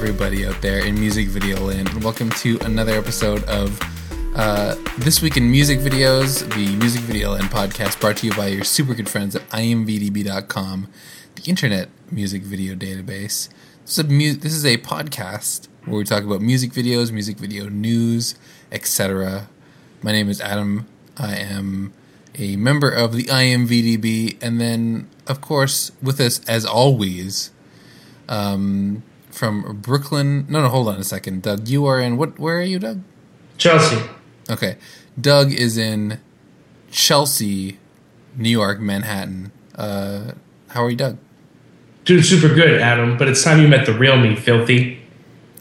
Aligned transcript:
Everybody 0.00 0.46
out 0.46 0.62
there 0.62 0.82
in 0.82 0.98
music 0.98 1.28
video 1.28 1.60
land, 1.60 1.90
and 1.90 2.02
welcome 2.02 2.30
to 2.30 2.58
another 2.60 2.92
episode 2.92 3.44
of 3.44 3.78
uh, 4.34 4.74
This 4.96 5.20
Week 5.20 5.36
in 5.36 5.50
Music 5.50 5.78
Videos, 5.78 6.48
the 6.54 6.74
Music 6.76 7.02
Video 7.02 7.32
Land 7.32 7.50
podcast 7.50 8.00
brought 8.00 8.16
to 8.16 8.26
you 8.26 8.32
by 8.32 8.46
your 8.46 8.64
super 8.64 8.94
good 8.94 9.10
friends 9.10 9.36
at 9.36 9.46
imvdb.com, 9.50 10.88
the 11.34 11.42
internet 11.42 11.90
music 12.10 12.40
video 12.40 12.74
database. 12.74 13.50
This 13.82 13.90
is 13.90 13.98
a, 13.98 14.04
mu- 14.04 14.32
this 14.32 14.54
is 14.54 14.64
a 14.64 14.78
podcast 14.78 15.68
where 15.84 15.98
we 15.98 16.04
talk 16.04 16.24
about 16.24 16.40
music 16.40 16.70
videos, 16.70 17.12
music 17.12 17.36
video 17.36 17.68
news, 17.68 18.36
etc. 18.72 19.50
My 20.00 20.12
name 20.12 20.30
is 20.30 20.40
Adam. 20.40 20.86
I 21.18 21.36
am 21.36 21.92
a 22.38 22.56
member 22.56 22.90
of 22.90 23.14
the 23.14 23.24
IMVDB, 23.24 24.38
and 24.42 24.58
then, 24.58 25.10
of 25.26 25.42
course, 25.42 25.92
with 26.02 26.20
us 26.20 26.40
as 26.48 26.64
always, 26.64 27.50
um, 28.30 29.02
from 29.30 29.78
Brooklyn. 29.80 30.46
No, 30.48 30.62
no, 30.62 30.68
hold 30.68 30.88
on 30.88 30.96
a 30.96 31.04
second, 31.04 31.42
Doug. 31.42 31.68
You 31.68 31.86
are 31.86 32.00
in 32.00 32.16
what? 32.16 32.38
Where 32.38 32.58
are 32.58 32.62
you, 32.62 32.78
Doug? 32.78 33.02
Chelsea. 33.58 34.00
Okay, 34.48 34.76
Doug 35.20 35.52
is 35.52 35.76
in 35.76 36.18
Chelsea, 36.90 37.78
New 38.36 38.48
York, 38.48 38.80
Manhattan. 38.80 39.52
Uh, 39.74 40.32
how 40.68 40.84
are 40.84 40.90
you, 40.90 40.96
Doug? 40.96 41.18
Dude, 42.04 42.24
super 42.24 42.52
good, 42.52 42.80
Adam. 42.80 43.16
But 43.16 43.28
it's 43.28 43.44
time 43.44 43.60
you 43.60 43.68
met 43.68 43.86
the 43.86 43.94
real 43.94 44.16
me, 44.16 44.34
filthy. 44.34 45.00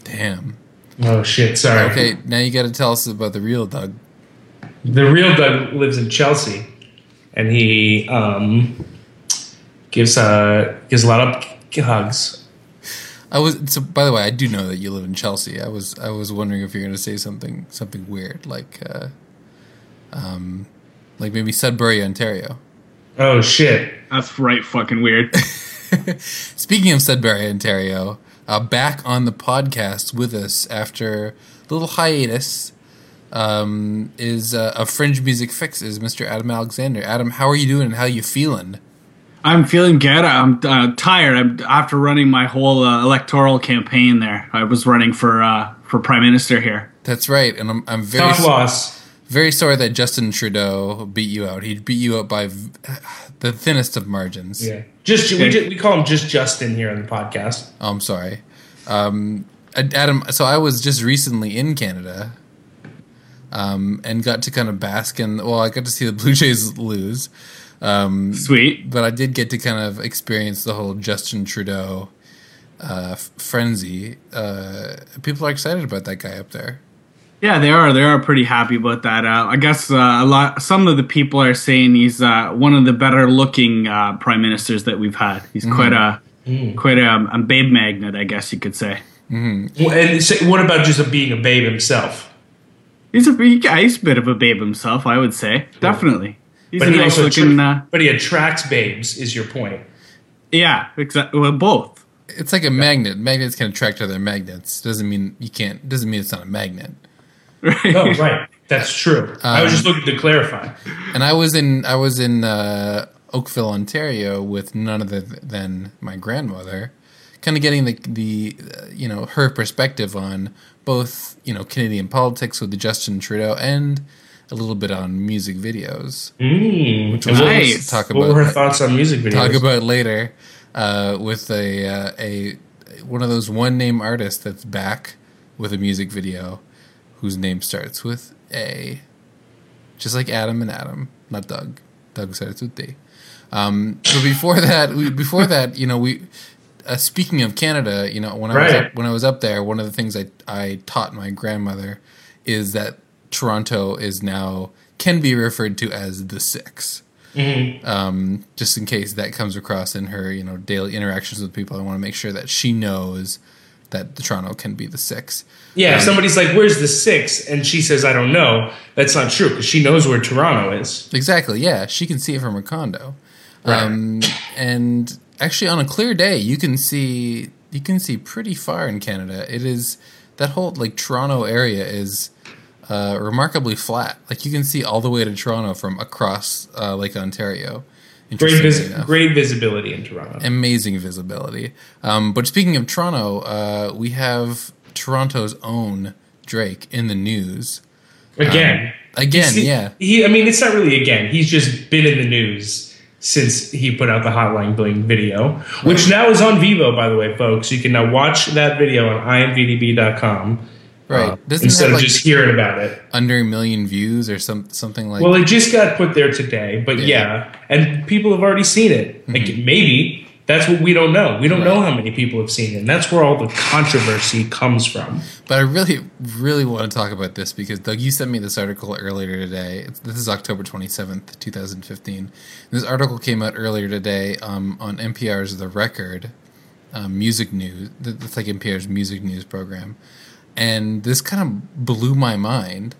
Damn. 0.03 0.57
Oh 1.01 1.23
shit, 1.23 1.57
sorry. 1.57 1.89
Okay, 1.91 2.17
now 2.25 2.39
you 2.39 2.51
got 2.51 2.63
to 2.63 2.71
tell 2.71 2.91
us 2.91 3.07
about 3.07 3.33
the 3.33 3.41
real 3.41 3.65
Doug. 3.65 3.93
The 4.83 5.09
real 5.09 5.35
Doug 5.35 5.73
lives 5.73 5.97
in 5.97 6.09
Chelsea, 6.09 6.65
and 7.33 7.51
he 7.51 8.07
um, 8.09 8.85
gives 9.91 10.17
uh 10.17 10.77
gives 10.89 11.03
a 11.03 11.07
lot 11.07 11.21
of 11.21 11.83
hugs. 11.85 12.38
I 13.31 13.39
was 13.39 13.57
so. 13.67 13.81
By 13.81 14.05
the 14.05 14.11
way, 14.11 14.23
I 14.23 14.29
do 14.31 14.47
know 14.47 14.67
that 14.67 14.77
you 14.77 14.91
live 14.91 15.03
in 15.03 15.13
Chelsea. 15.13 15.61
I 15.61 15.67
was. 15.67 15.97
I 15.99 16.09
was 16.09 16.31
wondering 16.31 16.61
if 16.61 16.73
you're 16.73 16.83
going 16.83 16.95
to 16.95 16.97
say 16.97 17.17
something 17.17 17.65
something 17.69 18.07
weird, 18.07 18.45
like, 18.45 18.79
uh, 18.89 19.09
um, 20.11 20.65
like 21.19 21.33
maybe 21.33 21.51
Sudbury, 21.51 22.03
Ontario. 22.03 22.57
Oh 23.19 23.41
shit. 23.41 23.93
That's 24.09 24.39
right 24.39 24.63
fucking 24.63 25.01
weird. 25.01 25.35
Speaking 26.19 26.93
of 26.93 27.01
Sudbury, 27.01 27.47
Ontario, 27.47 28.17
uh, 28.47 28.59
back 28.61 29.01
on 29.05 29.25
the 29.25 29.31
podcast 29.33 30.13
with 30.13 30.33
us 30.33 30.65
after 30.67 31.35
a 31.69 31.73
little 31.73 31.89
hiatus 31.89 32.71
um, 33.31 34.11
is 34.17 34.53
uh, 34.55 34.73
a 34.75 34.85
fringe 34.85 35.21
music 35.21 35.51
fix 35.51 35.81
is 35.81 35.99
Mr. 35.99 36.25
Adam 36.25 36.49
Alexander. 36.49 37.03
Adam, 37.03 37.31
how 37.31 37.47
are 37.47 37.55
you 37.55 37.67
doing? 37.67 37.87
and 37.87 37.95
How 37.95 38.05
you 38.05 38.23
feeling? 38.23 38.79
I'm 39.43 39.65
feeling 39.65 39.99
good. 39.99 40.25
I'm 40.25 40.59
uh, 40.63 40.93
tired. 40.95 41.37
I'm, 41.37 41.59
after 41.61 41.97
running 41.97 42.29
my 42.29 42.45
whole 42.45 42.83
uh, 42.83 43.03
electoral 43.03 43.59
campaign 43.59 44.19
there. 44.19 44.49
I 44.53 44.63
was 44.63 44.85
running 44.85 45.13
for 45.13 45.41
uh, 45.41 45.73
for 45.83 45.99
prime 45.99 46.23
minister 46.23 46.59
here. 46.59 46.91
That's 47.03 47.29
right, 47.29 47.57
and 47.57 47.69
I'm 47.69 47.83
I'm 47.87 48.03
very 48.03 48.27
Tough 48.27 48.45
loss. 48.45 48.99
very 49.27 49.51
sorry 49.51 49.75
that 49.77 49.89
Justin 49.89 50.31
Trudeau 50.31 51.05
beat 51.05 51.29
you 51.29 51.47
out. 51.47 51.63
He 51.63 51.79
beat 51.79 51.95
you 51.95 52.17
up 52.17 52.27
by 52.27 52.47
v- 52.47 52.71
the 53.39 53.51
thinnest 53.51 53.95
of 53.97 54.07
margins. 54.07 54.65
Yeah. 54.65 54.83
Just 55.03 55.31
we, 55.31 55.49
just 55.49 55.69
we 55.69 55.75
call 55.75 55.97
him 55.97 56.05
just 56.05 56.29
Justin 56.29 56.75
here 56.75 56.91
on 56.91 57.01
the 57.01 57.07
podcast. 57.07 57.71
Oh, 57.81 57.89
I'm 57.89 58.01
sorry. 58.01 58.41
Um, 58.87 59.45
Adam, 59.75 60.23
so 60.29 60.45
I 60.45 60.57
was 60.57 60.81
just 60.81 61.03
recently 61.03 61.57
in 61.57 61.75
Canada 61.75 62.33
um, 63.51 64.01
and 64.03 64.23
got 64.23 64.41
to 64.43 64.51
kind 64.51 64.69
of 64.69 64.79
bask 64.79 65.19
in, 65.19 65.37
well, 65.37 65.59
I 65.59 65.69
got 65.69 65.85
to 65.85 65.91
see 65.91 66.05
the 66.05 66.11
Blue 66.11 66.33
Jays 66.33 66.77
lose. 66.77 67.29
Um, 67.81 68.33
Sweet. 68.33 68.89
but 68.89 69.03
I 69.03 69.09
did 69.09 69.33
get 69.33 69.49
to 69.51 69.57
kind 69.57 69.79
of 69.79 69.99
experience 69.99 70.63
the 70.63 70.73
whole 70.73 70.95
Justin 70.95 71.45
Trudeau 71.45 72.09
uh, 72.81 73.09
f- 73.13 73.31
frenzy. 73.37 74.17
Uh, 74.33 74.97
people 75.21 75.47
are 75.47 75.51
excited 75.51 75.83
about 75.83 76.03
that 76.05 76.17
guy 76.17 76.37
up 76.37 76.51
there. 76.51 76.81
Yeah, 77.41 77.57
they 77.59 77.71
are. 77.71 77.93
They 77.93 78.03
are 78.03 78.19
pretty 78.19 78.43
happy 78.43 78.75
about 78.75 79.03
that. 79.03 79.23
Uh, 79.25 79.45
I 79.47 79.55
guess 79.55 79.89
uh, 79.89 79.95
a 79.95 80.25
lot. 80.25 80.61
Some 80.61 80.87
of 80.89 80.97
the 80.97 81.03
people 81.03 81.41
are 81.41 81.53
saying 81.53 81.95
he's 81.95 82.21
uh, 82.21 82.49
one 82.51 82.73
of 82.73 82.83
the 82.83 82.91
better 82.91 83.29
looking 83.31 83.87
uh, 83.87 84.17
prime 84.17 84.41
ministers 84.41 84.83
that 84.83 84.99
we've 84.99 85.15
had. 85.15 85.43
He's 85.53 85.65
quite 85.65 85.93
a 85.93 86.19
quite 86.75 86.97
a, 86.97 87.27
a 87.31 87.37
babe 87.37 87.71
magnet, 87.71 88.15
I 88.15 88.23
guess 88.25 88.51
you 88.51 88.59
could 88.59 88.75
say. 88.75 88.99
Well, 89.31 89.91
And 89.91 90.21
say, 90.23 90.45
what 90.49 90.59
about 90.65 90.85
just 90.85 91.11
being 91.11 91.31
a 91.31 91.37
babe 91.37 91.63
himself? 91.63 92.33
He's 93.13 93.27
a 93.27 93.31
yeah, 93.45 93.77
he's 93.79 94.01
a 94.01 94.03
bit 94.03 94.17
of 94.17 94.27
a 94.27 94.33
babe 94.35 94.59
himself, 94.59 95.05
I 95.07 95.17
would 95.19 95.33
say. 95.33 95.67
Definitely. 95.79 96.38
He's 96.71 96.79
But 96.79 96.89
a 96.89 96.91
he 96.91 96.97
nice 96.97 97.17
also 97.17 97.23
looking. 97.23 97.59
attra- 97.59 97.81
uh, 97.81 97.81
but 97.91 98.01
he 98.01 98.07
attracts 98.09 98.67
babes. 98.67 99.17
Is 99.17 99.35
your 99.35 99.45
point? 99.45 99.81
yeah, 100.51 100.89
exactly. 100.97 101.39
Well, 101.39 101.51
both. 101.51 102.05
It's 102.27 102.53
like 102.53 102.63
a 102.63 102.69
magnet. 102.69 103.17
Magnets 103.17 103.55
can 103.55 103.67
attract 103.71 104.01
other 104.01 104.19
magnets. 104.19 104.81
Doesn't 104.81 105.09
mean 105.09 105.35
you 105.39 105.49
can't. 105.49 105.87
Doesn't 105.89 106.09
mean 106.09 106.19
it's 106.19 106.31
not 106.31 106.43
a 106.43 106.45
magnet. 106.45 106.91
Right. 107.61 107.95
Oh, 107.95 108.13
right. 108.13 108.47
That's 108.67 108.93
true. 108.95 109.35
I 109.43 109.63
was 109.63 109.71
just 109.73 109.83
looking 109.85 110.05
to 110.05 110.15
clarify. 110.17 110.69
And 111.13 111.23
I 111.23 111.33
was 111.33 111.55
in 111.55 111.85
I 111.85 111.95
was 111.95 112.19
in 112.19 112.43
uh, 112.43 113.07
Oakville, 113.33 113.69
Ontario, 113.71 114.41
with 114.41 114.75
none 114.75 115.01
other 115.01 115.19
than 115.21 115.91
my 115.99 116.15
grandmother, 116.15 116.93
kind 117.41 117.57
of 117.57 117.63
getting 117.63 117.85
the 117.85 117.93
the 118.07 118.55
uh, 118.77 118.85
you 118.93 119.07
know 119.09 119.25
her 119.25 119.49
perspective 119.49 120.15
on 120.15 120.53
both 120.85 121.35
you 121.43 121.53
know 121.53 121.63
Canadian 121.63 122.07
politics 122.07 122.61
with 122.61 122.71
the 122.71 122.77
Justin 122.77 123.19
Trudeau 123.19 123.55
and 123.59 124.01
a 124.51 124.55
little 124.55 124.75
bit 124.75 124.91
on 124.91 125.25
music 125.25 125.57
videos. 125.57 126.31
Mm. 126.39 127.11
Which 127.13 127.25
we'll 127.25 127.35
what, 127.35 127.45
Nice. 127.45 127.77
was- 127.77 127.87
talk 127.87 128.09
what 128.09 128.29
were 128.29 128.43
her 128.45 128.51
thoughts 128.51 128.81
on 128.81 128.95
music 128.95 129.21
videos? 129.21 129.33
talk 129.33 129.53
about 129.53 129.83
later 129.83 130.33
uh, 130.75 131.17
with 131.19 131.49
a 131.51 131.87
uh, 131.87 132.11
a 132.19 132.57
one 133.03 133.21
of 133.21 133.29
those 133.29 133.49
one 133.49 133.77
name 133.77 134.01
artists 134.01 134.43
that's 134.43 134.65
back 134.65 135.15
with 135.57 135.71
a 135.73 135.77
music 135.77 136.11
video 136.11 136.59
whose 137.17 137.37
name 137.37 137.61
starts 137.61 138.03
with 138.03 138.33
A, 138.53 139.01
just 139.97 140.15
like 140.15 140.29
Adam 140.29 140.61
and 140.61 140.71
Adam, 140.71 141.09
not 141.29 141.47
Doug. 141.47 141.79
Doug 142.13 142.33
starts 142.35 142.61
with 142.61 142.75
D. 142.75 142.95
Um, 143.51 143.99
but 144.03 144.23
before 144.23 144.59
that, 144.61 144.93
we, 144.93 145.09
before 145.09 145.45
that, 145.45 145.77
you 145.77 145.85
know, 145.85 145.97
we 145.97 146.23
uh, 146.87 146.95
speaking 146.97 147.41
of 147.41 147.55
Canada, 147.55 148.11
you 148.11 148.19
know, 148.21 148.35
when 148.35 148.51
I 148.51 148.63
was 148.63 148.73
up, 148.73 148.95
when 148.95 149.05
I 149.05 149.11
was 149.11 149.23
up 149.23 149.41
there, 149.41 149.63
one 149.63 149.79
of 149.79 149.85
the 149.85 149.91
things 149.91 150.15
I 150.17 150.27
I 150.47 150.79
taught 150.85 151.13
my 151.13 151.29
grandmother 151.29 151.99
is 152.45 152.73
that 152.73 152.97
Toronto 153.39 153.95
is 153.95 154.21
now 154.21 154.71
can 154.97 155.21
be 155.21 155.33
referred 155.33 155.77
to 155.77 155.91
as 155.91 156.27
the 156.27 156.39
6 156.39 157.03
um, 157.83 158.43
just 158.55 158.77
in 158.77 158.85
case 158.85 159.13
that 159.13 159.33
comes 159.33 159.55
across 159.55 159.95
in 159.95 160.07
her, 160.07 160.31
you 160.31 160.43
know, 160.43 160.57
daily 160.57 160.95
interactions 160.95 161.41
with 161.41 161.53
people. 161.53 161.77
I 161.77 161.81
want 161.81 161.95
to 161.95 161.99
make 161.99 162.15
sure 162.15 162.31
that 162.31 162.49
she 162.49 162.73
knows 162.73 163.39
that 163.91 164.15
the 164.15 164.23
Toronto 164.23 164.53
can 164.53 164.75
be 164.75 164.87
the 164.87 164.97
six. 164.97 165.45
Yeah, 165.75 165.97
if 165.97 166.03
somebody's 166.03 166.37
like, 166.37 166.55
"Where's 166.55 166.79
the 166.79 166.87
six? 166.87 167.47
and 167.47 167.65
she 167.65 167.81
says, 167.81 168.05
"I 168.05 168.13
don't 168.13 168.31
know," 168.31 168.71
that's 168.95 169.15
not 169.15 169.31
true 169.31 169.49
because 169.49 169.65
she 169.65 169.81
knows 169.81 170.07
where 170.07 170.19
Toronto 170.19 170.77
is. 170.77 171.09
Exactly. 171.13 171.59
Yeah, 171.59 171.85
she 171.85 172.05
can 172.05 172.19
see 172.19 172.35
it 172.35 172.41
from 172.41 172.53
her 172.53 172.61
condo. 172.61 173.15
Right. 173.65 173.83
Um, 173.83 174.21
and 174.55 175.17
actually, 175.39 175.69
on 175.69 175.79
a 175.79 175.85
clear 175.85 176.13
day, 176.13 176.37
you 176.37 176.57
can 176.57 176.77
see 176.77 177.49
you 177.71 177.81
can 177.81 177.99
see 177.99 178.17
pretty 178.17 178.53
far 178.53 178.87
in 178.87 178.99
Canada. 178.99 179.51
It 179.53 179.65
is 179.65 179.97
that 180.37 180.51
whole 180.51 180.71
like 180.71 180.95
Toronto 180.95 181.43
area 181.43 181.85
is 181.85 182.29
uh, 182.89 183.17
remarkably 183.21 183.75
flat. 183.75 184.17
Like 184.29 184.45
you 184.45 184.51
can 184.51 184.63
see 184.63 184.83
all 184.83 184.99
the 185.01 185.09
way 185.09 185.23
to 185.23 185.35
Toronto 185.35 185.73
from 185.73 185.99
across 185.99 186.67
uh, 186.77 186.95
Lake 186.95 187.15
Ontario. 187.15 187.83
Great, 188.37 188.61
vis- 188.61 188.93
great 189.05 189.33
visibility 189.33 189.91
in 189.93 190.03
Toronto. 190.03 190.39
amazing 190.45 190.99
visibility. 190.99 191.73
Um, 192.03 192.31
but 192.31 192.45
speaking 192.45 192.75
of 192.75 192.85
Toronto, 192.85 193.39
uh, 193.39 193.91
we 193.95 194.09
have 194.11 194.71
Toronto's 194.93 195.55
own 195.63 196.13
Drake 196.45 196.87
in 196.91 197.07
the 197.07 197.15
news 197.15 197.81
Again, 198.37 198.93
again. 199.17 199.53
He- 199.53 199.67
yeah, 199.67 199.89
He, 199.99 200.23
I 200.23 200.27
mean, 200.27 200.47
it's 200.47 200.61
not 200.61 200.73
really 200.73 201.01
again. 201.01 201.31
He's 201.31 201.49
just 201.49 201.89
been 201.89 202.05
in 202.05 202.19
the 202.19 202.27
news 202.27 202.95
since 203.19 203.71
he 203.71 203.95
put 203.95 204.09
out 204.09 204.23
the 204.23 204.29
Hotline 204.29 204.75
Bling 204.77 205.03
video, 205.03 205.53
which 205.83 206.07
now 206.09 206.29
is 206.29 206.39
on 206.41 206.53
Vevo, 206.59 206.95
by 206.95 207.09
the 207.09 207.17
way, 207.17 207.35
folks. 207.35 207.71
You 207.71 207.79
can 207.81 207.91
now 207.91 208.09
watch 208.11 208.45
that 208.47 208.77
video 208.77 209.09
on 209.09 209.27
imvdb.com. 209.27 210.59
right. 211.09 211.29
uh, 211.31 211.37
Doesn't 211.47 211.65
instead 211.67 211.87
of 211.87 211.93
like 211.95 212.03
just 212.03 212.23
hearing 212.23 212.53
about 212.53 212.79
it. 212.79 213.01
under 213.13 213.37
a 213.39 213.43
million 213.43 213.87
views 213.87 214.29
or 214.29 214.39
some 214.39 214.69
something 214.69 215.09
like? 215.09 215.21
Well, 215.21 215.35
it 215.35 215.45
just 215.45 215.71
got 215.71 215.97
put 215.97 216.13
there 216.13 216.31
today, 216.31 216.81
but 216.85 216.97
Yeah. 216.99 217.05
yeah, 217.05 217.55
and 217.69 218.07
people 218.07 218.31
have 218.31 218.41
already 218.41 218.63
seen 218.63 218.91
it. 218.91 219.27
Like 219.27 219.57
maybe 219.57 220.25
that's 220.45 220.67
what 220.67 220.81
we 220.81 220.93
don't 220.93 221.13
know. 221.13 221.37
We 221.39 221.47
don't 221.47 221.63
know 221.63 221.79
how 221.81 221.93
many 221.93 222.09
people 222.09 222.39
have 222.41 222.49
seen 222.49 222.73
it. 222.73 222.79
And 222.79 222.89
that's 222.89 223.11
where 223.11 223.23
all 223.23 223.37
the 223.37 223.53
controversy 223.53 224.45
comes 224.45 224.83
from. 224.87 225.21
But 225.47 225.59
I 225.59 225.61
really, 225.61 225.99
really 226.39 226.65
want 226.65 226.91
to 226.91 226.97
talk 226.97 227.11
about 227.11 227.35
this 227.35 227.53
because 227.53 227.77
Doug, 227.77 227.99
you 227.99 228.09
sent 228.09 228.31
me 228.31 228.39
this 228.39 228.57
article 228.57 228.95
earlier 228.99 229.35
today. 229.37 229.81
It's, 229.87 229.99
this 229.99 230.15
is 230.17 230.27
October 230.27 230.63
twenty 230.63 230.87
seventh, 230.87 231.39
two 231.39 231.51
thousand 231.51 231.85
fifteen. 231.85 232.31
This 232.71 232.83
article 232.83 233.19
came 233.19 233.43
out 233.43 233.53
earlier 233.55 233.87
today 233.87 234.37
um, 234.37 234.75
on 234.79 234.97
NPR's 234.97 235.57
The 235.57 235.67
Record, 235.67 236.31
um, 236.93 237.17
music 237.19 237.53
news. 237.53 237.91
It's 238.03 238.35
like 238.35 238.47
NPR's 238.47 238.87
music 238.87 239.21
news 239.21 239.43
program, 239.43 239.97
and 240.59 241.03
this 241.03 241.21
kind 241.21 241.41
of 241.41 241.85
blew 241.85 242.13
my 242.13 242.35
mind. 242.35 242.95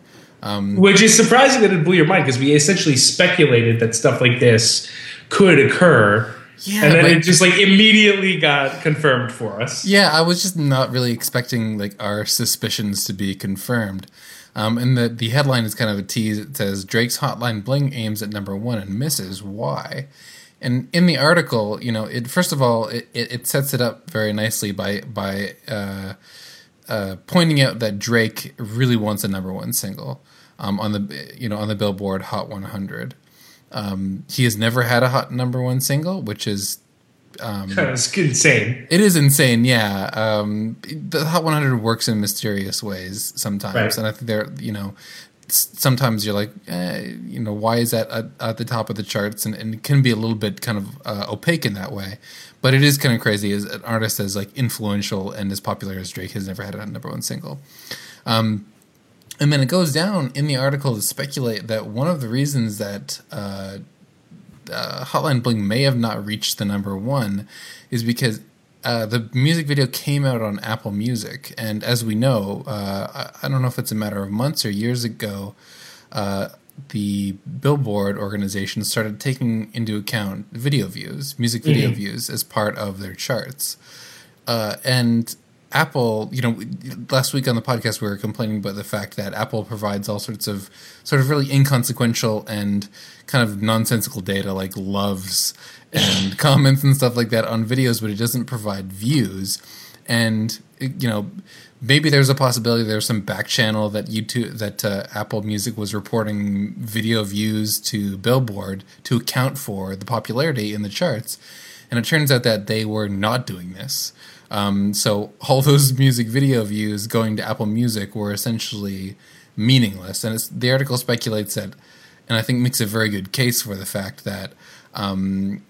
Which 0.78 1.02
is 1.02 1.16
surprising 1.16 1.62
that 1.62 1.74
it 1.74 1.84
blew 1.84 1.96
your 1.96 2.08
mind 2.08 2.24
because 2.24 2.40
we 2.40 2.54
essentially 2.54 2.96
speculated 2.96 3.82
that 3.82 3.94
stuff 3.94 4.22
like 4.22 4.40
this 4.40 4.90
could 5.28 5.60
occur 5.60 6.34
Yeah, 6.64 6.86
and 6.86 6.94
then 6.94 7.06
it 7.06 7.24
just 7.24 7.42
like 7.42 7.58
immediately 7.58 8.40
got 8.40 8.82
confirmed 8.82 9.34
for 9.34 9.62
us. 9.62 9.86
Yeah, 9.86 10.10
I 10.12 10.22
was 10.22 10.42
just 10.42 10.58
not 10.58 10.92
really 10.92 11.12
expecting 11.12 11.78
like 11.78 12.02
our 12.02 12.26
suspicions 12.26 13.04
to 13.06 13.14
be 13.14 13.36
confirmed. 13.36 14.08
Um, 14.56 14.78
and 14.78 14.98
the 14.98 15.10
the 15.10 15.30
headline 15.30 15.66
is 15.66 15.76
kind 15.76 15.92
of 15.92 16.00
a 16.00 16.04
tease. 16.04 16.38
It 16.38 16.56
says 16.56 16.86
Drake's 16.86 17.20
Hotline 17.20 17.64
Bling 17.64 17.94
aims 17.94 18.24
at 18.24 18.30
number 18.30 18.56
one 18.56 18.78
and 18.78 18.98
misses. 18.98 19.44
Why? 19.44 20.08
And 20.62 20.90
in 20.92 21.06
the 21.06 21.18
article, 21.18 21.82
you 21.82 21.92
know, 21.92 22.06
it 22.06 22.28
first 22.30 22.52
of 22.52 22.62
all 22.62 22.88
it, 22.88 23.08
it, 23.14 23.32
it 23.32 23.48
sets 23.48 23.74
it 23.74 23.82
up 23.82 24.10
very 24.10 24.34
nicely 24.34 24.72
by 24.72 25.02
by 25.02 25.56
uh, 25.68 26.14
uh, 26.89 27.18
pointing 27.27 27.62
out 27.62 27.80
that 27.80 28.00
Drake 28.00 28.53
really 28.57 28.95
wants 28.95 29.24
a 29.24 29.27
number 29.27 29.53
one 29.53 29.74
single 29.74 30.21
um, 30.57 30.80
on 30.80 30.91
the 30.91 31.33
you 31.38 31.47
know 31.47 31.57
on 31.57 31.68
the 31.68 31.75
Billboard 31.75 32.24
Hot 32.24 32.50
100. 32.50 33.15
Um, 33.71 34.25
he 34.30 34.45
has 34.45 34.57
never 34.57 34.83
had 34.83 35.03
a 35.03 35.09
hot 35.09 35.31
number 35.31 35.62
one 35.62 35.80
single, 35.80 36.21
which 36.24 36.47
is 36.47 36.80
um, 37.39 37.71
it's 37.77 38.15
insane. 38.18 38.88
It 38.89 39.00
is 39.00 39.15
insane, 39.15 39.63
yeah. 39.63 40.09
Um, 40.13 40.77
the 40.83 41.25
Hot 41.25 41.44
100 41.44 41.77
works 41.77 42.07
in 42.07 42.19
mysterious 42.19 42.81
ways 42.81 43.31
sometimes, 43.36 43.75
right. 43.75 43.97
and 43.97 44.07
I 44.07 44.12
think 44.12 44.27
they're 44.27 44.50
you 44.59 44.71
know, 44.71 44.95
sometimes 45.51 46.25
you're 46.25 46.36
like, 46.36 46.51
eh, 46.68 47.13
you 47.25 47.39
know, 47.39 47.53
why 47.53 47.77
is 47.77 47.91
that 47.91 48.09
at, 48.09 48.25
at, 48.39 48.57
the 48.57 48.65
top 48.65 48.89
of 48.89 48.95
the 48.95 49.03
charts? 49.03 49.45
And, 49.45 49.56
and, 49.56 49.75
it 49.75 49.83
can 49.83 50.01
be 50.01 50.12
a 50.12 50.15
little 50.15 50.36
bit 50.36 50.62
kind 50.62 50.77
of 50.77 51.01
uh, 51.06 51.25
opaque 51.30 51.65
in 51.65 51.74
that 51.74 51.91
way. 51.91 52.18
But 52.62 52.74
it 52.74 52.84
is 52.84 52.98
kind 52.98 53.16
of 53.16 53.22
crazy 53.22 53.52
as 53.54 53.64
an 53.64 53.84
artist 53.84 54.20
as 54.20 54.36
like 54.36 54.56
influential 54.58 55.32
and 55.32 55.52
as 55.52 55.60
popular 55.60 55.98
as 55.98 56.10
Drake 56.10 56.32
has 56.32 56.48
never 56.48 56.64
had 56.64 56.76
a 56.76 56.86
number 56.86 57.10
one 57.10 57.22
single. 57.22 57.60
Um, 58.26 58.66
and 59.40 59.54
then 59.54 59.62
it 59.62 59.68
goes 59.68 59.94
down 59.94 60.32
in 60.36 60.48
the 60.48 60.58
article 60.58 60.96
to 60.96 61.02
speculate 61.02 61.68
that 61.68 61.86
one 61.86 62.08
of 62.08 62.20
the 62.20 62.28
reasons 62.28 62.78
that 62.78 63.22
uh, 63.32 63.78
uh, 64.72 65.06
Hotline 65.06 65.42
Bling 65.42 65.66
may 65.68 65.84
have 65.84 65.98
not 65.98 66.26
reached 66.26 66.58
the 66.58 66.66
number 66.66 66.98
one 66.98 67.48
is 67.90 68.04
because 68.04 68.42
uh, 68.84 69.06
the 69.06 69.30
music 69.34 69.68
video 69.68 69.88
came 69.88 70.26
out 70.26 70.42
on 70.42 70.60
Apple 70.60 70.92
Music, 70.92 71.54
and 71.58 71.84
as 71.84 72.04
we 72.06 72.16
know, 72.16 72.64
uh, 72.66 73.32
I, 73.42 73.46
I, 73.46 73.50
don't 73.50 73.62
know 73.62 73.68
if 73.68 73.78
it's 73.78 73.92
a 73.92 73.96
matter 73.96 74.24
of 74.24 74.30
months 74.30 74.66
or 74.66 74.70
years 74.70 75.04
ago, 75.04 75.54
uh, 76.14 76.50
the 76.90 77.34
Billboard 77.62 78.18
organization 78.18 78.84
started 78.84 79.20
taking 79.20 79.70
into 79.74 79.98
account 79.98 80.48
video 80.52 80.88
views, 80.88 81.38
music 81.38 81.64
video 81.64 81.88
mm-hmm. 81.88 81.96
views, 81.96 82.30
as 82.30 82.44
part 82.44 82.78
of 82.78 83.00
their 83.00 83.14
charts, 83.14 83.78
uh, 84.48 84.76
and 84.84 85.36
Apple, 85.72 86.30
you 86.31 86.42
know, 86.42 86.60
last 87.12 87.34
week 87.34 87.48
on 87.48 87.56
the 87.56 87.62
podcast 87.62 88.02
we 88.02 88.08
were 88.08 88.18
complaining 88.18 88.58
about 88.58 88.76
the 88.76 88.84
fact 88.84 89.16
that 89.18 89.34
Apple 89.34 89.64
provides 89.64 90.10
all 90.10 90.18
sorts 90.18 90.48
of 90.48 90.70
sort 91.04 91.22
of 91.22 91.30
really 91.30 91.52
inconsequential 91.52 92.44
and 92.48 92.90
kind 93.28 93.48
of 93.48 93.62
nonsensical 93.62 94.22
data 94.22 94.52
like 94.52 94.75
loves 94.75 95.54
and 95.94 96.38
comments 96.40 96.84
and 96.84 96.96
stuff 96.96 97.16
like 97.16 97.30
that 97.30 97.46
on 97.46 97.66
videos, 97.66 98.02
but 98.02 98.10
it 98.10 98.18
doesn't 98.18 98.46
provide 98.46 98.92
views. 98.92 99.62
And 100.10 100.60
you 100.80 101.08
know, 101.08 101.30
maybe 101.82 102.10
there's 102.10 102.30
a 102.30 102.36
possibility 102.36 102.84
there's 102.84 103.06
some 103.06 103.22
back 103.22 103.48
channel 103.48 103.90
that 103.90 104.08
YouTube 104.08 104.58
that 104.58 104.84
uh, 104.84 105.04
Apple 105.14 105.44
Music 105.44 105.78
was 105.78 105.94
reporting 105.94 106.74
video 106.74 107.24
views 107.24 107.80
to 107.82 108.18
Billboard 108.18 108.84
to 109.04 109.18
account 109.18 109.58
for 109.58 109.96
the 109.96 110.06
popularity 110.06 110.74
in 110.74 110.82
the 110.82 110.90
charts. 110.90 111.38
And 111.92 112.00
it 112.00 112.06
turns 112.06 112.32
out 112.32 112.44
that 112.44 112.68
they 112.68 112.86
were 112.86 113.08
not 113.08 113.48
doing 113.48 113.74
this. 113.74 114.14
Um, 114.52 114.94
so 114.94 115.32
all 115.48 115.62
those 115.70 115.98
music 115.98 116.28
video 116.28 116.64
views 116.64 117.08
going 117.08 117.38
to 117.38 117.48
Apple 117.48 117.68
Music 117.68 118.16
were 118.16 118.34
essentially 118.34 119.16
meaningless. 119.56 120.24
And 120.24 120.40
the 120.52 120.72
article 120.72 120.98
speculates 120.98 121.56
that, 121.56 121.74
and 122.28 122.38
I 122.38 122.42
think 122.42 122.60
makes 122.60 122.82
a 122.82 122.86
very 122.86 123.10
good 123.10 123.32
case 123.32 123.62
for 123.62 123.76
the 123.76 123.86
fact 123.86 124.24
that 124.24 124.54
um, 124.94 125.62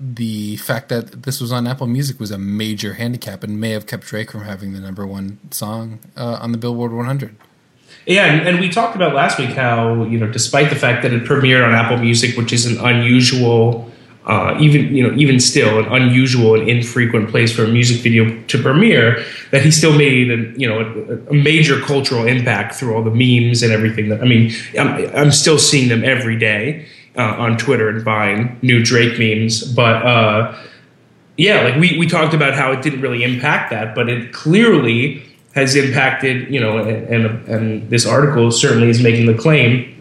the 0.00 0.56
fact 0.56 0.88
that 0.88 1.22
this 1.22 1.40
was 1.40 1.52
on 1.52 1.66
Apple 1.66 1.86
Music 1.86 2.18
was 2.18 2.30
a 2.30 2.38
major 2.38 2.94
handicap 2.94 3.42
and 3.42 3.60
may 3.60 3.70
have 3.70 3.86
kept 3.86 4.04
Drake 4.04 4.30
from 4.30 4.42
having 4.42 4.72
the 4.72 4.80
number 4.80 5.06
one 5.06 5.38
song 5.50 6.00
uh, 6.16 6.38
on 6.40 6.52
the 6.52 6.58
Billboard 6.58 6.92
100. 6.92 7.36
Yeah, 8.06 8.26
and, 8.26 8.60
we 8.60 8.68
talked 8.68 8.96
about 8.96 9.14
last 9.14 9.38
week 9.38 9.50
how 9.50 10.04
you 10.04 10.18
know, 10.18 10.30
despite 10.30 10.68
the 10.68 10.76
fact 10.76 11.02
that 11.02 11.12
it 11.12 11.24
premiered 11.24 11.66
on 11.66 11.72
Apple 11.72 11.96
Music, 11.96 12.36
which 12.36 12.52
is 12.52 12.66
an 12.66 12.78
unusual 12.84 13.90
uh, 14.26 14.56
even 14.58 14.94
you 14.94 15.06
know 15.06 15.14
even 15.16 15.38
still 15.38 15.78
an 15.78 16.02
unusual 16.02 16.58
and 16.58 16.68
infrequent 16.68 17.28
place 17.28 17.54
for 17.54 17.64
a 17.64 17.68
music 17.68 18.00
video 18.00 18.42
to 18.44 18.62
premiere 18.62 19.22
that 19.50 19.62
he 19.62 19.70
still 19.70 19.96
made 19.96 20.30
a, 20.30 20.58
you 20.58 20.66
know 20.66 20.80
a, 20.80 21.30
a, 21.30 21.34
major 21.34 21.78
cultural 21.80 22.26
impact 22.26 22.74
through 22.74 22.94
all 22.94 23.02
the 23.02 23.10
memes 23.10 23.62
and 23.62 23.70
everything 23.70 24.08
that 24.08 24.22
I 24.22 24.24
mean 24.24 24.50
I'm, 24.78 25.14
I'm 25.14 25.30
still 25.30 25.58
seeing 25.58 25.90
them 25.90 26.04
every 26.04 26.38
day 26.38 26.86
uh, 27.16 27.36
on 27.38 27.56
Twitter 27.56 27.88
and 27.88 28.02
Vine 28.02 28.58
new 28.62 28.82
Drake 28.82 29.18
memes 29.18 29.64
but 29.72 30.04
uh, 30.04 30.56
yeah 31.36 31.62
like 31.62 31.80
we, 31.80 31.98
we 31.98 32.06
talked 32.06 32.34
about 32.34 32.54
how 32.54 32.72
it 32.72 32.82
didn't 32.82 33.00
really 33.00 33.22
impact 33.22 33.70
that 33.70 33.94
but 33.94 34.08
it 34.08 34.32
clearly 34.32 35.22
has 35.54 35.76
impacted 35.76 36.52
you 36.52 36.60
know 36.60 36.78
and, 36.78 37.06
and, 37.08 37.48
and 37.48 37.90
this 37.90 38.06
article 38.06 38.50
certainly 38.50 38.88
is 38.88 39.02
making 39.02 39.26
the 39.26 39.34
claim 39.34 39.98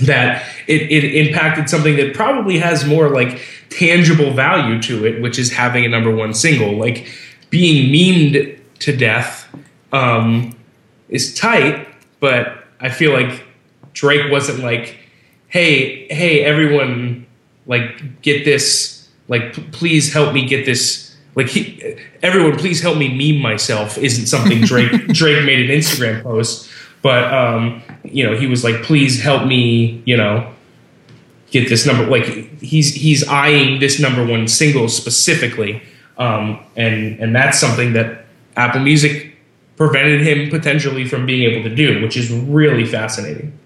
that 0.00 0.44
it, 0.66 0.82
it 0.92 1.26
impacted 1.26 1.68
something 1.68 1.96
that 1.96 2.14
probably 2.14 2.58
has 2.58 2.86
more 2.86 3.08
like 3.08 3.40
tangible 3.70 4.32
value 4.32 4.80
to 4.82 5.06
it, 5.06 5.20
which 5.20 5.38
is 5.38 5.50
having 5.52 5.84
a 5.84 5.88
number 5.88 6.14
one 6.14 6.34
single. 6.34 6.76
Like 6.76 7.08
being 7.50 7.92
memed 7.92 8.60
to 8.80 8.96
death 8.96 9.48
um, 9.92 10.56
is 11.08 11.34
tight, 11.34 11.88
but 12.20 12.64
I 12.80 12.90
feel 12.90 13.12
like 13.12 13.44
Drake 13.92 14.30
wasn't 14.30 14.60
like, 14.60 14.96
hey, 15.48 16.06
hey, 16.08 16.44
everyone, 16.44 17.26
like 17.66 18.22
get 18.22 18.44
this, 18.44 19.08
like 19.28 19.54
p- 19.54 19.66
please 19.72 20.12
help 20.12 20.32
me 20.32 20.46
get 20.46 20.64
this. 20.64 21.16
Like 21.34 21.48
he, 21.48 21.96
everyone, 22.22 22.58
please 22.58 22.80
help 22.80 22.96
me 22.96 23.08
meme 23.08 23.40
myself. 23.42 23.98
Isn't 23.98 24.26
something 24.26 24.62
Drake 24.62 24.90
Drake 25.08 25.44
made 25.44 25.68
an 25.70 25.76
Instagram 25.76 26.22
post, 26.22 26.68
but 27.02 27.32
um, 27.32 27.82
you 28.04 28.24
know 28.24 28.36
he 28.36 28.46
was 28.46 28.64
like, 28.64 28.82
please 28.82 29.22
help 29.22 29.46
me, 29.46 30.02
you 30.04 30.16
know, 30.16 30.52
get 31.50 31.68
this 31.68 31.86
number. 31.86 32.06
Like 32.06 32.24
he's 32.60 32.94
he's 32.94 33.26
eyeing 33.28 33.80
this 33.80 34.00
number 34.00 34.24
one 34.24 34.48
single 34.48 34.88
specifically, 34.88 35.82
um, 36.16 36.64
and 36.76 37.20
and 37.20 37.34
that's 37.34 37.58
something 37.58 37.92
that 37.92 38.24
Apple 38.56 38.80
Music 38.80 39.36
prevented 39.76 40.22
him 40.22 40.50
potentially 40.50 41.06
from 41.06 41.24
being 41.24 41.48
able 41.48 41.62
to 41.62 41.74
do, 41.74 42.02
which 42.02 42.16
is 42.16 42.32
really 42.32 42.84
fascinating. 42.84 43.56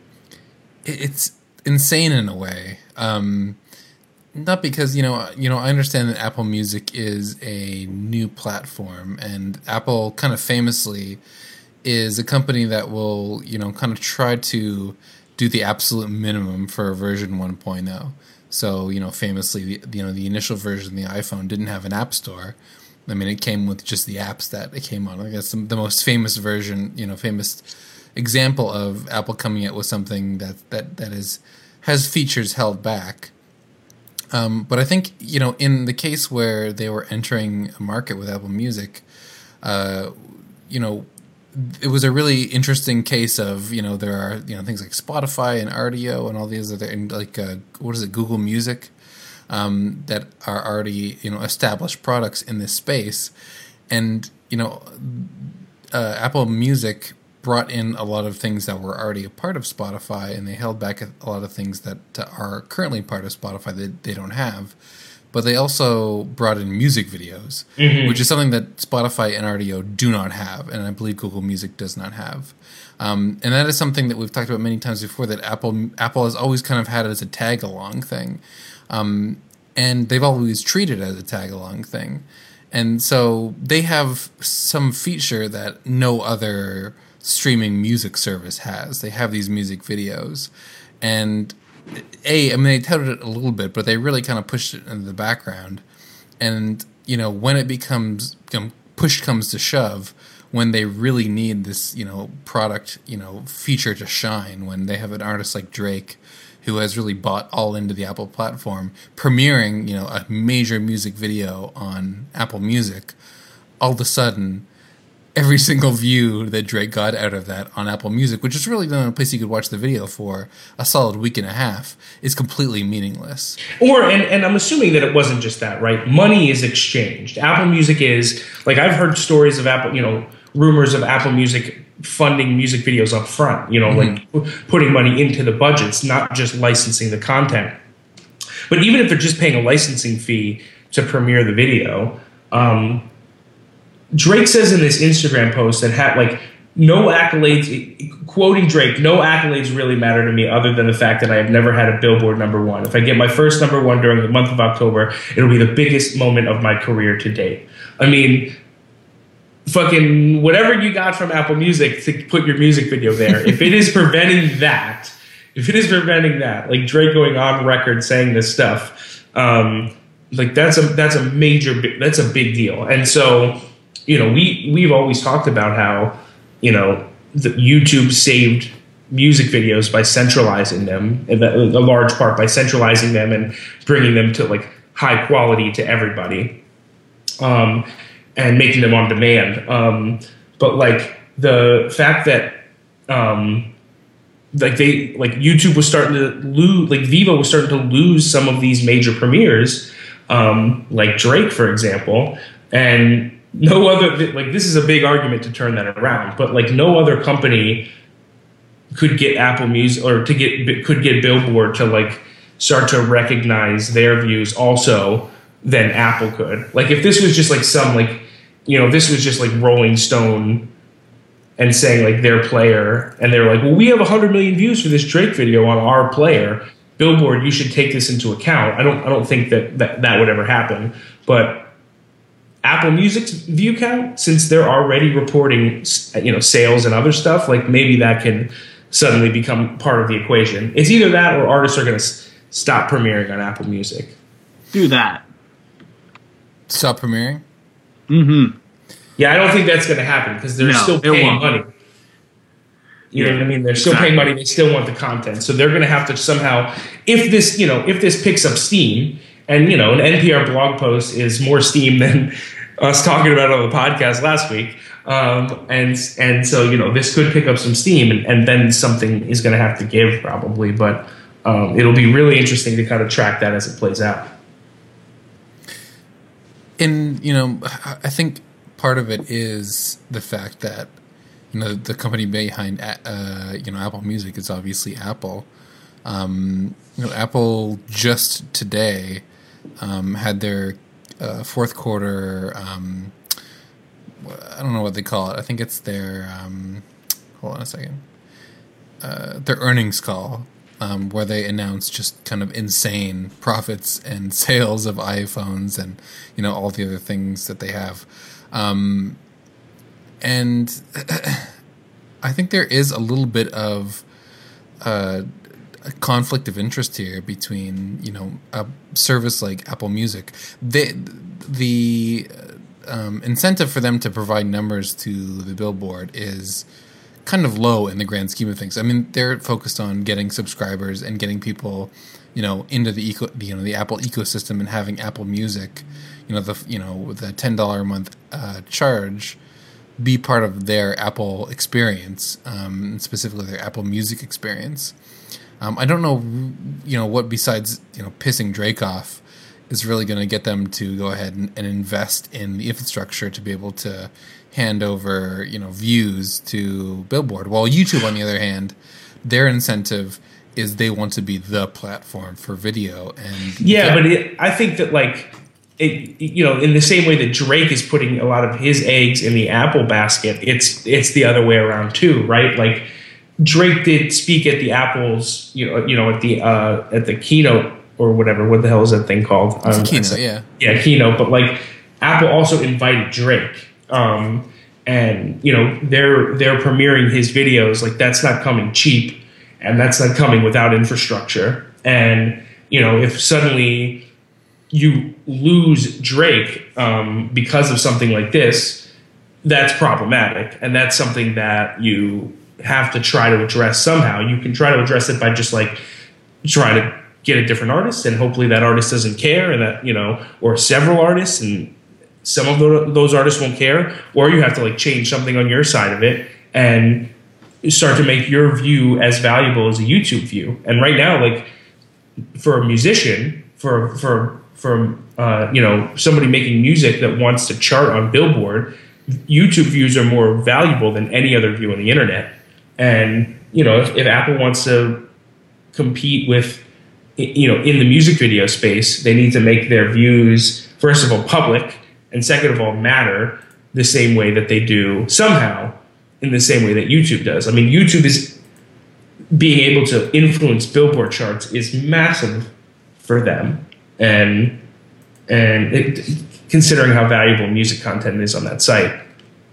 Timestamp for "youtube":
177.35-178.13, 195.33-195.77, 357.69-358.05, 419.83-420.23, 429.09-429.67, 446.89-447.25, 447.69-448.05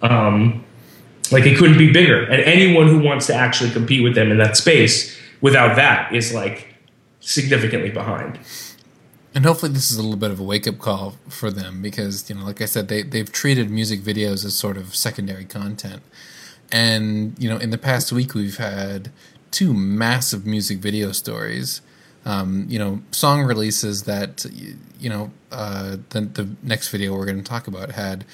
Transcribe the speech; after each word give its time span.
Um, 0.02 0.66
like 1.32 1.46
it 1.46 1.58
couldn't 1.58 1.78
be 1.78 1.92
bigger. 1.92 2.24
And 2.24 2.42
anyone 2.44 2.88
who 2.88 3.00
wants 3.00 3.28
to 3.28 3.34
actually 3.34 3.72
compete 3.72 4.04
with 4.04 4.16
them 4.16 4.32
in 4.32 4.38
that 4.38 4.58
space 4.58 5.18
without 5.42 5.76
that 5.76 6.14
is 6.14 6.34
like 6.34 6.76
significantly 7.20 7.90
behind. 7.90 8.40
And 9.36 9.46
hopefully 9.46 9.72
this 9.72 9.92
is 9.92 9.98
a 9.98 10.02
little 10.02 10.18
bit 10.18 10.32
of 10.32 10.40
a 10.40 10.44
wake 10.44 10.68
up 10.68 10.80
call 10.80 11.16
for 11.28 11.52
them 11.52 11.82
because, 11.82 12.30
you 12.30 12.36
know, 12.36 12.46
like 12.46 12.62
I 12.62 12.66
said, 12.66 12.88
they, 12.88 13.04
they've 13.04 13.32
treated 13.32 13.70
music 13.70 14.02
videos 14.02 14.44
as 14.44 14.56
sort 14.56 14.76
of 14.76 14.96
secondary 14.96 15.46
content. 15.46 16.02
And, 16.72 17.38
you 17.42 17.50
know, 17.50 17.58
in 17.58 17.70
the 17.70 17.78
past 17.78 18.12
week 18.12 18.34
we've 18.34 18.58
had 18.58 19.12
two 19.52 19.74
massive 19.74 20.46
music 20.46 20.80
video 20.80 21.12
stories. 21.12 21.82
Um, 22.26 22.66
you 22.68 22.78
know, 22.80 23.02
song 23.12 23.44
releases 23.44 24.04
that, 24.04 24.46
you 25.00 25.10
know, 25.10 25.32
uh, 25.52 25.98
the, 26.10 26.22
the 26.22 26.50
next 26.64 26.90
video 26.90 27.16
we're 27.16 27.26
going 27.26 27.42
to 27.42 27.50
talk 27.50 27.68
about 27.68 27.92
had 27.92 28.26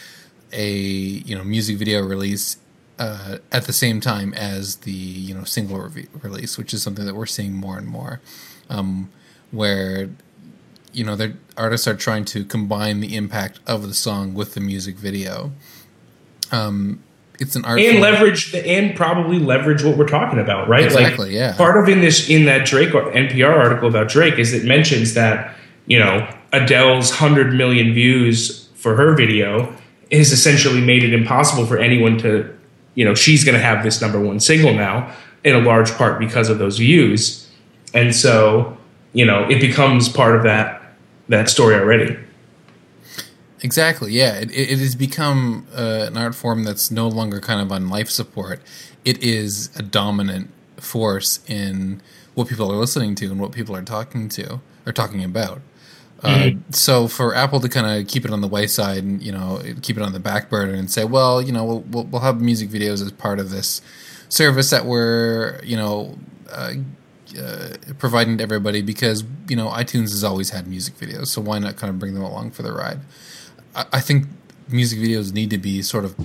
a, 0.52 0.72
you 0.72 1.36
know, 1.36 1.44
music 1.44 1.78
video 1.78 2.02
release 2.04 2.58
uh, 2.98 3.38
at 3.52 3.66
the 3.66 3.74
same 3.74 4.00
time 4.00 4.34
as 4.34 4.78
the 4.78 4.92
you 4.92 5.34
know 5.34 5.44
single 5.44 5.80
re- 5.80 6.08
release, 6.22 6.58
which 6.58 6.74
is 6.74 6.82
something 6.82 7.06
that 7.06 7.16
we're 7.16 7.25
seeing 7.25 7.54
more 7.54 7.78
and 7.78 7.88
more, 7.88 8.22
um, 8.70 9.10
where 9.52 10.10
you 10.94 11.04
know 11.04 11.16
the 11.16 11.36
artists 11.58 11.88
are 11.88 11.96
trying 11.96 12.25
to 12.25 12.46
combine 12.46 13.00
the 13.00 13.16
impact 13.16 13.60
of 13.68 13.88
the 13.88 13.94
song 13.94 14.34
with 14.34 14.54
the 14.54 14.62
music 14.62 14.96
video. 14.96 15.51
Um, 16.51 17.03
it's 17.40 17.55
an 17.55 17.66
art 17.66 17.79
and 17.79 18.00
form. 18.00 18.01
leverage 18.01 18.51
the, 18.53 18.66
and 18.66 18.96
probably 18.96 19.40
leverage 19.40 19.84
what 19.84 19.98
we're 19.98 20.08
talking 20.08 20.40
about, 20.40 20.70
right? 20.70 20.86
Exactly. 20.86 21.27
Like, 21.27 21.36
yeah. 21.36 21.58
Part 21.58 21.81
of 21.81 21.90
in 21.90 22.01
this 22.01 22.29
in 22.29 22.46
that 22.46 22.66
Drake 22.66 22.92
NPR 22.92 23.55
article 23.58 23.90
about 23.90 24.08
Drake 24.08 24.40
is 24.40 24.53
it 24.53 24.64
mentions 24.64 25.14
that 25.16 25.55
you 25.86 26.00
know 26.00 26.34
Adele's 26.53 27.12
hundred 27.12 27.53
million 27.53 27.94
views 27.94 28.70
for 28.75 28.96
her 28.96 29.16
video 29.16 29.75
has 30.12 30.31
essentially 30.31 30.79
made 30.79 31.03
it 31.03 31.14
impossible 31.14 31.66
for 31.66 31.77
anyone 31.77 32.18
to 32.20 32.55
you 32.96 33.05
know, 33.05 33.14
she's 33.14 33.44
going 33.44 33.55
to 33.55 33.62
have 33.62 33.84
this 33.84 34.01
number 34.01 34.20
one 34.20 34.40
single 34.40 34.74
now 34.74 35.14
in 35.44 35.55
a 35.55 35.60
large 35.60 35.92
part 35.92 36.20
because 36.20 36.50
of 36.50 36.58
those 36.58 36.79
views. 36.79 37.50
And 37.94 38.16
so, 38.16 38.77
you 39.14 39.25
know, 39.25 39.48
it 39.50 39.62
becomes 39.62 40.10
part 40.10 40.36
of 40.36 40.44
that 40.44 40.81
that 41.27 41.50
story 41.50 41.75
already. 41.75 42.18
Exactly. 43.62 44.12
Yeah, 44.12 44.36
it, 44.36 44.51
it 44.51 44.77
has 44.77 44.96
become 44.96 45.66
uh, 45.75 46.05
an 46.08 46.18
art 46.18 46.36
form 46.36 46.64
that's 46.64 46.92
no 46.92 47.08
longer 47.08 47.40
kind 47.40 47.62
of 47.62 47.72
on 47.72 47.90
life 47.90 48.10
support. 48.10 48.62
It 49.03 49.24
is 49.24 49.75
a 49.75 49.81
dominant 49.81 50.51
force 50.77 51.40
in 51.48 52.01
what 52.36 52.48
people 52.48 52.72
are 52.72 52.75
listening 52.75 53.16
to 53.16 53.25
and 53.31 53.40
what 53.40 53.53
people 53.53 53.75
are 53.75 53.81
talking 53.81 54.29
to 54.29 54.60
or 54.86 54.92
talking 54.92 55.24
about. 55.24 55.62
Mm-hmm. 56.22 56.58
Uh, 56.58 56.62
so 56.72 57.08
for 57.08 57.36
Apple 57.36 57.60
to 57.60 57.70
kind 57.70 58.00
of 58.00 58.08
keep 58.08 58.25
it 58.25 58.32
on 58.32 58.42
the 58.42 58.48
wayside 58.48 59.04
and 59.04 59.22
you 59.22 59.32
know 59.32 59.62
keep 59.82 59.98
it 59.98 60.04
on 60.04 60.14
the 60.14 60.20
back 60.20 60.50
burner 60.50 60.74
and 60.74 60.90
say, 60.90 61.04
well, 61.04 61.42
you 61.42 61.51
know, 61.51 61.66
we'll 61.66 62.06
we'll, 62.06 62.22
have 62.22 62.42
music 62.42 62.70
videos 62.70 63.04
as 63.04 63.12
part 63.12 63.40
of 63.40 63.50
this 63.50 63.82
service 64.30 64.70
that 64.70 64.86
we're 64.86 65.60
you 65.64 65.75
know 65.75 66.18
uh, 66.51 66.74
uh, 67.40 67.70
providing 67.98 68.38
to 68.38 68.44
everybody 68.44 68.82
because 68.82 69.24
you 69.50 69.56
know 69.56 69.68
iTunes 69.68 70.12
has 70.12 70.24
always 70.24 70.51
had 70.51 70.68
music 70.68 70.96
videos, 70.96 71.28
so 71.28 71.42
why 71.42 71.60
not 71.60 71.75
kind 71.75 71.90
of 71.90 72.00
bring 72.00 72.14
them 72.14 72.24
along 72.24 72.51
for 72.51 72.64
the 72.64 72.72
ride? 72.72 73.00
I, 73.75 73.86
I 73.94 74.00
think 74.00 74.28
music 74.70 75.00
videos 75.00 75.34
need 75.34 75.50
to 75.50 75.58
be 75.58 75.82
sort 75.82 76.06
of 76.06 76.16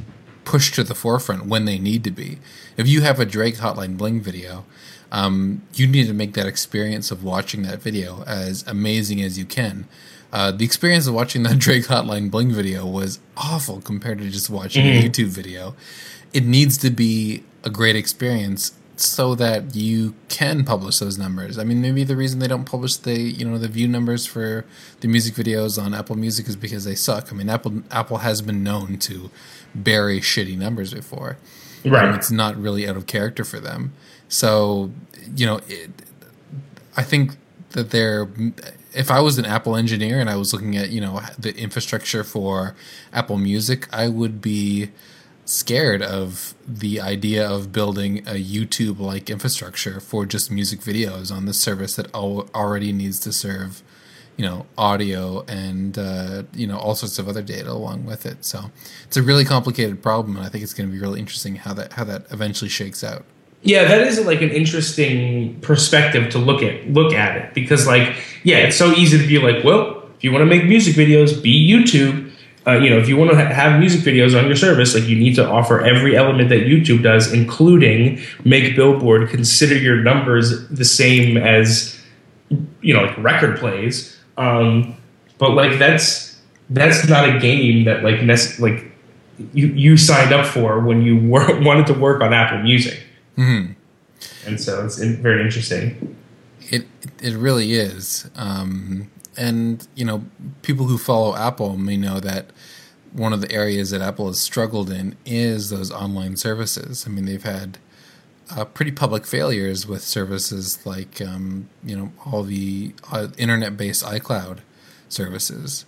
pushed 0.44 0.74
to 0.74 0.84
the 0.84 0.94
forefront 0.94 1.46
when 1.46 1.64
they 1.64 1.78
need 1.78 2.04
to 2.04 2.10
be. 2.10 2.38
If 2.76 2.88
you 2.88 3.02
have 3.02 3.20
a 3.20 3.26
Drake 3.26 3.56
Hotline 3.56 3.96
Bling 3.96 4.20
video 4.20 4.64
um, 5.12 5.62
you 5.74 5.86
need 5.86 6.06
to 6.06 6.12
make 6.12 6.34
that 6.34 6.46
experience 6.46 7.10
of 7.10 7.24
watching 7.24 7.62
that 7.62 7.80
video 7.80 8.22
as 8.26 8.66
amazing 8.66 9.20
as 9.20 9.38
you 9.38 9.44
can. 9.44 9.88
Uh, 10.32 10.52
the 10.52 10.64
experience 10.64 11.06
of 11.06 11.14
watching 11.14 11.42
that 11.42 11.58
Drake 11.58 11.84
Hotline 11.84 12.30
Bling 12.30 12.52
video 12.52 12.86
was 12.86 13.18
awful 13.36 13.80
compared 13.80 14.18
to 14.18 14.30
just 14.30 14.48
watching 14.48 14.84
mm-hmm. 14.84 15.06
a 15.06 15.08
YouTube 15.08 15.28
video. 15.28 15.74
It 16.32 16.44
needs 16.44 16.78
to 16.78 16.90
be 16.90 17.42
a 17.64 17.70
great 17.70 17.96
experience 17.96 18.72
so 18.96 19.34
that 19.34 19.74
you 19.74 20.14
can 20.28 20.64
publish 20.64 20.98
those 20.98 21.18
numbers. 21.18 21.58
I 21.58 21.64
mean, 21.64 21.80
maybe 21.80 22.04
the 22.04 22.16
reason 22.16 22.38
they 22.38 22.46
don't 22.46 22.64
publish 22.64 22.96
the 22.96 23.18
you 23.18 23.48
know 23.48 23.58
the 23.58 23.68
view 23.68 23.88
numbers 23.88 24.26
for 24.26 24.64
the 25.00 25.08
music 25.08 25.34
videos 25.34 25.82
on 25.82 25.94
Apple 25.94 26.16
Music 26.16 26.46
is 26.48 26.56
because 26.56 26.84
they 26.84 26.94
suck. 26.94 27.32
I 27.32 27.34
mean, 27.34 27.48
Apple 27.48 27.82
Apple 27.90 28.18
has 28.18 28.42
been 28.42 28.62
known 28.62 28.98
to 28.98 29.30
bury 29.74 30.20
shitty 30.20 30.56
numbers 30.56 30.92
before. 30.94 31.38
Right. 31.84 32.08
Um, 32.08 32.14
it's 32.14 32.30
not 32.30 32.56
really 32.56 32.86
out 32.86 32.96
of 32.96 33.06
character 33.06 33.42
for 33.42 33.58
them. 33.58 33.94
So, 34.30 34.90
you 35.36 35.44
know, 35.44 35.60
it, 35.68 35.90
I 36.96 37.02
think 37.02 37.36
that 37.70 37.90
they're. 37.90 38.28
If 38.92 39.10
I 39.10 39.20
was 39.20 39.38
an 39.38 39.44
Apple 39.44 39.76
engineer 39.76 40.18
and 40.18 40.28
I 40.28 40.36
was 40.36 40.52
looking 40.52 40.76
at 40.76 40.90
you 40.90 41.00
know 41.00 41.20
the 41.38 41.54
infrastructure 41.56 42.24
for 42.24 42.74
Apple 43.12 43.36
Music, 43.36 43.86
I 43.92 44.08
would 44.08 44.40
be 44.40 44.90
scared 45.44 46.00
of 46.00 46.54
the 46.66 47.00
idea 47.00 47.48
of 47.48 47.72
building 47.72 48.18
a 48.20 48.42
YouTube 48.42 49.00
like 49.00 49.28
infrastructure 49.28 49.98
for 49.98 50.24
just 50.24 50.50
music 50.50 50.80
videos 50.80 51.32
on 51.32 51.46
the 51.46 51.52
service 51.52 51.96
that 51.96 52.12
al- 52.14 52.48
already 52.54 52.92
needs 52.92 53.18
to 53.18 53.32
serve 53.32 53.82
you 54.36 54.46
know 54.46 54.64
audio 54.78 55.44
and 55.48 55.98
uh, 55.98 56.44
you 56.54 56.66
know 56.66 56.78
all 56.78 56.94
sorts 56.94 57.18
of 57.18 57.28
other 57.28 57.42
data 57.42 57.70
along 57.70 58.06
with 58.06 58.24
it 58.24 58.44
so 58.44 58.70
it's 59.04 59.16
a 59.16 59.22
really 59.22 59.44
complicated 59.44 60.02
problem 60.02 60.36
and 60.36 60.46
i 60.46 60.48
think 60.48 60.64
it's 60.64 60.72
going 60.72 60.88
to 60.88 60.92
be 60.94 60.98
really 60.98 61.20
interesting 61.20 61.56
how 61.56 61.74
that 61.74 61.92
how 61.94 62.04
that 62.04 62.24
eventually 62.30 62.70
shakes 62.70 63.04
out 63.04 63.24
yeah, 63.62 63.84
that 63.84 64.00
is 64.02 64.24
like 64.24 64.40
an 64.40 64.50
interesting 64.50 65.60
perspective 65.60 66.30
to 66.30 66.38
look 66.38 66.62
at 66.62 66.88
look 66.90 67.12
at 67.12 67.36
it 67.36 67.54
because 67.54 67.86
like 67.86 68.16
yeah, 68.42 68.58
it's 68.58 68.76
so 68.76 68.92
easy 68.92 69.18
to 69.18 69.26
be 69.26 69.38
like, 69.38 69.64
well, 69.64 70.08
if 70.16 70.24
you 70.24 70.32
want 70.32 70.42
to 70.42 70.46
make 70.46 70.64
music 70.64 70.94
videos, 70.94 71.42
be 71.42 71.68
YouTube. 71.68 72.28
Uh, 72.66 72.72
you 72.72 72.90
know, 72.90 72.98
if 72.98 73.08
you 73.08 73.16
want 73.16 73.30
to 73.30 73.36
ha- 73.36 73.52
have 73.52 73.80
music 73.80 74.02
videos 74.02 74.38
on 74.38 74.46
your 74.46 74.56
service, 74.56 74.94
like 74.94 75.04
you 75.04 75.18
need 75.18 75.34
to 75.34 75.46
offer 75.46 75.80
every 75.80 76.14
element 76.14 76.50
that 76.50 76.60
YouTube 76.60 77.02
does, 77.02 77.32
including 77.32 78.20
make 78.44 78.76
Billboard 78.76 79.30
consider 79.30 79.76
your 79.76 79.96
numbers 79.96 80.68
the 80.68 80.84
same 80.84 81.38
as 81.38 81.98
you 82.82 82.94
know, 82.94 83.02
like 83.02 83.16
record 83.18 83.58
plays. 83.58 84.18
Um, 84.36 84.96
but 85.38 85.52
like 85.52 85.78
that's 85.78 86.38
that's 86.70 87.08
not 87.08 87.28
a 87.28 87.38
game 87.38 87.84
that 87.84 88.02
like 88.04 88.22
nec- 88.22 88.58
like 88.58 88.92
you 89.52 89.68
you 89.68 89.96
signed 89.96 90.32
up 90.32 90.46
for 90.46 90.80
when 90.80 91.02
you 91.02 91.16
wor- 91.18 91.60
wanted 91.62 91.86
to 91.88 91.94
work 91.94 92.22
on 92.22 92.32
Apple 92.32 92.58
Music. 92.62 93.02
Mm-hmm. 93.36 93.72
And 94.46 94.60
so 94.60 94.84
it's 94.84 94.98
very 94.98 95.42
interesting. 95.42 96.16
It 96.60 96.86
it 97.22 97.34
really 97.34 97.72
is. 97.72 98.28
Um, 98.36 99.10
and 99.36 99.86
you 99.94 100.04
know, 100.04 100.24
people 100.62 100.86
who 100.86 100.98
follow 100.98 101.36
Apple 101.36 101.76
may 101.76 101.96
know 101.96 102.20
that 102.20 102.50
one 103.12 103.32
of 103.32 103.40
the 103.40 103.50
areas 103.50 103.90
that 103.90 104.00
Apple 104.00 104.28
has 104.28 104.40
struggled 104.40 104.90
in 104.90 105.16
is 105.24 105.70
those 105.70 105.90
online 105.90 106.36
services. 106.36 107.04
I 107.06 107.10
mean, 107.10 107.24
they've 107.24 107.42
had 107.42 107.78
uh, 108.56 108.64
pretty 108.64 108.92
public 108.92 109.26
failures 109.26 109.86
with 109.86 110.02
services 110.02 110.84
like 110.84 111.20
um, 111.20 111.68
you 111.84 111.96
know 111.96 112.12
all 112.26 112.42
the 112.42 112.92
uh, 113.10 113.28
internet-based 113.38 114.04
iCloud 114.04 114.58
services. 115.08 115.86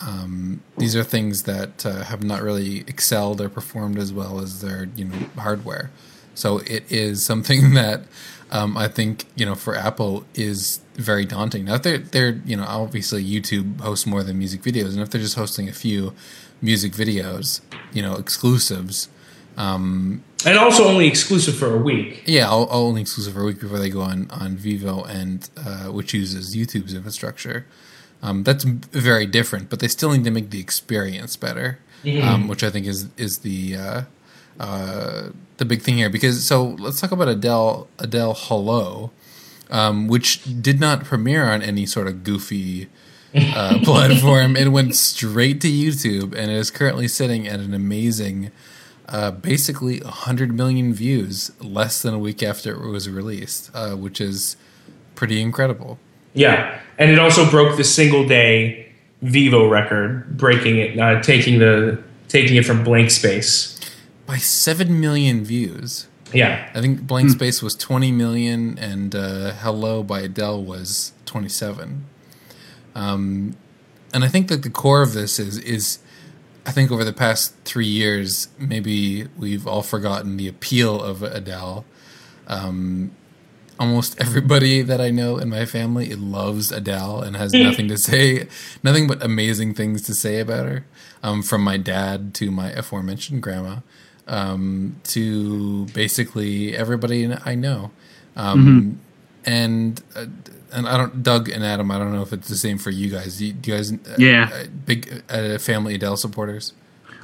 Um, 0.00 0.62
these 0.76 0.94
are 0.94 1.02
things 1.02 1.44
that 1.44 1.86
uh, 1.86 2.04
have 2.04 2.22
not 2.22 2.42
really 2.42 2.80
excelled 2.80 3.40
or 3.40 3.48
performed 3.48 3.98
as 3.98 4.12
well 4.12 4.40
as 4.40 4.60
their 4.60 4.88
you 4.94 5.06
know 5.06 5.16
hardware. 5.38 5.90
So 6.36 6.58
it 6.58 6.90
is 6.90 7.24
something 7.24 7.74
that 7.74 8.02
um, 8.50 8.76
I 8.76 8.88
think 8.88 9.24
you 9.34 9.44
know 9.44 9.54
for 9.54 9.74
Apple 9.74 10.24
is 10.34 10.80
very 10.94 11.24
daunting. 11.24 11.64
Now 11.64 11.78
they're 11.78 11.98
they're 11.98 12.40
you 12.44 12.56
know 12.56 12.64
obviously 12.64 13.24
YouTube 13.24 13.80
hosts 13.80 14.06
more 14.06 14.22
than 14.22 14.38
music 14.38 14.62
videos, 14.62 14.92
and 14.92 15.00
if 15.00 15.10
they're 15.10 15.20
just 15.20 15.36
hosting 15.36 15.68
a 15.68 15.72
few 15.72 16.14
music 16.62 16.92
videos, 16.92 17.60
you 17.92 18.02
know 18.02 18.14
exclusives. 18.14 19.08
Um, 19.56 20.22
and 20.44 20.58
also 20.58 20.84
only 20.84 21.06
exclusive 21.06 21.56
for 21.56 21.74
a 21.74 21.78
week. 21.78 22.22
Yeah, 22.26 22.48
all 22.48 22.68
only 22.70 23.00
exclusive 23.00 23.32
for 23.32 23.40
a 23.40 23.46
week 23.46 23.60
before 23.60 23.78
they 23.78 23.90
go 23.90 24.02
on 24.02 24.30
on 24.30 24.56
Vevo 24.56 25.08
and 25.08 25.48
uh, 25.56 25.90
which 25.90 26.14
uses 26.14 26.54
YouTube's 26.54 26.94
infrastructure. 26.94 27.66
Um, 28.22 28.44
that's 28.44 28.64
very 28.64 29.26
different, 29.26 29.70
but 29.70 29.80
they 29.80 29.88
still 29.88 30.10
need 30.12 30.24
to 30.24 30.30
make 30.30 30.50
the 30.50 30.60
experience 30.60 31.36
better, 31.36 31.78
mm-hmm. 32.02 32.26
um, 32.26 32.48
which 32.48 32.62
I 32.62 32.70
think 32.70 32.86
is 32.86 33.08
is 33.16 33.38
the 33.38 33.76
uh, 33.76 34.02
uh, 34.58 35.28
the 35.56 35.64
big 35.64 35.82
thing 35.82 35.96
here. 35.96 36.10
Because 36.10 36.44
so 36.44 36.64
let's 36.64 37.00
talk 37.00 37.12
about 37.12 37.28
Adele 37.28 37.88
Adele 37.98 38.34
Hello, 38.34 39.10
um, 39.70 40.08
which 40.08 40.62
did 40.62 40.80
not 40.80 41.04
premiere 41.04 41.44
on 41.44 41.62
any 41.62 41.86
sort 41.86 42.06
of 42.06 42.24
goofy 42.24 42.88
uh, 43.34 43.78
platform. 43.84 44.56
It 44.56 44.68
went 44.68 44.94
straight 44.94 45.60
to 45.62 45.68
YouTube, 45.68 46.34
and 46.34 46.50
it 46.50 46.56
is 46.56 46.70
currently 46.70 47.08
sitting 47.08 47.46
at 47.46 47.60
an 47.60 47.74
amazing. 47.74 48.50
Uh, 49.08 49.30
basically 49.30 50.00
100 50.00 50.52
million 50.52 50.92
views 50.92 51.52
less 51.62 52.02
than 52.02 52.12
a 52.12 52.18
week 52.18 52.42
after 52.42 52.72
it 52.72 52.90
was 52.90 53.08
released, 53.08 53.70
uh, 53.72 53.94
which 53.94 54.20
is 54.20 54.56
pretty 55.14 55.40
incredible. 55.40 56.00
Yeah, 56.34 56.80
and 56.98 57.12
it 57.12 57.20
also 57.20 57.48
broke 57.48 57.76
the 57.76 57.84
single 57.84 58.26
day 58.26 58.92
Vevo 59.22 59.70
record, 59.70 60.36
breaking 60.36 60.78
it, 60.78 60.98
uh, 60.98 61.22
taking 61.22 61.60
the 61.60 62.02
taking 62.26 62.56
it 62.56 62.66
from 62.66 62.82
Blank 62.82 63.12
Space 63.12 63.75
by 64.26 64.36
seven 64.36 65.00
million 65.00 65.44
views. 65.44 66.08
Yeah, 66.32 66.68
I 66.74 66.80
think 66.80 67.06
Blank 67.06 67.28
hmm. 67.28 67.32
Space 67.32 67.62
was 67.62 67.74
twenty 67.74 68.12
million, 68.12 68.78
and 68.78 69.14
uh, 69.14 69.52
Hello 69.52 70.02
by 70.02 70.20
Adele 70.20 70.62
was 70.62 71.12
twenty 71.24 71.48
seven. 71.48 72.06
Um, 72.94 73.56
and 74.12 74.24
I 74.24 74.28
think 74.28 74.48
that 74.48 74.62
the 74.62 74.70
core 74.70 75.02
of 75.02 75.12
this 75.12 75.38
is 75.38 75.58
is 75.58 76.00
I 76.66 76.72
think 76.72 76.90
over 76.90 77.04
the 77.04 77.12
past 77.12 77.54
three 77.64 77.86
years, 77.86 78.48
maybe 78.58 79.28
we've 79.38 79.66
all 79.66 79.82
forgotten 79.82 80.36
the 80.36 80.48
appeal 80.48 81.00
of 81.00 81.22
Adele. 81.22 81.84
Um, 82.48 83.12
almost 83.78 84.20
everybody 84.20 84.82
that 84.82 85.00
I 85.00 85.10
know 85.10 85.38
in 85.38 85.48
my 85.48 85.64
family 85.64 86.14
loves 86.14 86.72
Adele 86.72 87.22
and 87.22 87.36
has 87.36 87.52
nothing 87.52 87.86
to 87.88 87.96
say, 87.96 88.48
nothing 88.82 89.06
but 89.06 89.22
amazing 89.22 89.74
things 89.74 90.02
to 90.02 90.14
say 90.14 90.40
about 90.40 90.66
her. 90.66 90.86
Um, 91.22 91.42
from 91.42 91.62
my 91.62 91.76
dad 91.76 92.34
to 92.34 92.50
my 92.50 92.70
aforementioned 92.70 93.42
grandma, 93.42 93.78
um, 94.26 94.96
to 95.04 95.86
basically 95.86 96.76
everybody 96.76 97.32
I 97.44 97.54
know. 97.54 97.90
Um, 98.36 98.66
mm-hmm. 98.66 98.98
And 99.48 100.02
uh, 100.14 100.26
and 100.72 100.88
I 100.88 100.96
don't, 100.96 101.22
Doug 101.22 101.48
and 101.48 101.64
Adam. 101.64 101.90
I 101.90 101.98
don't 101.98 102.12
know 102.12 102.22
if 102.22 102.32
it's 102.32 102.48
the 102.48 102.56
same 102.56 102.78
for 102.78 102.90
you 102.90 103.10
guys. 103.10 103.38
Do 103.38 103.46
you, 103.46 103.52
do 103.52 103.70
you 103.70 103.76
guys, 103.76 103.92
uh, 103.92 104.16
yeah, 104.18 104.50
uh, 104.52 104.64
big 104.84 105.22
uh, 105.28 105.58
family 105.58 105.94
Adele 105.94 106.16
supporters? 106.16 106.72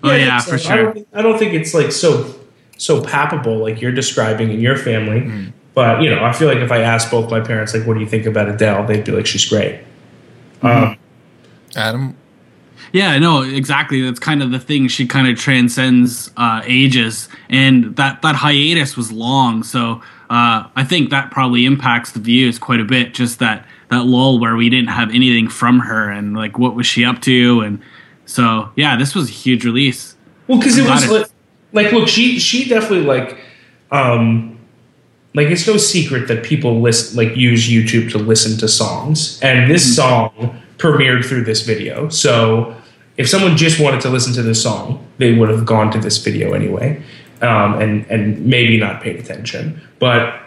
Oh 0.02 0.10
yeah, 0.10 0.16
yeah 0.16 0.40
for 0.40 0.58
sure. 0.58 0.72
I 0.72 0.76
don't, 0.76 1.08
I 1.14 1.22
don't, 1.22 1.38
think 1.38 1.52
it's 1.52 1.74
like 1.74 1.92
so 1.92 2.34
so 2.78 3.02
palpable 3.02 3.58
like 3.58 3.80
you're 3.80 3.92
describing 3.92 4.50
in 4.50 4.60
your 4.60 4.76
family. 4.76 5.20
Mm. 5.22 5.52
But 5.74 6.02
you 6.02 6.10
know, 6.10 6.24
I 6.24 6.32
feel 6.32 6.48
like 6.48 6.58
if 6.58 6.70
I 6.70 6.78
asked 6.78 7.10
both 7.10 7.30
my 7.30 7.40
parents, 7.40 7.74
like, 7.74 7.86
"What 7.86 7.94
do 7.94 8.00
you 8.00 8.08
think 8.08 8.26
about 8.26 8.48
Adele?" 8.48 8.86
They'd 8.86 9.04
be 9.04 9.12
like, 9.12 9.26
"She's 9.26 9.44
great." 9.44 9.80
Mm-hmm. 10.60 10.66
Um, 10.66 10.98
Adam. 11.74 12.16
Yeah, 12.92 13.18
no, 13.18 13.42
exactly. 13.42 14.02
That's 14.02 14.18
kind 14.18 14.42
of 14.42 14.50
the 14.50 14.58
thing. 14.58 14.88
She 14.88 15.06
kind 15.06 15.26
of 15.26 15.38
transcends 15.38 16.30
uh, 16.36 16.62
ages, 16.64 17.28
and 17.48 17.96
that 17.96 18.22
that 18.22 18.34
hiatus 18.34 18.96
was 18.96 19.10
long. 19.10 19.62
So 19.62 20.02
uh, 20.28 20.68
I 20.76 20.84
think 20.84 21.10
that 21.10 21.30
probably 21.30 21.64
impacts 21.64 22.12
the 22.12 22.20
views 22.20 22.58
quite 22.58 22.80
a 22.80 22.84
bit. 22.84 23.14
Just 23.14 23.38
that 23.38 23.66
that 23.88 24.04
lull 24.04 24.38
where 24.38 24.56
we 24.56 24.68
didn't 24.68 24.90
have 24.90 25.08
anything 25.10 25.48
from 25.48 25.80
her, 25.80 26.10
and 26.10 26.36
like 26.36 26.58
what 26.58 26.74
was 26.74 26.86
she 26.86 27.04
up 27.04 27.22
to, 27.22 27.60
and 27.60 27.82
so 28.26 28.70
yeah, 28.76 28.96
this 28.96 29.14
was 29.14 29.28
a 29.28 29.32
huge 29.32 29.64
release. 29.64 30.14
Well, 30.46 30.58
because 30.58 30.76
it 30.76 30.88
was 30.88 31.10
like, 31.10 31.30
like, 31.72 31.92
look, 31.92 32.08
she 32.08 32.38
she 32.38 32.68
definitely 32.68 33.06
like. 33.06 33.38
um 33.90 34.58
like 35.34 35.48
it's 35.48 35.66
no 35.66 35.78
secret 35.78 36.28
that 36.28 36.44
people 36.44 36.82
list 36.82 37.16
like 37.16 37.34
use 37.36 37.66
YouTube 37.66 38.10
to 38.10 38.18
listen 38.18 38.58
to 38.58 38.68
songs, 38.68 39.40
and 39.42 39.70
this 39.70 39.82
mm-hmm. 39.84 39.94
song 39.94 40.62
premiered 40.76 41.24
through 41.24 41.44
this 41.44 41.62
video. 41.62 42.08
So 42.10 42.76
if 43.16 43.28
someone 43.28 43.56
just 43.56 43.80
wanted 43.80 44.00
to 44.02 44.08
listen 44.08 44.32
to 44.34 44.42
this 44.42 44.62
song, 44.62 45.06
they 45.18 45.34
would 45.34 45.48
have 45.48 45.66
gone 45.66 45.90
to 45.92 45.98
this 45.98 46.18
video 46.18 46.52
anyway, 46.52 47.02
um, 47.40 47.80
and 47.80 48.06
and 48.06 48.44
maybe 48.46 48.78
not 48.78 49.02
paid 49.02 49.16
attention. 49.16 49.80
But 49.98 50.40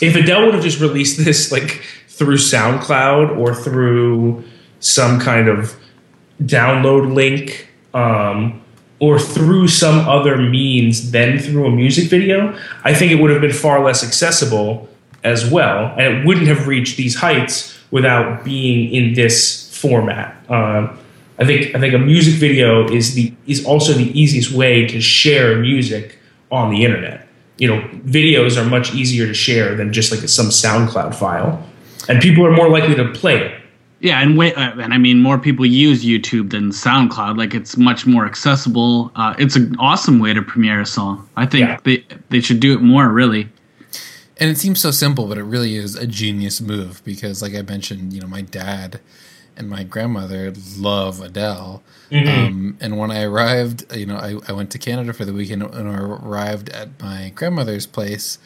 if 0.00 0.14
Adele 0.16 0.46
would 0.46 0.54
have 0.54 0.62
just 0.62 0.80
released 0.80 1.24
this 1.24 1.52
like 1.52 1.82
through 2.08 2.36
SoundCloud 2.36 3.36
or 3.36 3.54
through 3.54 4.44
some 4.80 5.18
kind 5.20 5.48
of 5.48 5.76
download 6.42 7.14
link, 7.14 7.68
um, 7.94 8.62
or 9.02 9.18
through 9.18 9.66
some 9.66 10.08
other 10.08 10.36
means 10.36 11.10
than 11.10 11.38
through 11.38 11.66
a 11.66 11.70
music 11.70 12.08
video, 12.08 12.56
I 12.84 12.94
think 12.94 13.10
it 13.10 13.16
would 13.16 13.30
have 13.30 13.40
been 13.40 13.52
far 13.52 13.84
less 13.84 14.04
accessible 14.04 14.88
as 15.24 15.50
well, 15.50 15.92
and 15.98 16.18
it 16.18 16.26
wouldn't 16.26 16.46
have 16.46 16.68
reached 16.68 16.96
these 16.96 17.16
heights 17.16 17.76
without 17.90 18.44
being 18.44 18.92
in 18.92 19.14
this 19.14 19.76
format. 19.76 20.36
Um, 20.48 20.98
I 21.38 21.44
think 21.44 21.74
I 21.74 21.80
think 21.80 21.94
a 21.94 21.98
music 21.98 22.34
video 22.34 22.88
is 22.88 23.14
the 23.14 23.32
is 23.46 23.64
also 23.64 23.92
the 23.92 24.18
easiest 24.18 24.52
way 24.52 24.86
to 24.86 25.00
share 25.00 25.58
music 25.58 26.18
on 26.50 26.70
the 26.70 26.84
internet. 26.84 27.26
You 27.58 27.68
know, 27.68 27.80
videos 28.04 28.60
are 28.60 28.68
much 28.68 28.94
easier 28.94 29.26
to 29.26 29.34
share 29.34 29.74
than 29.74 29.92
just 29.92 30.10
like 30.10 30.20
some 30.28 30.46
SoundCloud 30.46 31.14
file, 31.14 31.64
and 32.08 32.20
people 32.20 32.46
are 32.46 32.52
more 32.52 32.68
likely 32.68 32.94
to 32.94 33.10
play 33.12 33.38
it. 33.38 33.62
Yeah, 34.00 34.20
and 34.20 34.36
wait, 34.36 34.56
uh, 34.58 34.74
and 34.80 34.92
I 34.92 34.98
mean, 34.98 35.22
more 35.22 35.38
people 35.38 35.64
use 35.64 36.04
YouTube 36.04 36.50
than 36.50 36.70
SoundCloud. 36.70 37.38
Like, 37.38 37.54
it's 37.54 37.76
much 37.76 38.04
more 38.04 38.26
accessible. 38.26 39.12
Uh, 39.14 39.34
it's 39.38 39.54
an 39.54 39.76
awesome 39.78 40.18
way 40.18 40.34
to 40.34 40.42
premiere 40.42 40.80
a 40.80 40.86
song. 40.86 41.28
I 41.36 41.46
think 41.46 41.68
yeah. 41.68 41.78
they 41.84 42.04
they 42.28 42.40
should 42.40 42.58
do 42.58 42.72
it 42.74 42.82
more, 42.82 43.08
really. 43.08 43.48
And 44.38 44.50
it 44.50 44.58
seems 44.58 44.80
so 44.80 44.90
simple, 44.90 45.28
but 45.28 45.38
it 45.38 45.44
really 45.44 45.76
is 45.76 45.94
a 45.94 46.06
genius 46.06 46.60
move 46.60 47.00
because, 47.04 47.42
like 47.42 47.54
I 47.54 47.62
mentioned, 47.62 48.12
you 48.12 48.20
know, 48.20 48.26
my 48.26 48.40
dad 48.40 48.98
and 49.56 49.68
my 49.68 49.82
grandmother 49.84 50.52
love 50.76 51.20
Adele. 51.20 51.82
Mm-hmm. 52.10 52.28
Um, 52.28 52.76
and 52.80 52.98
when 52.98 53.10
I 53.10 53.22
arrived, 53.22 53.94
you 53.96 54.06
know, 54.06 54.16
I, 54.16 54.36
I 54.48 54.52
went 54.52 54.70
to 54.72 54.78
Canada 54.78 55.12
for 55.12 55.24
the 55.24 55.32
weekend 55.32 55.62
and 55.62 55.88
I 55.88 55.96
arrived 55.96 56.68
at 56.70 57.00
my 57.00 57.32
grandmother's 57.34 57.86
place 57.86 58.38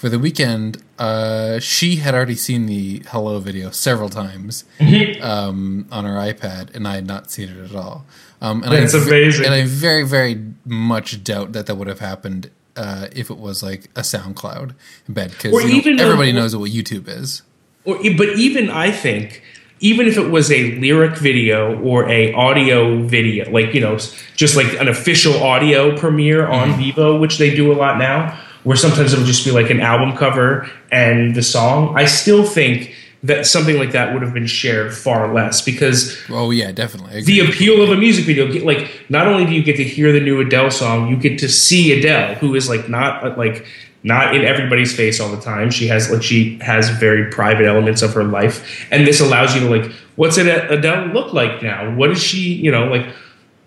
for 0.00 0.08
the 0.08 0.18
weekend, 0.18 0.82
uh, 0.98 1.58
she 1.58 1.96
had 1.96 2.14
already 2.14 2.34
seen 2.34 2.64
the 2.64 3.02
Hello 3.08 3.38
video 3.38 3.68
several 3.70 4.08
times 4.08 4.64
mm-hmm. 4.78 5.22
um, 5.22 5.86
on 5.92 6.06
her 6.06 6.14
iPad, 6.14 6.74
and 6.74 6.88
I 6.88 6.94
had 6.94 7.06
not 7.06 7.30
seen 7.30 7.50
it 7.50 7.70
at 7.70 7.76
all. 7.76 8.06
Um, 8.40 8.62
and 8.62 8.72
That's 8.72 8.94
I, 8.94 8.98
amazing. 8.98 9.44
And 9.44 9.52
I 9.52 9.66
very, 9.66 10.06
very 10.06 10.42
much 10.64 11.22
doubt 11.22 11.52
that 11.52 11.66
that 11.66 11.74
would 11.74 11.86
have 11.86 11.98
happened 11.98 12.50
uh, 12.76 13.08
if 13.14 13.28
it 13.28 13.36
was 13.36 13.62
like 13.62 13.90
a 13.94 14.00
SoundCloud 14.00 14.74
embed, 15.06 15.32
because 15.32 15.52
you 15.70 15.94
know, 15.94 16.02
everybody 16.02 16.32
knows 16.32 16.56
what 16.56 16.70
YouTube 16.70 17.06
is. 17.06 17.42
Or, 17.84 17.96
but 18.16 18.38
even 18.38 18.70
I 18.70 18.90
think 18.90 19.42
even 19.80 20.06
if 20.06 20.16
it 20.16 20.30
was 20.30 20.52
a 20.52 20.78
lyric 20.78 21.16
video 21.16 21.80
or 21.80 22.08
a 22.08 22.32
audio 22.34 23.02
video 23.02 23.50
like 23.50 23.74
you 23.74 23.80
know 23.80 23.98
just 24.36 24.56
like 24.56 24.72
an 24.80 24.88
official 24.88 25.42
audio 25.42 25.96
premiere 25.96 26.46
on 26.46 26.70
mm-hmm. 26.70 27.00
Vevo 27.00 27.20
which 27.20 27.38
they 27.38 27.54
do 27.54 27.72
a 27.72 27.74
lot 27.74 27.98
now 27.98 28.38
where 28.64 28.76
sometimes 28.76 29.12
it'll 29.12 29.24
just 29.24 29.44
be 29.44 29.50
like 29.50 29.70
an 29.70 29.80
album 29.80 30.16
cover 30.16 30.70
and 30.92 31.34
the 31.34 31.42
song. 31.42 31.96
I 31.96 32.04
still 32.04 32.44
think 32.44 32.94
that 33.22 33.46
something 33.46 33.76
like 33.76 33.92
that 33.92 34.12
would 34.12 34.22
have 34.22 34.32
been 34.32 34.46
shared 34.46 34.94
far 34.94 35.32
less 35.34 35.60
because 35.60 36.18
oh 36.30 36.50
yeah 36.50 36.72
definitely 36.72 37.22
the 37.22 37.40
appeal 37.40 37.82
of 37.82 37.90
a 37.90 37.96
music 37.96 38.24
video 38.24 38.46
like 38.64 38.90
not 39.10 39.26
only 39.26 39.44
do 39.44 39.52
you 39.52 39.62
get 39.62 39.76
to 39.76 39.84
hear 39.84 40.10
the 40.10 40.20
new 40.20 40.40
adele 40.40 40.70
song 40.70 41.06
you 41.06 41.16
get 41.16 41.38
to 41.38 41.46
see 41.46 41.92
adele 41.92 42.34
who 42.36 42.54
is 42.54 42.66
like 42.66 42.88
not 42.88 43.36
like 43.36 43.66
not 44.02 44.34
in 44.34 44.44
everybody's 44.44 44.94
face 44.94 45.20
all 45.20 45.30
the 45.30 45.40
time. 45.40 45.70
She 45.70 45.86
has 45.88 46.10
like 46.10 46.22
she 46.22 46.58
has 46.60 46.88
very 46.88 47.30
private 47.30 47.66
elements 47.66 48.02
of 48.02 48.14
her 48.14 48.24
life. 48.24 48.86
And 48.90 49.06
this 49.06 49.20
allows 49.20 49.54
you 49.54 49.60
to 49.60 49.68
like 49.68 49.92
what's 50.16 50.38
it 50.38 50.46
adele 50.46 51.06
look 51.08 51.32
like 51.32 51.62
now? 51.62 51.94
What 51.94 52.10
is 52.10 52.22
she 52.22 52.54
you 52.54 52.70
know 52.70 52.86
like 52.86 53.06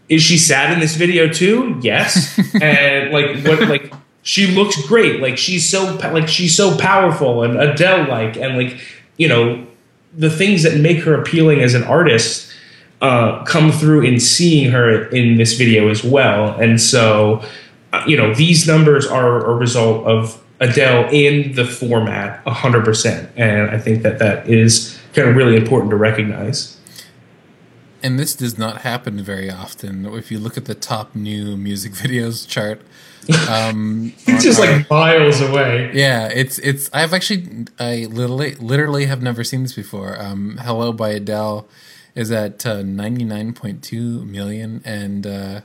is 0.10 0.22
she 0.22 0.38
sad 0.38 0.74
in 0.74 0.80
this 0.80 0.96
video 0.96 1.28
too? 1.28 1.80
Yes. 1.82 2.40
And 2.62 3.12
like 3.12 3.44
what 3.46 3.68
like 3.70 3.94
she 4.24 4.48
looks 4.48 4.82
great. 4.88 5.22
Like 5.22 5.38
she's 5.38 5.70
so 5.70 5.96
like 5.98 6.28
she's 6.28 6.56
so 6.56 6.78
powerful 6.78 7.44
and 7.44 7.60
Adele 7.60 8.08
like 8.08 8.38
and 8.38 8.58
like 8.58 8.80
you 9.18 9.28
know 9.28 9.66
the 10.16 10.30
things 10.30 10.64
that 10.64 10.80
make 10.80 11.04
her 11.04 11.20
appealing 11.20 11.62
as 11.62 11.74
an 11.74 11.84
artist 11.84 12.52
uh, 13.02 13.44
come 13.44 13.72
through 13.72 14.02
in 14.02 14.20
seeing 14.20 14.72
her 14.72 15.08
in 15.10 15.38
this 15.38 15.54
video 15.54 15.90
as 15.90 16.04
well. 16.04 16.56
And 16.60 16.80
so 16.80 17.44
you 18.08 18.18
know 18.18 18.34
these 18.34 18.68
numbers 18.68 19.06
are 19.08 19.46
a 19.46 19.56
result 19.56 20.06
of 20.06 20.44
Adele 20.60 21.10
in 21.12 21.54
the 21.54 21.66
format 21.66 22.44
100%. 22.46 23.30
And 23.36 23.70
I 23.70 23.78
think 23.78 24.02
that 24.04 24.20
that 24.20 24.48
is 24.50 24.98
kind 25.14 25.30
of 25.30 25.36
really 25.36 25.56
important 25.56 25.92
to 25.92 25.98
recognize. 25.98 26.78
and 28.02 28.20
this 28.20 28.36
does 28.36 28.58
not 28.58 28.82
happen 28.82 29.22
very 29.24 29.50
often. 29.50 30.06
If 30.06 30.32
you 30.32 30.40
look 30.40 30.58
at 30.58 30.66
the 30.66 30.76
top 30.76 31.16
new 31.16 31.56
music 31.58 31.92
videos 32.04 32.48
chart, 32.48 32.82
um, 33.50 34.14
it's 34.28 34.44
just 34.44 34.60
our, 34.60 34.78
like 34.78 34.90
miles 34.90 35.42
away. 35.42 35.92
Yeah, 35.94 36.28
it's 36.28 36.60
it's. 36.60 36.90
I've 36.94 37.14
actually 37.14 37.68
I 37.80 38.08
literally 38.10 38.56
literally 38.56 39.06
have 39.06 39.22
never 39.22 39.44
seen 39.44 39.64
this 39.64 39.74
before. 39.74 40.22
Um, 40.22 40.58
Hello 40.62 40.92
by 40.92 41.10
Adele 41.12 41.68
is 42.16 42.32
at 42.32 42.66
uh, 42.66 42.82
ninety 42.84 43.24
nine 43.24 43.54
point 43.54 43.84
two 43.84 44.26
million, 44.26 44.82
and 44.84 45.26
uh, 45.26 45.62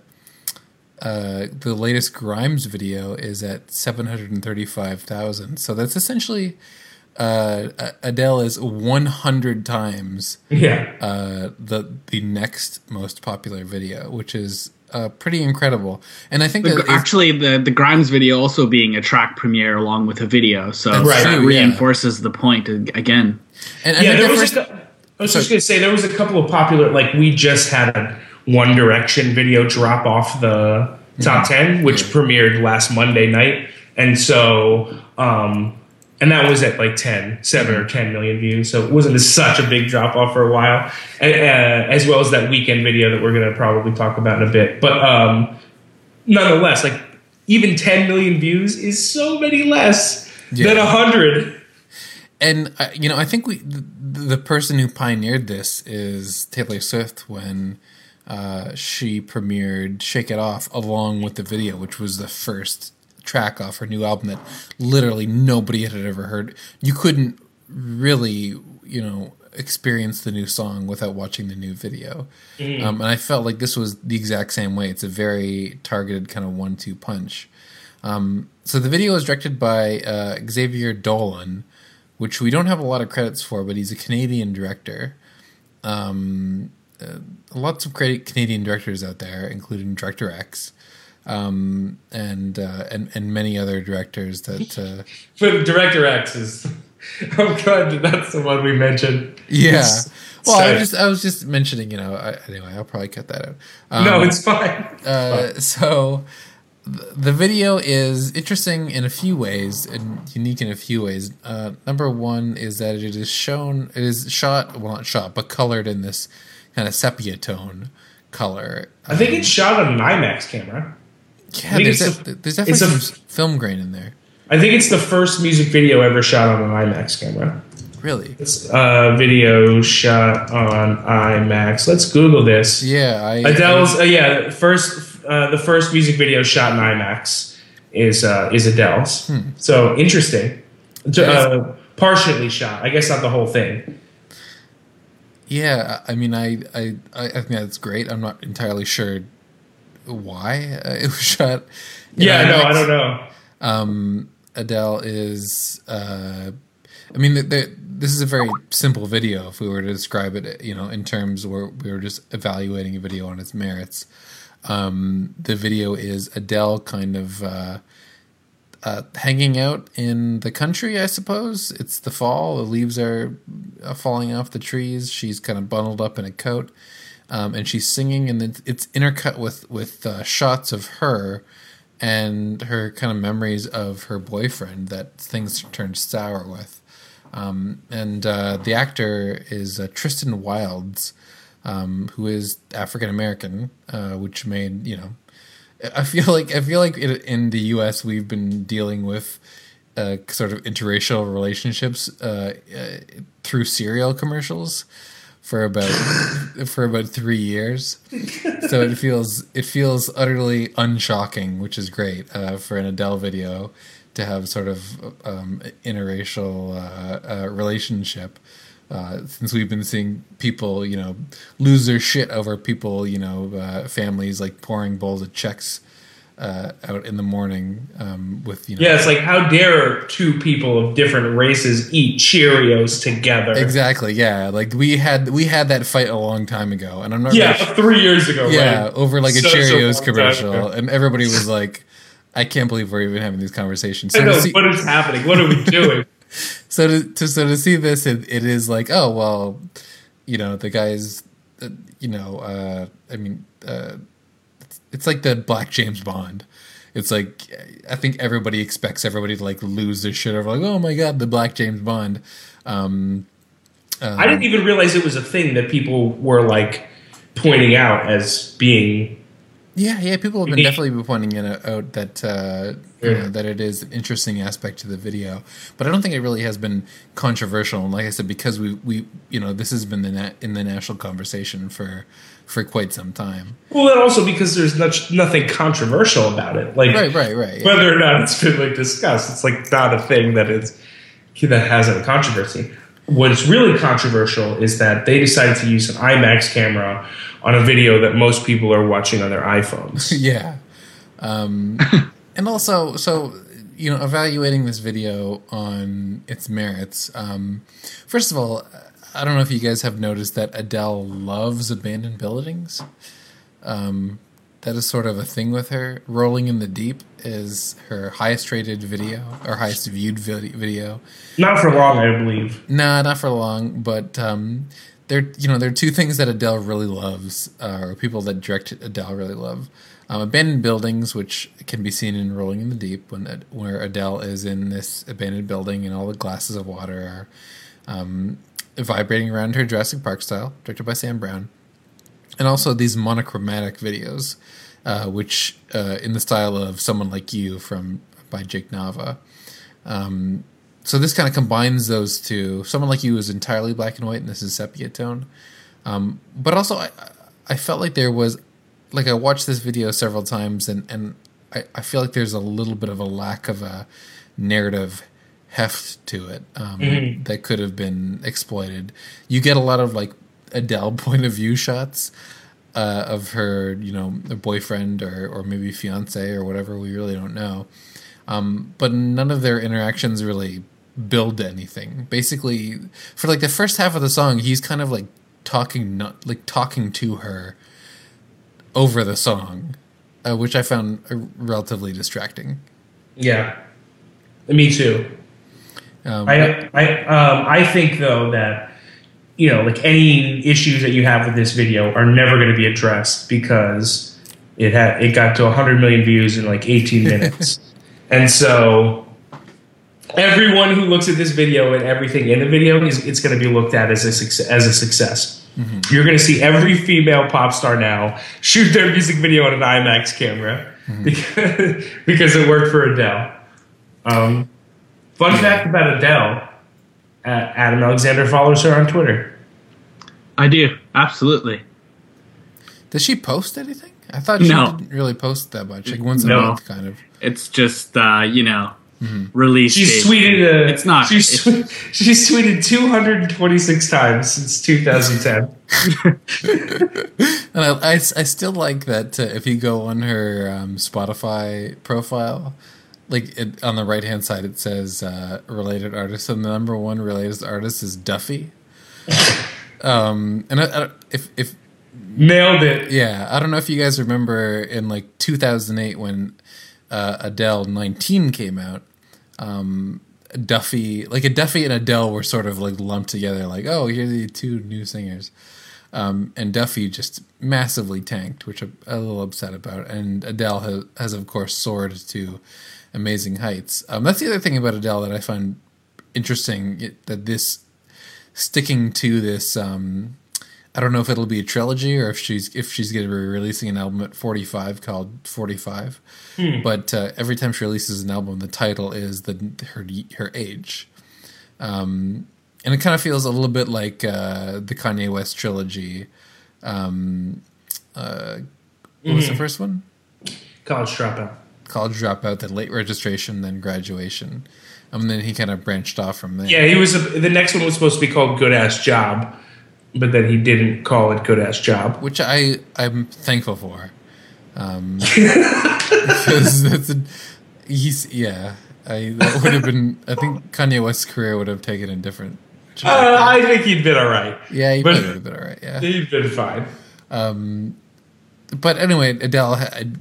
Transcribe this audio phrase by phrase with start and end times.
[1.03, 5.59] uh, the latest Grimes video is at seven hundred and thirty five thousand.
[5.59, 6.57] So that's essentially
[7.19, 7.69] uh,
[8.03, 15.09] Adele is 100 times yeah uh, the the next most popular video, which is uh,
[15.09, 16.01] pretty incredible.
[16.31, 20.07] And I think the, actually the the Grimes video also being a track premiere along
[20.07, 21.25] with a video, so right.
[21.25, 22.23] that reinforces yeah.
[22.23, 23.41] the point again.
[23.85, 24.41] And, and yeah, there was.
[24.41, 27.35] First, a, I was just gonna say there was a couple of popular like we
[27.35, 31.53] just had a One Direction video drop off the top mm-hmm.
[31.53, 32.09] ten, which yeah.
[32.09, 34.99] premiered last Monday night, and so.
[35.19, 35.75] Um,
[36.21, 39.59] and that was at like 10 7 or 10 million views so it wasn't such
[39.59, 40.87] a big drop off for a while
[41.21, 44.49] uh, as well as that Weeknd video that we're going to probably talk about in
[44.49, 45.57] a bit but um,
[46.27, 47.01] nonetheless like
[47.47, 50.67] even 10 million views is so many less yeah.
[50.67, 51.61] than 100
[52.41, 56.81] and uh, you know i think we the, the, person who pioneered this is taylor
[56.81, 57.79] swift when
[58.29, 62.93] uh, she premiered shake it off along with the video which was the first
[63.29, 64.39] track off her new album that
[64.79, 66.57] literally nobody had ever heard.
[66.81, 67.39] You couldn't
[67.69, 72.27] really, you know, experience the new song without watching the new video.
[72.59, 72.83] Mm.
[72.83, 74.89] Um, and I felt like this was the exact same way.
[74.89, 77.51] It's a very targeted kind of one-two punch.
[78.03, 81.65] Um, so the video was directed by uh, Xavier Dolan,
[82.17, 85.17] which we don't have a lot of credits for, but he's a Canadian director.
[85.85, 87.19] Um, uh,
[87.55, 90.73] lots of great Canadian directors out there, including Director X
[91.29, 94.79] um, and uh, and and many other directors that.
[94.79, 95.05] Uh,
[95.39, 96.67] but Director X is.
[97.39, 99.41] I'm glad that that's the one we mentioned.
[99.49, 99.87] Yeah.
[100.45, 102.15] well, I was just I was just mentioning, you know.
[102.15, 103.55] I, anyway, I'll probably cut that out.
[103.91, 104.89] Um, no, it's fine.
[104.95, 105.61] It's uh, fine.
[105.61, 106.25] So
[106.85, 111.33] the video is interesting in a few ways and unique in a few ways.
[111.45, 115.49] Uh, number one is that it is shown, it is shot, well, not shot, but
[115.49, 116.29] colored in this
[116.75, 117.91] kind of sepia tone
[118.31, 118.89] color.
[119.07, 120.97] I think um, it's shot on an IMAX camera.
[121.53, 124.13] Yeah, there's, a, there's definitely a, some film grain in there.
[124.51, 127.63] I think it's the first music video ever shot on an IMAX camera.
[128.03, 128.37] Really?
[128.39, 131.89] It's a video shot on IMAX.
[131.89, 132.83] Let's Google this.
[132.83, 133.97] Yeah, I, Adele's.
[133.97, 137.59] I, uh, yeah, first uh, the first music video shot in IMAX
[137.93, 139.27] is uh, is Adele's.
[139.27, 139.51] Hmm.
[139.57, 140.63] So interesting.
[141.17, 142.85] Uh, partially shot.
[142.85, 143.99] I guess not the whole thing.
[145.49, 148.11] Yeah, I mean, I I I think that's great.
[148.13, 149.21] I'm not entirely sure
[150.05, 151.65] why uh, it was shot.
[152.17, 153.27] Yeah, no, I don't know.
[153.61, 155.83] Um, Adele is.
[155.89, 156.53] Uh,
[157.15, 159.49] I mean, the, the, this is a very simple video.
[159.49, 162.97] If we were to describe it, you know, in terms where we were just evaluating
[162.97, 164.05] a video on its merits,
[164.65, 167.79] um, the video is Adele kind of uh,
[168.85, 170.99] uh, hanging out in the country.
[170.99, 172.57] I suppose it's the fall.
[172.57, 173.39] The leaves are
[173.83, 175.11] uh, falling off the trees.
[175.11, 176.71] She's kind of bundled up in a coat
[177.31, 181.45] um, and she's singing, and it's, intercut with with uh, shots of her
[182.01, 186.81] and her kind of memories of her boyfriend that things turned sour with.
[187.33, 191.13] Um, and uh, the actor is uh, Tristan Wilds,
[191.65, 195.11] um, who is African American, uh, which made you know.
[195.95, 198.05] I feel like I feel like in the U.S.
[198.05, 199.39] we've been dealing with
[199.97, 202.55] uh, sort of interracial relationships uh,
[203.43, 204.85] through cereal commercials
[205.41, 205.91] for about
[206.67, 207.99] for about three years.
[208.69, 213.71] So it feels it feels utterly unshocking, which is great uh, for an Adele video
[214.15, 218.39] to have sort of um, interracial uh, uh, relationship.
[218.91, 221.15] Uh, since we've been seeing people, you know,
[221.59, 225.81] lose their shit over people, you know, uh, families like pouring bowls of Chex
[226.39, 228.83] uh, out in the morning um, with you know.
[228.87, 233.53] Yeah, it's like how dare two people of different races eat Cheerios together?
[233.53, 234.13] Exactly.
[234.13, 237.35] Yeah, like we had we had that fight a long time ago, and I'm not.
[237.35, 238.49] Yeah, really three years ago.
[238.49, 238.95] Yeah, right?
[238.95, 241.85] over like a Cheerios commercial, and everybody was like,
[242.35, 245.27] "I can't believe we're even having these conversations." So I know see- what is happening.
[245.27, 246.07] What are we doing?
[246.31, 249.61] so to, to, so to see this, it, it is like, oh well,
[250.27, 251.23] you know, the guys,
[251.63, 253.45] uh, you know, uh, I mean.
[253.67, 253.99] Uh,
[254.93, 256.45] it's like the Black James Bond.
[256.95, 257.47] It's like
[257.89, 261.19] I think everybody expects everybody to like lose their shit over like oh my god
[261.19, 262.23] the Black James Bond.
[262.67, 263.27] Um,
[264.01, 266.87] I didn't even realize it was a thing that people were like
[267.35, 269.18] pointing out as being
[269.79, 270.17] Yeah, yeah.
[270.17, 273.83] People have been definitely been pointing it out that uh, you know, that it is
[273.83, 275.43] an interesting aspect to the video,
[275.77, 277.83] but I don't think it really has been controversial.
[277.85, 280.55] And like I said, because we we you know this has been the na- in
[280.55, 282.07] the national conversation for
[282.45, 283.57] for quite some time.
[283.71, 286.77] Well, and also because there's much, nothing controversial about it.
[286.77, 287.61] Like Right, right, right.
[287.61, 287.67] yeah.
[287.67, 290.81] whether or not it's been like discussed, it's like not a thing that is
[291.43, 292.75] that has a controversy.
[293.09, 297.09] What's really controversial is that they decided to use an IMAX camera
[297.43, 300.13] on a video that most people are watching on their iPhones.
[300.19, 300.57] yeah
[301.21, 301.79] um
[302.37, 303.33] and also so
[303.77, 307.63] you know evaluating this video on its merits um
[308.07, 308.63] first of all
[309.15, 312.83] i don't know if you guys have noticed that adele loves abandoned buildings
[313.63, 314.19] um
[314.63, 318.51] that is sort of a thing with her rolling in the deep is her highest
[318.51, 321.01] rated video or highest viewed vid- video
[321.37, 322.69] not for long, I believe.
[322.69, 324.69] Nah, not for long, but um,
[325.09, 328.41] there, you know, there are two things that Adele really loves, uh, or people that
[328.41, 329.71] direct Adele really love.
[330.11, 334.21] Um, abandoned buildings, which can be seen in Rolling in the Deep, when where Adele
[334.21, 337.29] is in this abandoned building and all the glasses of water are
[337.87, 338.39] um,
[338.77, 341.51] vibrating around her Jurassic Park style, directed by Sam Brown,
[342.39, 344.37] and also these monochromatic videos,
[344.85, 349.19] uh, which uh, in the style of "Someone Like You" from by Jake Nava.
[349.85, 350.45] Um,
[350.85, 352.65] so this kind of combines those two.
[352.65, 355.27] Someone like you is entirely black and white, and this is sepia tone.
[355.85, 356.91] Um, but also, I,
[357.49, 358.39] I felt like there was,
[358.93, 361.15] like I watched this video several times, and and
[361.53, 363.87] I, I feel like there's a little bit of a lack of a
[364.37, 365.03] narrative
[365.49, 368.93] heft to it um, that could have been exploited.
[369.29, 370.13] You get a lot of like
[370.53, 372.13] Adele point of view shots
[372.75, 376.79] uh, of her, you know, her boyfriend or or maybe fiance or whatever.
[376.79, 377.67] We really don't know.
[378.27, 380.63] Um, but none of their interactions really
[381.09, 382.07] build anything.
[382.11, 382.79] Basically,
[383.17, 385.07] for like the first half of the song, he's kind of like
[385.45, 387.57] talking, not like talking to her
[388.75, 389.77] over the song,
[390.29, 392.61] uh, which I found uh, relatively distracting.
[393.17, 393.59] Yeah,
[394.47, 395.11] me too.
[396.05, 398.73] Um, I I um, I think though that
[399.39, 402.57] you know like any issues that you have with this video are never going to
[402.57, 404.19] be addressed because
[404.59, 407.59] it had it got to 100 million views in like 18 minutes,
[408.11, 409.07] and so
[410.17, 413.43] everyone who looks at this video and everything in the video is it's going to
[413.43, 415.47] be looked at as a success, as a success.
[415.91, 419.61] You're going to see every female pop star now shoot their music video on an
[419.61, 420.73] IMAX camera
[421.03, 423.35] because because it worked for Adele.
[424.05, 424.49] Um,
[425.15, 426.48] Fun fact about Adele:
[427.25, 429.35] Adam Alexander follows her on Twitter.
[430.37, 431.63] I do absolutely.
[432.91, 433.93] does she post anything?
[434.11, 434.73] I thought she No.
[434.77, 436.41] didn't really post that much, like once a No.
[436.43, 436.97] month, kind of.
[437.21, 438.71] It's just uh, you know
[439.33, 439.75] release.
[439.75, 440.11] She's date.
[440.11, 440.43] tweeted.
[440.67, 441.07] Uh, It's not.
[441.07, 446.19] She's, It's- she's tweeted 226 times since 2010.
[447.55, 451.77] And I, I, I still like that uh, if you go on her um, Spotify
[451.83, 452.55] profile,
[453.09, 456.77] like it, on the right hand side, it says uh, related artists, and the number
[456.77, 458.53] one related artist is Duffy.
[459.83, 461.55] um, and I, I, if if
[462.17, 462.91] Nailed it.
[462.91, 466.35] yeah, I don't know if you guys remember in like 2008 when
[466.91, 468.83] uh, Adele 19 came out.
[469.39, 470.01] Um,
[470.45, 474.05] Duffy, like a Duffy and Adele were sort of like lumped together, like, oh, here
[474.05, 475.31] are the two new singers.
[475.93, 479.91] Um, and Duffy just massively tanked, which I'm a little upset about.
[479.91, 482.41] And Adele has, has of course, soared to
[482.99, 483.85] amazing heights.
[483.89, 485.61] Um, that's the other thing about Adele that I find
[486.15, 487.61] interesting it, that this
[488.35, 489.57] sticking to this.
[489.57, 490.17] Um,
[490.75, 493.11] I don't know if it'll be a trilogy or if she's if she's going to
[493.11, 496.01] be releasing an album at 45 called 45.
[496.63, 500.89] But uh, every time she releases an album, the title is the her her age.
[501.59, 502.29] Um,
[502.65, 506.07] and it kind of feels a little bit like uh, the Kanye West trilogy.
[506.63, 507.43] Um,
[507.97, 508.39] uh,
[509.03, 509.83] what was the first one?
[510.65, 511.35] College dropout.
[511.69, 514.47] College dropout, then late registration, then graduation.
[514.91, 516.47] And then he kind of branched off from there.
[516.47, 516.95] Yeah, he was.
[516.95, 519.35] A, the next one was supposed to be called Good Ass Job,
[519.95, 522.01] but then he didn't call it Good Ass Job.
[522.03, 523.91] which I I'm thankful for,
[524.57, 527.03] um, because that's a,
[527.71, 528.55] he's yeah.
[528.87, 529.99] I that would have been.
[530.09, 532.39] I think Kanye West's career would have taken a different.
[532.83, 534.39] Uh, I think he'd been all right.
[534.51, 535.59] yeah, he would have been all right.
[535.63, 536.65] Yeah, He'd been fine.
[537.11, 537.77] Um,
[538.57, 539.99] but anyway, Adele, had,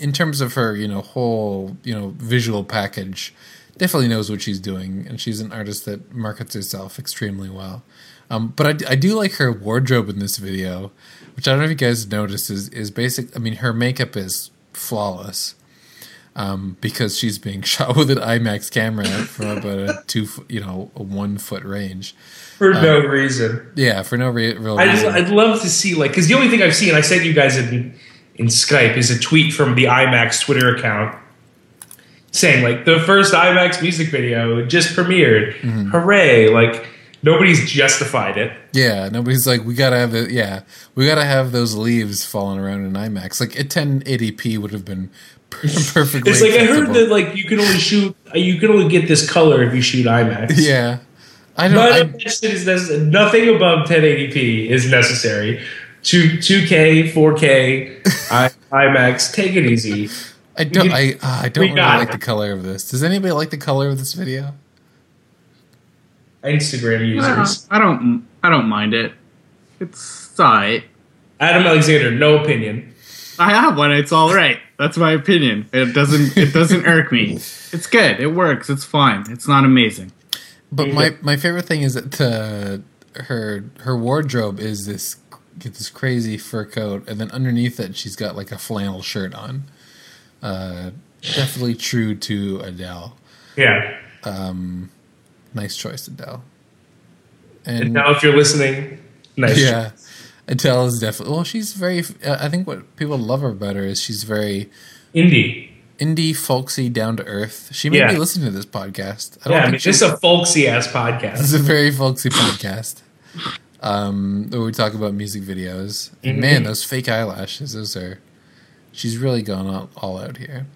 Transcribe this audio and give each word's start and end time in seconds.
in 0.00 0.12
terms 0.12 0.40
of 0.40 0.54
her, 0.54 0.74
you 0.74 0.88
know, 0.88 1.02
whole 1.02 1.76
you 1.84 1.94
know 1.94 2.14
visual 2.16 2.64
package, 2.64 3.34
definitely 3.76 4.08
knows 4.08 4.30
what 4.30 4.42
she's 4.42 4.58
doing, 4.58 5.06
and 5.08 5.20
she's 5.20 5.40
an 5.40 5.52
artist 5.52 5.84
that 5.84 6.12
markets 6.12 6.54
herself 6.54 6.98
extremely 6.98 7.50
well. 7.50 7.84
Um, 8.30 8.48
but 8.56 8.66
I, 8.66 8.92
I 8.92 8.94
do 8.94 9.14
like 9.14 9.34
her 9.34 9.52
wardrobe 9.52 10.08
in 10.08 10.18
this 10.18 10.38
video, 10.38 10.92
which 11.36 11.46
I 11.46 11.52
don't 11.52 11.60
know 11.60 11.64
if 11.64 11.70
you 11.70 11.76
guys 11.76 12.10
noticed 12.10 12.50
is 12.50 12.68
is 12.70 12.90
basic. 12.90 13.34
I 13.36 13.38
mean, 13.38 13.56
her 13.56 13.72
makeup 13.72 14.16
is 14.16 14.50
flawless. 14.72 15.54
Um, 16.36 16.76
because 16.80 17.18
she's 17.18 17.40
being 17.40 17.60
shot 17.74 17.96
with 17.96 18.08
an 18.08 18.18
IMAX 18.18 18.70
camera 18.70 19.04
from 19.04 19.48
about 19.58 19.78
a 19.80 20.04
two, 20.06 20.28
you 20.48 20.60
know, 20.60 20.92
a 20.94 21.02
one 21.02 21.38
foot 21.38 21.64
range. 21.64 22.14
For 22.56 22.72
no 22.72 23.00
reason. 23.00 23.68
Yeah, 23.74 24.02
for 24.02 24.16
no 24.16 24.30
re- 24.30 24.56
real 24.56 24.78
I 24.78 24.86
just, 24.86 25.04
reason. 25.04 25.12
I'd 25.12 25.30
love 25.30 25.60
to 25.62 25.68
see 25.68 25.96
like 25.96 26.12
because 26.12 26.28
the 26.28 26.34
only 26.34 26.48
thing 26.48 26.62
I've 26.62 26.74
seen 26.74 26.94
I 26.94 27.00
sent 27.00 27.24
you 27.24 27.32
guys 27.32 27.58
in 27.58 27.98
in 28.40 28.46
Skype 28.46 28.96
is 28.96 29.10
a 29.10 29.18
tweet 29.18 29.52
from 29.52 29.74
the 29.74 29.84
IMAX 29.84 30.40
Twitter 30.42 30.74
account 30.74 31.14
saying 32.32 32.64
like 32.64 32.86
the 32.86 32.98
first 33.00 33.34
IMAX 33.34 33.82
music 33.82 34.08
video 34.08 34.64
just 34.64 34.96
premiered. 34.96 35.54
Mm-hmm. 35.58 35.90
Hooray! 35.90 36.48
Like 36.48 36.86
nobody's 37.22 37.70
justified 37.70 38.38
it. 38.38 38.50
Yeah, 38.72 39.10
nobody's 39.10 39.46
like, 39.46 39.62
we 39.64 39.74
gotta 39.74 39.98
have 39.98 40.14
it. 40.14 40.30
Yeah, 40.30 40.62
we 40.94 41.06
gotta 41.06 41.24
have 41.24 41.52
those 41.52 41.76
leaves 41.76 42.24
falling 42.24 42.58
around 42.58 42.86
in 42.86 42.94
IMAX. 42.94 43.40
Like 43.40 43.58
a 43.58 43.64
1080p 43.64 44.56
would 44.56 44.72
have 44.72 44.86
been 44.86 45.10
per- 45.50 45.68
perfectly. 45.92 46.32
It's 46.32 46.40
like 46.40 46.52
I 46.52 46.64
heard 46.64 46.94
that 46.94 47.10
like 47.10 47.36
you 47.36 47.44
can 47.44 47.60
only 47.60 47.78
shoot 47.78 48.16
uh, 48.34 48.38
you 48.38 48.58
can 48.58 48.70
only 48.70 48.88
get 48.88 49.06
this 49.06 49.30
color 49.30 49.62
if 49.62 49.74
you 49.74 49.82
shoot 49.82 50.06
IMAX. 50.06 50.54
Yeah, 50.56 51.00
I 51.58 51.68
don't. 51.68 51.76
None 51.76 51.92
I, 51.92 51.98
of 51.98 52.12
this 52.14 52.40
shit 52.40 52.54
is 52.54 52.64
necessary. 52.64 53.04
Nothing 53.04 53.54
above 53.54 53.86
1080p 53.86 54.68
is 54.68 54.90
necessary. 54.90 55.62
Two 56.02 56.38
2K, 56.38 57.12
4K, 57.12 58.30
I, 58.32 58.50
IMAX. 58.72 59.32
Take 59.34 59.54
it 59.54 59.66
easy. 59.66 60.08
I 60.56 60.64
don't. 60.64 60.86
we- 60.86 60.92
I 60.92 61.12
uh, 61.22 61.42
I 61.42 61.48
don't 61.48 61.64
really 61.64 61.80
like 61.80 62.08
it. 62.08 62.12
the 62.12 62.18
color 62.18 62.52
of 62.52 62.62
this. 62.62 62.90
Does 62.90 63.02
anybody 63.02 63.32
like 63.32 63.50
the 63.50 63.56
color 63.58 63.88
of 63.88 63.98
this 63.98 64.14
video? 64.14 64.54
Instagram 66.42 67.06
users. 67.06 67.66
I 67.70 67.78
don't. 67.78 68.26
I 68.42 68.48
don't 68.48 68.66
mind 68.66 68.94
it. 68.94 69.12
It's 69.78 70.38
alright. 70.38 70.84
Adam 71.38 71.66
Alexander, 71.66 72.10
no 72.10 72.42
opinion. 72.42 72.94
I 73.38 73.50
have 73.50 73.76
one. 73.76 73.92
It's 73.92 74.12
all 74.12 74.34
right. 74.34 74.58
That's 74.78 74.96
my 74.96 75.12
opinion. 75.12 75.68
It 75.72 75.94
doesn't. 75.94 76.36
It 76.36 76.52
doesn't 76.52 76.86
irk 76.86 77.12
me. 77.12 77.34
It's 77.72 77.86
good. 77.86 78.20
It 78.20 78.28
works. 78.28 78.68
It's 78.70 78.84
fine. 78.84 79.24
It's 79.30 79.46
not 79.48 79.64
amazing. 79.64 80.12
But 80.72 80.92
my 80.92 81.16
my 81.20 81.36
favorite 81.36 81.66
thing 81.66 81.82
is 81.82 81.94
that 81.94 82.12
the 82.12 82.82
her 83.14 83.64
her 83.80 83.96
wardrobe 83.96 84.60
is 84.60 84.86
this 84.86 85.16
get 85.58 85.74
this 85.74 85.88
crazy 85.90 86.38
fur 86.38 86.64
coat, 86.64 87.06
and 87.08 87.20
then 87.20 87.30
underneath 87.32 87.78
it 87.80 87.96
she's 87.96 88.16
got 88.16 88.36
like 88.36 88.50
a 88.52 88.58
flannel 88.58 89.02
shirt 89.02 89.34
on. 89.34 89.64
Uh, 90.42 90.90
definitely 91.22 91.74
true 91.74 92.14
to 92.14 92.60
Adele. 92.60 93.16
Yeah. 93.56 93.96
Nice 95.52 95.76
choice, 95.76 96.06
Adele. 96.08 96.44
And 97.66 97.80
And 97.84 97.92
now, 97.92 98.10
if 98.12 98.22
you're 98.22 98.36
listening, 98.36 98.98
nice. 99.36 99.58
yeah, 99.58 99.90
Adele 100.48 100.86
is 100.86 101.00
definitely 101.00 101.34
well. 101.34 101.44
She's 101.44 101.74
very. 101.74 101.98
I 102.26 102.48
think 102.48 102.66
what 102.66 102.96
people 102.96 103.18
love 103.18 103.40
her 103.42 103.48
about 103.50 103.76
her 103.76 103.84
is 103.84 104.00
she's 104.00 104.22
very 104.22 104.70
Indie. 105.14 105.68
indie, 105.98 106.34
folksy, 106.34 106.88
down 106.88 107.16
to 107.18 107.24
earth. 107.24 107.68
She 107.72 107.90
made 107.90 107.98
Yeah. 107.98 108.12
me 108.12 108.18
listen 108.18 108.42
to 108.44 108.50
this 108.50 108.64
podcast. 108.64 109.36
I 109.44 109.50
Yeah, 109.50 109.58
I 109.58 109.64
mean, 109.66 109.72
this 109.72 109.86
is 109.86 110.02
a 110.02 110.16
folksy 110.16 110.66
ass 110.68 110.88
podcast. 110.88 111.32
This 111.38 111.52
is 111.52 111.54
a 111.54 111.58
very 111.58 111.90
folksy 111.90 112.30
podcast. 112.30 113.02
Um, 113.82 114.48
where 114.50 114.60
we 114.60 114.72
talk 114.72 114.92
about 114.94 115.14
music 115.14 115.42
videos. 115.42 116.10
Mm-hmm. 116.22 116.40
man, 116.40 116.62
those 116.64 116.84
fake 116.84 117.08
eyelashes, 117.08 117.72
those 117.72 117.96
are. 117.96 118.20
She's 118.92 119.16
really 119.16 119.42
gone 119.42 119.66
all, 119.66 119.90
all 119.96 120.18
out 120.18 120.36
here. 120.38 120.66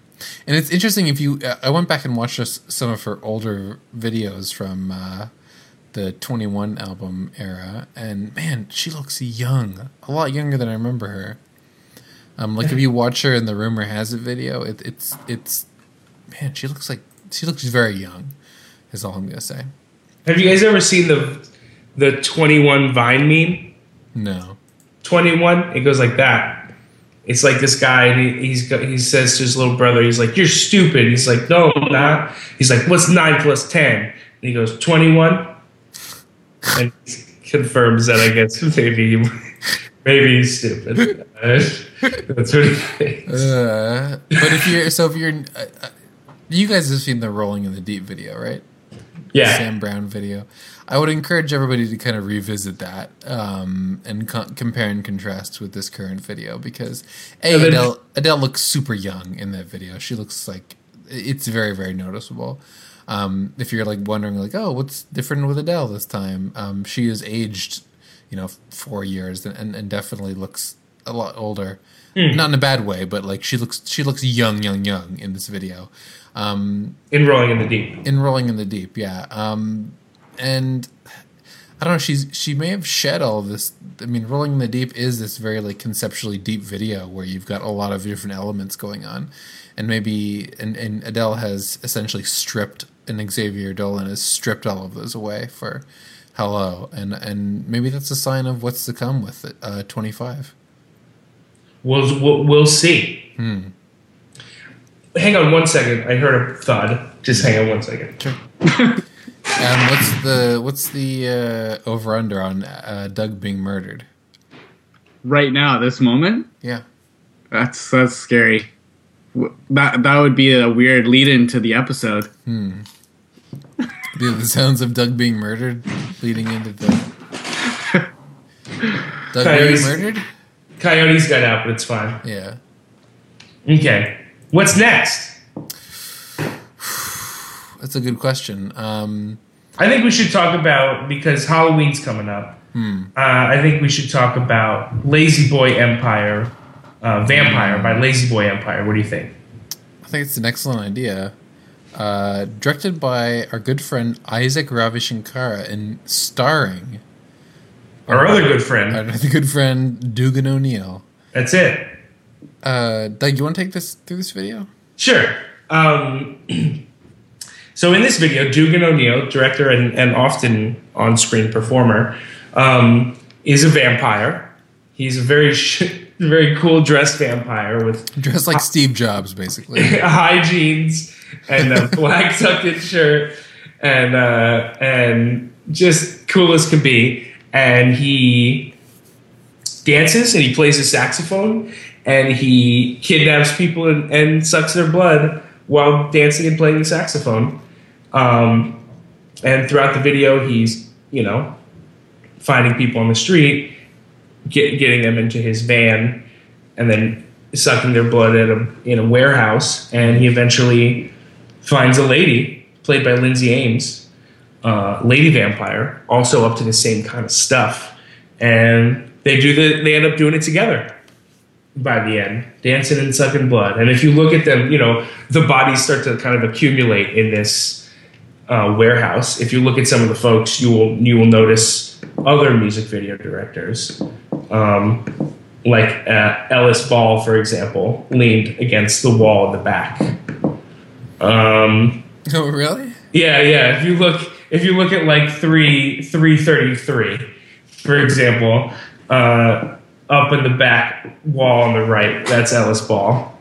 And 0.47 0.55
it's 0.55 0.71
interesting 0.71 1.07
if 1.07 1.19
you. 1.19 1.39
I 1.61 1.69
went 1.69 1.87
back 1.87 2.05
and 2.05 2.15
watched 2.15 2.39
some 2.71 2.89
of 2.89 3.03
her 3.03 3.19
older 3.21 3.79
videos 3.95 4.53
from 4.53 4.91
uh, 4.91 5.27
the 5.93 6.13
21 6.13 6.77
album 6.77 7.31
era, 7.37 7.87
and 7.95 8.35
man, 8.35 8.67
she 8.69 8.89
looks 8.89 9.21
young. 9.21 9.89
A 10.03 10.11
lot 10.11 10.33
younger 10.33 10.57
than 10.57 10.67
I 10.67 10.73
remember 10.73 11.07
her. 11.07 11.37
Um, 12.37 12.55
like 12.55 12.71
if 12.71 12.79
you 12.79 12.91
watch 13.01 13.21
her 13.21 13.33
in 13.33 13.45
the 13.45 13.55
Rumor 13.55 13.83
Has 13.83 14.13
It 14.13 14.19
video, 14.19 14.61
it, 14.61 14.81
it's. 14.81 15.17
it's 15.27 15.65
Man, 16.41 16.53
she 16.53 16.67
looks 16.67 16.89
like. 16.89 17.01
She 17.31 17.45
looks 17.45 17.63
very 17.63 17.93
young, 17.93 18.29
is 18.91 19.05
all 19.05 19.13
I'm 19.13 19.29
to 19.29 19.41
say. 19.41 19.65
Have 20.25 20.39
you 20.39 20.49
guys 20.49 20.63
ever 20.63 20.81
seen 20.81 21.07
the 21.07 21.47
the 21.97 22.21
21 22.21 22.93
Vine 22.93 23.27
meme? 23.27 23.75
No. 24.15 24.57
21 25.03 25.75
it 25.75 25.81
goes 25.81 25.99
like 25.99 26.17
that. 26.17 26.73
It's 27.25 27.43
like 27.43 27.59
this 27.59 27.79
guy 27.79 28.05
and 28.05 28.21
he, 28.21 28.47
he's 28.47 28.69
he 28.69 28.97
says 28.97 29.37
to 29.37 29.43
his 29.43 29.57
little 29.57 29.75
brother 29.75 30.01
he's 30.01 30.19
like 30.19 30.37
you're 30.37 30.47
stupid. 30.47 31.07
He's 31.07 31.27
like 31.27 31.49
no 31.49 31.71
I'm 31.75 31.91
not. 31.91 32.33
He's 32.57 32.69
like 32.69 32.87
what's 32.87 33.09
9 33.09 33.41
plus 33.41 33.69
10 33.71 33.95
and 33.95 34.13
he 34.41 34.53
goes 34.53 34.77
21 34.79 35.55
and 36.77 36.91
he 37.05 37.49
confirms 37.49 38.07
that 38.07 38.19
i 38.19 38.29
guess 38.33 38.59
maybe 38.77 39.23
maybe 40.05 40.37
he's 40.37 40.59
stupid. 40.59 41.27
That's 41.41 42.53
what 42.53 42.63
he 42.63 42.73
thinks. 42.75 43.33
Uh, 43.33 44.19
but 44.29 44.53
if 44.53 44.67
you're 44.67 44.89
so 44.89 45.07
if 45.07 45.17
you're, 45.17 45.33
uh, 45.55 45.65
uh, 45.81 45.89
you 46.47 46.67
guys 46.67 46.89
have 46.89 46.99
seen 46.99 47.19
the 47.19 47.29
Rolling 47.29 47.65
in 47.65 47.73
the 47.73 47.81
Deep 47.81 48.03
video, 48.03 48.39
right? 48.39 48.63
yeah. 49.33 49.57
Sam 49.57 49.79
Brown 49.79 50.07
video. 50.07 50.45
I 50.87 50.99
would 50.99 51.09
encourage 51.09 51.51
everybody 51.51 51.87
to 51.87 51.97
kind 51.97 52.15
of 52.15 52.25
revisit 52.25 52.79
that 52.79 53.09
um, 53.25 54.01
and 54.05 54.27
co- 54.27 54.45
compare 54.55 54.89
and 54.89 55.03
contrast 55.03 55.59
with 55.59 55.73
this 55.73 55.89
current 55.89 56.21
video 56.21 56.57
because 56.57 57.03
a 57.43 57.57
Yeah, 57.57 57.65
Adele 57.65 57.99
Adele 58.15 58.37
looks 58.37 58.61
super 58.61 58.93
young 58.93 59.35
in 59.37 59.51
that 59.51 59.65
video. 59.65 59.97
She 59.97 60.15
looks 60.15 60.47
like 60.47 60.75
it's 61.07 61.47
very 61.47 61.75
very 61.75 61.93
noticeable. 61.93 62.59
Um, 63.07 63.53
if 63.57 63.71
you're 63.71 63.85
like 63.85 63.99
wondering 64.05 64.35
like 64.35 64.55
oh 64.55 64.71
what's 64.71 65.03
different 65.03 65.47
with 65.47 65.57
Adele 65.57 65.87
this 65.87 66.05
time, 66.05 66.51
um, 66.55 66.83
she 66.83 67.07
has 67.07 67.23
aged 67.23 67.83
you 68.29 68.37
know 68.37 68.49
four 68.69 69.03
years 69.03 69.45
and, 69.45 69.57
and, 69.57 69.75
and 69.75 69.89
definitely 69.89 70.33
looks 70.33 70.75
a 71.05 71.13
lot 71.13 71.35
older. 71.37 71.79
Not 72.35 72.47
in 72.49 72.53
a 72.53 72.57
bad 72.57 72.85
way, 72.85 73.03
but 73.03 73.25
like 73.25 73.43
she 73.43 73.57
looks 73.57 73.81
she 73.85 74.01
looks 74.03 74.23
young 74.23 74.63
young 74.63 74.85
young 74.85 75.19
in 75.19 75.33
this 75.33 75.47
video. 75.47 75.89
Um, 76.35 76.95
in 77.11 77.25
rolling 77.25 77.49
in 77.49 77.59
the 77.59 77.67
deep 77.67 78.05
in 78.05 78.19
Rolling 78.19 78.49
in 78.49 78.57
the 78.57 78.65
Deep, 78.65 78.97
yeah. 78.97 79.25
Um, 79.31 79.93
and 80.39 80.87
I 81.81 81.85
don't 81.85 81.93
know. 81.95 81.97
She's 81.97 82.27
she 82.31 82.53
may 82.53 82.67
have 82.69 82.87
shed 82.87 83.21
all 83.21 83.39
of 83.39 83.47
this. 83.47 83.73
I 84.01 84.05
mean, 84.05 84.27
Rolling 84.27 84.53
in 84.53 84.59
the 84.59 84.67
Deep 84.67 84.95
is 84.95 85.19
this 85.19 85.37
very 85.37 85.59
like 85.61 85.79
conceptually 85.79 86.37
deep 86.37 86.61
video 86.61 87.07
where 87.07 87.25
you've 87.25 87.45
got 87.45 87.61
a 87.61 87.69
lot 87.69 87.91
of 87.91 88.03
different 88.03 88.35
elements 88.35 88.75
going 88.75 89.05
on, 89.05 89.29
and 89.77 89.87
maybe 89.87 90.49
and, 90.59 90.75
and 90.77 91.03
Adele 91.03 91.35
has 91.35 91.79
essentially 91.83 92.23
stripped 92.23 92.85
and 93.07 93.31
Xavier 93.31 93.73
Dolan 93.73 94.07
has 94.07 94.21
stripped 94.21 94.65
all 94.65 94.83
of 94.85 94.93
those 94.95 95.13
away 95.15 95.47
for 95.47 95.83
Hello, 96.35 96.89
and 96.91 97.13
and 97.13 97.67
maybe 97.67 97.89
that's 97.89 98.11
a 98.11 98.15
sign 98.15 98.45
of 98.45 98.61
what's 98.63 98.85
to 98.85 98.93
come 98.93 99.21
with 99.21 99.45
it, 99.45 99.55
uh, 99.61 99.83
twenty 99.83 100.11
five. 100.11 100.53
we'll, 101.83 102.19
we'll, 102.21 102.43
we'll 102.43 102.65
see 102.65 103.21
hang 105.15 105.35
on 105.35 105.51
one 105.51 105.65
second 105.67 106.01
i 106.11 106.15
heard 106.17 106.51
a 106.51 106.53
thud 106.55 107.09
just 107.21 107.43
hang 107.45 107.59
on 107.59 107.69
one 107.69 107.81
second 107.81 108.21
Sure. 108.21 108.33
um, 109.45 109.87
what's 109.89 110.23
the 110.23 110.59
what's 110.61 110.89
the 110.89 111.27
uh, 111.85 111.89
over 111.89 112.15
under 112.15 112.41
on 112.41 112.63
uh, 112.63 113.09
Doug 113.13 113.39
being 113.39 113.59
murdered? 113.59 114.05
Right 115.23 115.51
now, 115.51 115.79
this 115.79 115.99
moment, 116.01 116.47
Yeah. 116.61 116.81
that's 117.49 117.89
that's 117.91 118.15
scary. 118.15 118.67
That 119.69 120.03
that 120.03 120.19
would 120.19 120.35
be 120.35 120.53
a 120.53 120.69
weird 120.69 121.07
lead 121.07 121.27
into 121.27 121.59
the 121.59 121.73
episode. 121.73 122.29
The, 122.45 124.31
the 124.31 124.45
sounds 124.45 124.79
of 124.81 124.93
Doug 124.93 125.17
being 125.17 125.35
murdered 125.35 125.83
leading 126.21 126.47
into 126.51 126.71
the. 126.71 126.87
Doug 129.33 129.45
being 129.59 129.81
murdered? 129.81 130.21
coyotes 130.79 131.27
got 131.27 131.41
out 131.43 131.65
but 131.65 131.73
it's 131.73 131.83
fine 131.85 132.19
Yeah. 132.25 132.57
okay 133.67 134.17
what's 134.51 134.77
next 134.77 135.34
That's 137.85 137.95
a 137.95 138.01
good 138.01 138.17
question. 138.17 138.73
Um, 138.75 139.37
I 139.77 139.87
think 139.87 140.03
we 140.03 140.09
should 140.09 140.31
talk 140.31 140.59
about 140.59 141.07
because 141.07 141.45
Halloween's 141.45 142.03
coming 142.03 142.27
up. 142.29 142.57
Uh, 142.75 143.11
I 143.15 143.61
think 143.61 143.79
we 143.79 143.89
should 143.89 144.09
talk 144.09 144.35
about 144.37 145.05
Lazy 145.07 145.47
Boy 145.47 145.75
Empire, 145.75 146.51
uh, 147.03 147.23
Vampire 147.27 147.77
by 147.83 147.95
Lazy 147.99 148.27
Boy 148.27 148.49
Empire. 148.49 148.83
What 148.83 148.93
do 148.93 148.97
you 148.97 149.05
think? 149.07 149.31
I 150.03 150.07
think 150.07 150.25
it's 150.25 150.35
an 150.35 150.45
excellent 150.45 150.79
idea. 150.81 151.33
Uh, 151.93 152.45
directed 152.59 152.99
by 152.99 153.45
our 153.51 153.59
good 153.59 153.81
friend 153.83 154.19
Isaac 154.25 154.69
Ravishankara 154.69 155.69
and 155.69 155.99
starring 156.05 157.01
Our 158.07 158.25
other 158.25 158.41
good 158.41 158.63
friend. 158.63 158.95
our 158.95 159.03
other 159.13 159.29
good 159.29 159.47
friend 159.47 160.15
Dugan 160.15 160.47
O'Neill. 160.47 161.03
That's 161.33 161.53
it. 161.53 161.87
Uh, 162.63 163.09
Doug, 163.09 163.37
you 163.37 163.43
want 163.43 163.55
to 163.55 163.63
take 163.63 163.73
this 163.73 163.93
through 163.93 164.17
this 164.17 164.31
video? 164.31 164.65
Sure. 164.95 165.35
Um, 165.69 166.39
so 167.75 167.93
in 167.93 168.01
this 168.01 168.17
video, 168.17 168.49
Dugan 168.49 168.83
O'Neill, 168.83 169.29
director 169.29 169.69
and, 169.69 169.93
and 169.93 170.15
often 170.15 170.81
on-screen 170.95 171.51
performer, 171.51 172.17
um, 172.53 173.17
is 173.43 173.63
a 173.63 173.69
vampire. 173.69 174.51
He's 174.93 175.17
a 175.19 175.21
very 175.21 175.53
sh- 175.53 176.01
very 176.17 176.55
cool 176.55 176.81
dressed 176.81 177.19
vampire 177.19 177.85
with 177.85 178.09
Dressed 178.21 178.47
like 178.47 178.61
Steve 178.61 178.93
Jobs, 178.93 179.33
basically. 179.33 179.83
high 179.99 180.41
jeans 180.41 181.13
and 181.49 181.73
a 181.73 181.87
black 181.95 182.37
tucked-in 182.37 182.79
shirt 182.79 183.37
and 183.81 184.15
uh, 184.15 184.73
and 184.79 185.53
just 185.71 186.27
cool 186.27 186.53
as 186.53 186.69
can 186.69 186.81
be. 186.81 187.29
And 187.51 187.95
he 187.95 188.73
dances 189.83 190.33
and 190.33 190.43
he 190.43 190.55
plays 190.55 190.79
a 190.79 190.83
saxophone 190.83 191.73
and 192.05 192.33
he 192.33 192.99
kidnaps 193.01 193.55
people 193.55 193.87
and, 193.87 194.11
and 194.13 194.47
sucks 194.47 194.73
their 194.73 194.89
blood 194.89 195.43
while 195.67 196.09
dancing 196.11 196.47
and 196.47 196.57
playing 196.57 196.79
the 196.79 196.85
saxophone. 196.85 197.59
Um, 198.15 198.81
and 199.43 199.69
throughout 199.69 199.93
the 199.93 199.99
video, 199.99 200.47
he's 200.47 200.89
you 201.11 201.21
know 201.21 201.55
finding 202.39 202.73
people 202.75 203.01
on 203.01 203.09
the 203.09 203.15
street, 203.15 203.75
get, 204.49 204.77
getting 204.79 205.01
them 205.01 205.17
into 205.17 205.37
his 205.37 205.61
van, 205.61 206.23
and 206.77 206.89
then 206.89 207.25
sucking 207.53 207.93
their 207.93 208.09
blood 208.09 208.35
at 208.35 208.49
a, 208.49 208.67
in 208.85 208.99
a 208.99 209.05
warehouse, 209.05 209.91
and 209.93 210.17
he 210.17 210.27
eventually 210.27 211.13
finds 211.61 211.97
a 211.97 212.05
lady 212.05 212.67
played 212.83 213.03
by 213.03 213.13
Lindsay 213.13 213.49
Ames, 213.49 214.07
uh, 214.63 215.01
lady 215.03 215.31
vampire, 215.31 216.03
also 216.07 216.45
up 216.45 216.57
to 216.57 216.63
the 216.63 216.73
same 216.73 217.03
kind 217.03 217.25
of 217.25 217.31
stuff, 217.31 217.97
and 218.39 219.11
they 219.23 219.39
do 219.39 219.55
the 219.55 219.83
they 219.83 219.95
end 219.95 220.05
up 220.05 220.17
doing 220.17 220.33
it 220.33 220.41
together 220.41 220.95
by 221.77 221.99
the 222.07 222.19
end, 222.19 222.45
dancing 222.61 222.99
and 222.99 223.13
sucking 223.13 223.49
blood. 223.49 223.77
And 223.77 223.89
if 223.89 224.03
you 224.03 224.11
look 224.11 224.33
at 224.33 224.45
them, 224.45 224.71
you 224.71 224.77
know 224.77 225.05
the 225.29 225.45
bodies 225.45 225.83
start 225.83 226.05
to 226.05 226.15
kind 226.17 226.41
of 226.41 226.49
accumulate 226.49 227.17
in 227.17 227.31
this 227.31 227.84
uh, 228.49 228.75
warehouse. 228.77 229.39
If 229.39 229.51
you 229.51 229.61
look 229.61 229.77
at 229.77 229.87
some 229.87 230.01
of 230.01 230.09
the 230.09 230.15
folks, 230.15 230.61
you 230.61 230.71
will 230.71 230.95
you 230.97 231.17
will 231.17 231.25
notice 231.25 231.99
other 232.25 232.53
music 232.53 232.85
video 232.85 233.17
directors. 233.17 234.01
Um, 234.51 235.33
like 235.65 236.07
uh, 236.07 236.45
Ellis 236.51 236.87
Bahl, 236.87 237.21
for 237.21 237.37
example, 237.37 238.05
leaned 238.11 238.59
against 238.59 239.01
the 239.01 239.15
wall 239.15 239.47
in 239.47 239.57
the 239.57 239.63
back. 239.63 239.99
Um, 241.19 242.03
oh, 242.33 242.47
really? 242.49 242.93
Yeah, 243.13 243.41
yeah. 243.41 243.79
If 243.79 243.85
you 243.85 243.97
look, 243.97 244.31
if 244.51 244.63
you 244.63 244.77
look 244.77 244.93
at 244.93 245.05
like 245.05 245.29
three 245.29 246.01
three 246.03 246.37
thirty 246.37 246.75
three, 246.75 247.17
for 247.65 247.97
example, 247.97 248.71
uh, 249.09 249.77
up 250.09 250.33
in 250.33 250.43
the 250.43 250.55
back 250.57 251.17
wall 251.25 251.63
on 251.63 251.73
the 251.73 251.85
right, 251.85 252.25
that's 252.27 252.53
Ellis 252.53 252.81
Bahl. 252.81 253.35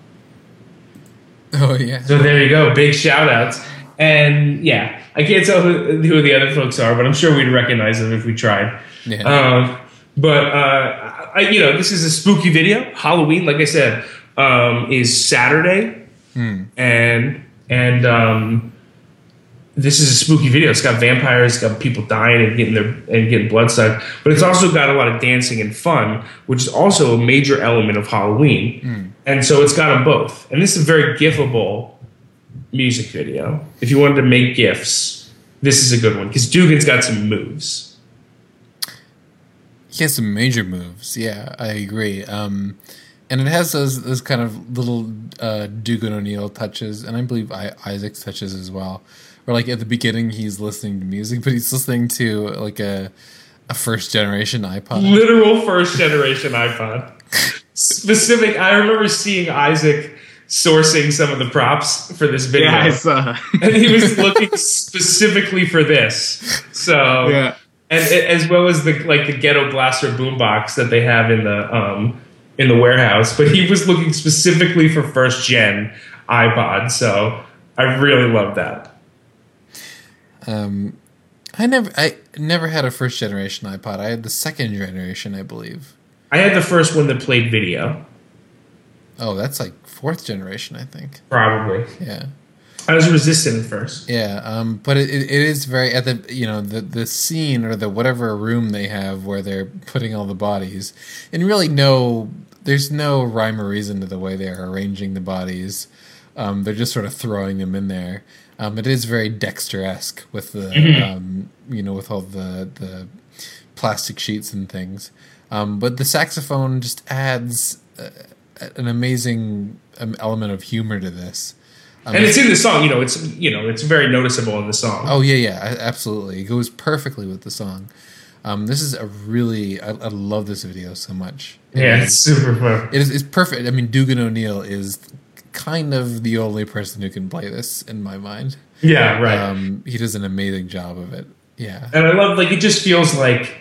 Oh 1.52 1.74
yeah. 1.74 2.02
So 2.02 2.18
there 2.18 2.42
you 2.42 2.48
go. 2.48 2.74
Big 2.74 2.94
shout 2.94 3.28
outs. 3.28 3.64
And 3.99 4.64
yeah, 4.64 5.01
I 5.14 5.22
can't 5.22 5.47
tell 5.47 5.62
who, 5.62 6.03
who 6.03 6.22
the 6.22 6.34
other 6.34 6.53
folks 6.55 6.78
are, 6.80 6.95
but 6.95 7.07
I'm 7.07 7.12
sure 7.14 7.36
we'd 7.36 7.49
recognize 7.49 8.01
them 8.01 8.12
if 8.12 8.24
we 8.24 8.34
tried. 8.34 8.80
Yeah. 9.07 9.22
Um, 9.22 9.78
but 10.16 10.47
uh, 10.47 11.30
I, 11.34 11.40
you 11.51 11.61
know, 11.61 11.76
this 11.76 11.92
is 11.92 12.05
a 12.05 12.11
spooky 12.11 12.51
video. 12.51 12.92
Halloween, 12.95 13.47
like 13.47 13.57
I 13.57 13.64
said, 13.64 14.05
um, 14.36 14.90
is 14.92 15.26
Saturday, 15.28 16.07
and 16.76 17.45
and 17.70 18.07
um, 18.07 18.72
this 19.76 20.01
is 20.01 20.11
a 20.11 20.14
spooky 20.14 20.49
video. 20.49 20.70
It's 20.70 20.82
got 20.82 21.01
vampires, 21.01 21.55
it's 21.55 21.62
got 21.62 21.80
people 21.80 22.05
dying 22.07 22.45
and 22.47 22.57
getting 22.57 22.74
their 22.74 22.84
and 22.84 23.28
getting 23.28 23.49
blood 23.49 23.70
sucked, 23.70 24.05
but 24.22 24.32
it's 24.32 24.42
also 24.42 24.72
got 24.72 24.88
a 24.88 24.95
lot 24.95 25.09
of 25.09 25.20
dancing 25.20 25.61
and 25.61 25.74
fun, 25.74 26.24
which 26.47 26.62
is 26.62 26.68
also 26.68 27.14
a 27.14 27.18
major 27.18 27.61
element 27.61 27.99
of 27.99 28.07
Halloween. 28.07 28.80
And 29.26 29.45
so 29.45 29.62
it's 29.62 29.74
got 29.74 29.95
them 29.95 30.05
both. 30.05 30.51
And 30.53 30.61
this 30.62 30.76
is 30.76 30.82
a 30.82 30.86
very 30.86 31.18
gifable 31.18 31.93
music 32.74 33.06
video. 33.06 33.64
If 33.80 33.90
you 33.90 33.98
wanted 33.98 34.16
to 34.16 34.22
make 34.22 34.56
gifs, 34.56 35.32
this 35.62 35.82
is 35.82 35.92
a 35.92 36.00
good 36.00 36.16
one 36.16 36.28
because 36.28 36.50
Dugan's 36.50 36.84
got 36.84 37.04
some 37.04 37.28
moves. 37.28 37.96
He 39.88 40.02
has 40.02 40.16
some 40.16 40.34
major 40.34 40.64
moves. 40.64 41.16
Yeah, 41.16 41.54
I 41.58 41.68
agree. 41.68 42.24
Um, 42.24 42.78
and 43.30 43.40
it 43.40 43.46
has 43.46 43.72
those 43.72 44.02
those 44.02 44.20
kind 44.20 44.42
of 44.42 44.76
little 44.76 45.10
uh, 45.40 45.68
Dugan 45.68 46.12
O'Neill 46.12 46.48
touches, 46.48 47.04
and 47.04 47.16
I 47.16 47.22
believe 47.22 47.50
I, 47.52 47.72
Isaac's 47.86 48.22
touches 48.22 48.54
as 48.54 48.70
well. 48.70 49.02
Where 49.44 49.54
like 49.54 49.68
at 49.68 49.78
the 49.78 49.86
beginning 49.86 50.30
he's 50.30 50.58
listening 50.58 51.00
to 51.00 51.06
music, 51.06 51.42
but 51.42 51.52
he's 51.52 51.72
listening 51.72 52.08
to 52.08 52.48
like 52.48 52.80
a 52.80 53.12
a 53.70 53.74
first 53.74 54.12
generation 54.12 54.62
iPod. 54.62 55.02
Literal 55.02 55.62
first 55.62 55.96
generation 55.96 56.52
iPod. 56.52 57.12
Specific. 57.74 58.58
I 58.58 58.76
remember 58.76 59.08
seeing 59.08 59.48
Isaac 59.48 60.13
sourcing 60.55 61.12
some 61.12 61.32
of 61.32 61.40
the 61.40 61.50
props 61.50 62.16
for 62.16 62.28
this 62.28 62.46
video, 62.46 62.70
Yeah, 62.70 62.84
I 62.84 62.90
saw. 62.90 63.36
and 63.61 63.74
he 63.74 63.92
was 63.92 64.16
looking 64.16 64.57
specifically 64.57 65.66
for 65.66 65.82
this. 65.82 66.62
So 66.70 67.26
yeah. 67.26 67.57
and 67.90 68.05
as 68.05 68.48
well 68.48 68.68
as 68.68 68.84
the 68.84 69.00
like 69.00 69.26
the 69.26 69.36
ghetto 69.36 69.68
blaster 69.72 70.12
boombox 70.12 70.76
that 70.76 70.90
they 70.90 71.00
have 71.00 71.32
in 71.32 71.42
the 71.42 71.74
um 71.74 72.20
in 72.57 72.68
the 72.68 72.76
warehouse. 72.76 73.36
But 73.36 73.52
he 73.52 73.68
was 73.68 73.88
looking 73.88 74.12
specifically 74.12 74.88
for 74.88 75.02
first 75.02 75.48
gen 75.48 75.92
iPod. 76.28 76.92
So 76.92 77.42
I 77.76 77.82
really 77.96 78.30
love 78.32 78.55
that. 78.55 78.94
Um, 80.46 80.96
I 81.59 81.66
never 81.66 81.90
I 81.96 82.14
never 82.38 82.68
had 82.68 82.84
a 82.84 82.92
first 82.92 83.18
generation 83.18 83.68
iPod. 83.68 83.98
I 83.98 84.11
had 84.11 84.22
the 84.22 84.30
second 84.30 84.72
generation, 84.72 85.34
I 85.34 85.42
believe. 85.42 85.94
I 86.30 86.38
had 86.38 86.55
the 86.57 86.62
first 86.62 86.94
one 86.94 87.09
that 87.09 87.20
played 87.20 87.50
video, 87.50 88.07
Oh, 89.18 89.34
that's 89.34 89.61
like 89.61 89.72
fourth 90.05 90.26
generation, 90.26 90.76
I 90.76 90.84
think. 90.84 91.20
probably. 91.30 91.86
Yeah. 91.98 92.26
I 92.86 92.92
was 92.92 93.11
resistant 93.11 93.64
at 93.64 93.70
first. 93.70 94.07
Yeah, 94.07 94.42
um, 94.44 94.76
but 94.84 94.98
it, 94.98 95.09
it, 95.09 95.22
it 95.22 95.30
is 95.30 95.64
very 95.64 95.94
at 95.94 96.05
the 96.05 96.22
you 96.28 96.46
know 96.46 96.61
the 96.61 96.82
the 96.82 97.07
scene 97.07 97.64
or 97.64 97.74
the 97.74 97.88
whatever 97.88 98.36
room 98.36 98.68
they 98.68 98.88
have 98.88 99.24
where 99.24 99.40
they're 99.40 99.64
putting 99.64 100.14
all 100.14 100.26
the 100.26 100.34
bodies, 100.34 100.92
and 101.32 101.42
really 101.42 101.68
no 101.68 102.28
there's 102.64 102.90
no 102.90 103.22
rhyme 103.22 103.59
or 103.59 103.66
reason 103.66 104.02
to 104.02 104.07
the 104.07 104.18
way 104.18 104.36
they 104.36 104.48
are 104.48 104.70
arranging 104.70 105.14
the 105.14 105.22
bodies. 105.22 105.88
Um, 106.36 106.64
they're 106.64 106.74
just 106.74 106.92
sort 106.92 107.07
of 107.07 107.14
throwing 107.14 107.57
them 107.57 107.74
in 107.74 107.88
there. 107.88 108.24
Um, 108.59 108.76
it 108.76 108.86
is 108.86 109.07
very 109.07 109.30
Dexter 109.30 109.82
esque 109.82 110.26
with 110.32 110.52
the 110.52 110.68
um, 111.02 111.48
you 111.70 111.82
know 111.82 111.94
with 111.94 112.11
all 112.11 112.20
the 112.20 112.68
the 112.74 113.09
plastic 113.74 114.18
sheets 114.18 114.52
and 114.52 114.68
things, 114.68 115.11
um, 115.50 115.78
but 115.78 115.96
the 115.96 116.05
saxophone 116.05 116.82
just 116.82 117.02
adds 117.11 117.78
uh, 117.98 118.11
an 118.76 118.86
amazing 118.86 119.80
um, 120.01 120.16
element 120.18 120.53
of 120.53 120.62
humor 120.64 121.01
to 121.01 121.11
this. 121.11 121.55
Um, 122.07 122.14
And 122.16 122.24
it's 122.24 122.36
in 122.36 122.49
the 122.49 122.57
song, 122.57 122.84
you 122.84 122.90
know, 122.90 123.01
it's 123.01 123.26
you 123.28 123.51
know, 123.51 123.68
it's 123.68 123.82
very 123.82 124.09
noticeable 124.09 124.59
in 124.59 124.66
the 124.66 124.72
song. 124.74 125.07
Oh 125.09 125.20
yeah, 125.22 125.36
yeah, 125.36 125.76
absolutely. 125.80 126.40
It 126.40 126.45
goes 126.45 126.68
perfectly 126.70 127.26
with 127.26 127.42
the 127.42 127.51
song. 127.51 127.88
Um, 128.45 128.66
this 128.66 128.82
is 128.82 128.92
a 128.92 129.07
really, 129.07 129.80
I, 129.80 129.88
I 129.90 130.09
love 130.09 130.45
this 130.47 130.64
video 130.64 130.92
so 130.92 131.14
much. 131.14 131.59
It 131.72 131.80
yeah, 131.80 131.97
is- 132.03 132.09
it's 132.09 132.16
super 132.18 132.55
fun. 132.55 132.88
it 132.92 133.01
is 133.01 133.11
it's 133.11 133.22
perfect. 133.22 133.66
I 133.66 133.70
mean, 133.70 133.86
Dugan 133.86 134.18
O'Neill 134.18 134.61
is 134.61 134.99
kind 135.53 135.95
of 135.95 136.22
the 136.24 136.36
only 136.36 136.64
person 136.66 137.01
who 137.01 137.09
can 137.09 137.28
play 137.30 137.49
this 137.49 137.80
in 137.82 138.03
my 138.03 138.18
mind. 138.18 138.57
Yeah, 138.82 139.18
right. 139.20 139.38
Um, 139.38 139.82
he 139.86 139.97
does 139.97 140.14
an 140.14 140.24
amazing 140.24 140.68
job 140.68 140.99
of 140.99 141.14
it. 141.14 141.26
Yeah, 141.57 141.88
and 141.95 142.07
I 142.07 142.12
love 142.12 142.36
like 142.36 142.51
it 142.53 142.61
just 142.61 142.82
feels 142.82 143.16
like 143.16 143.57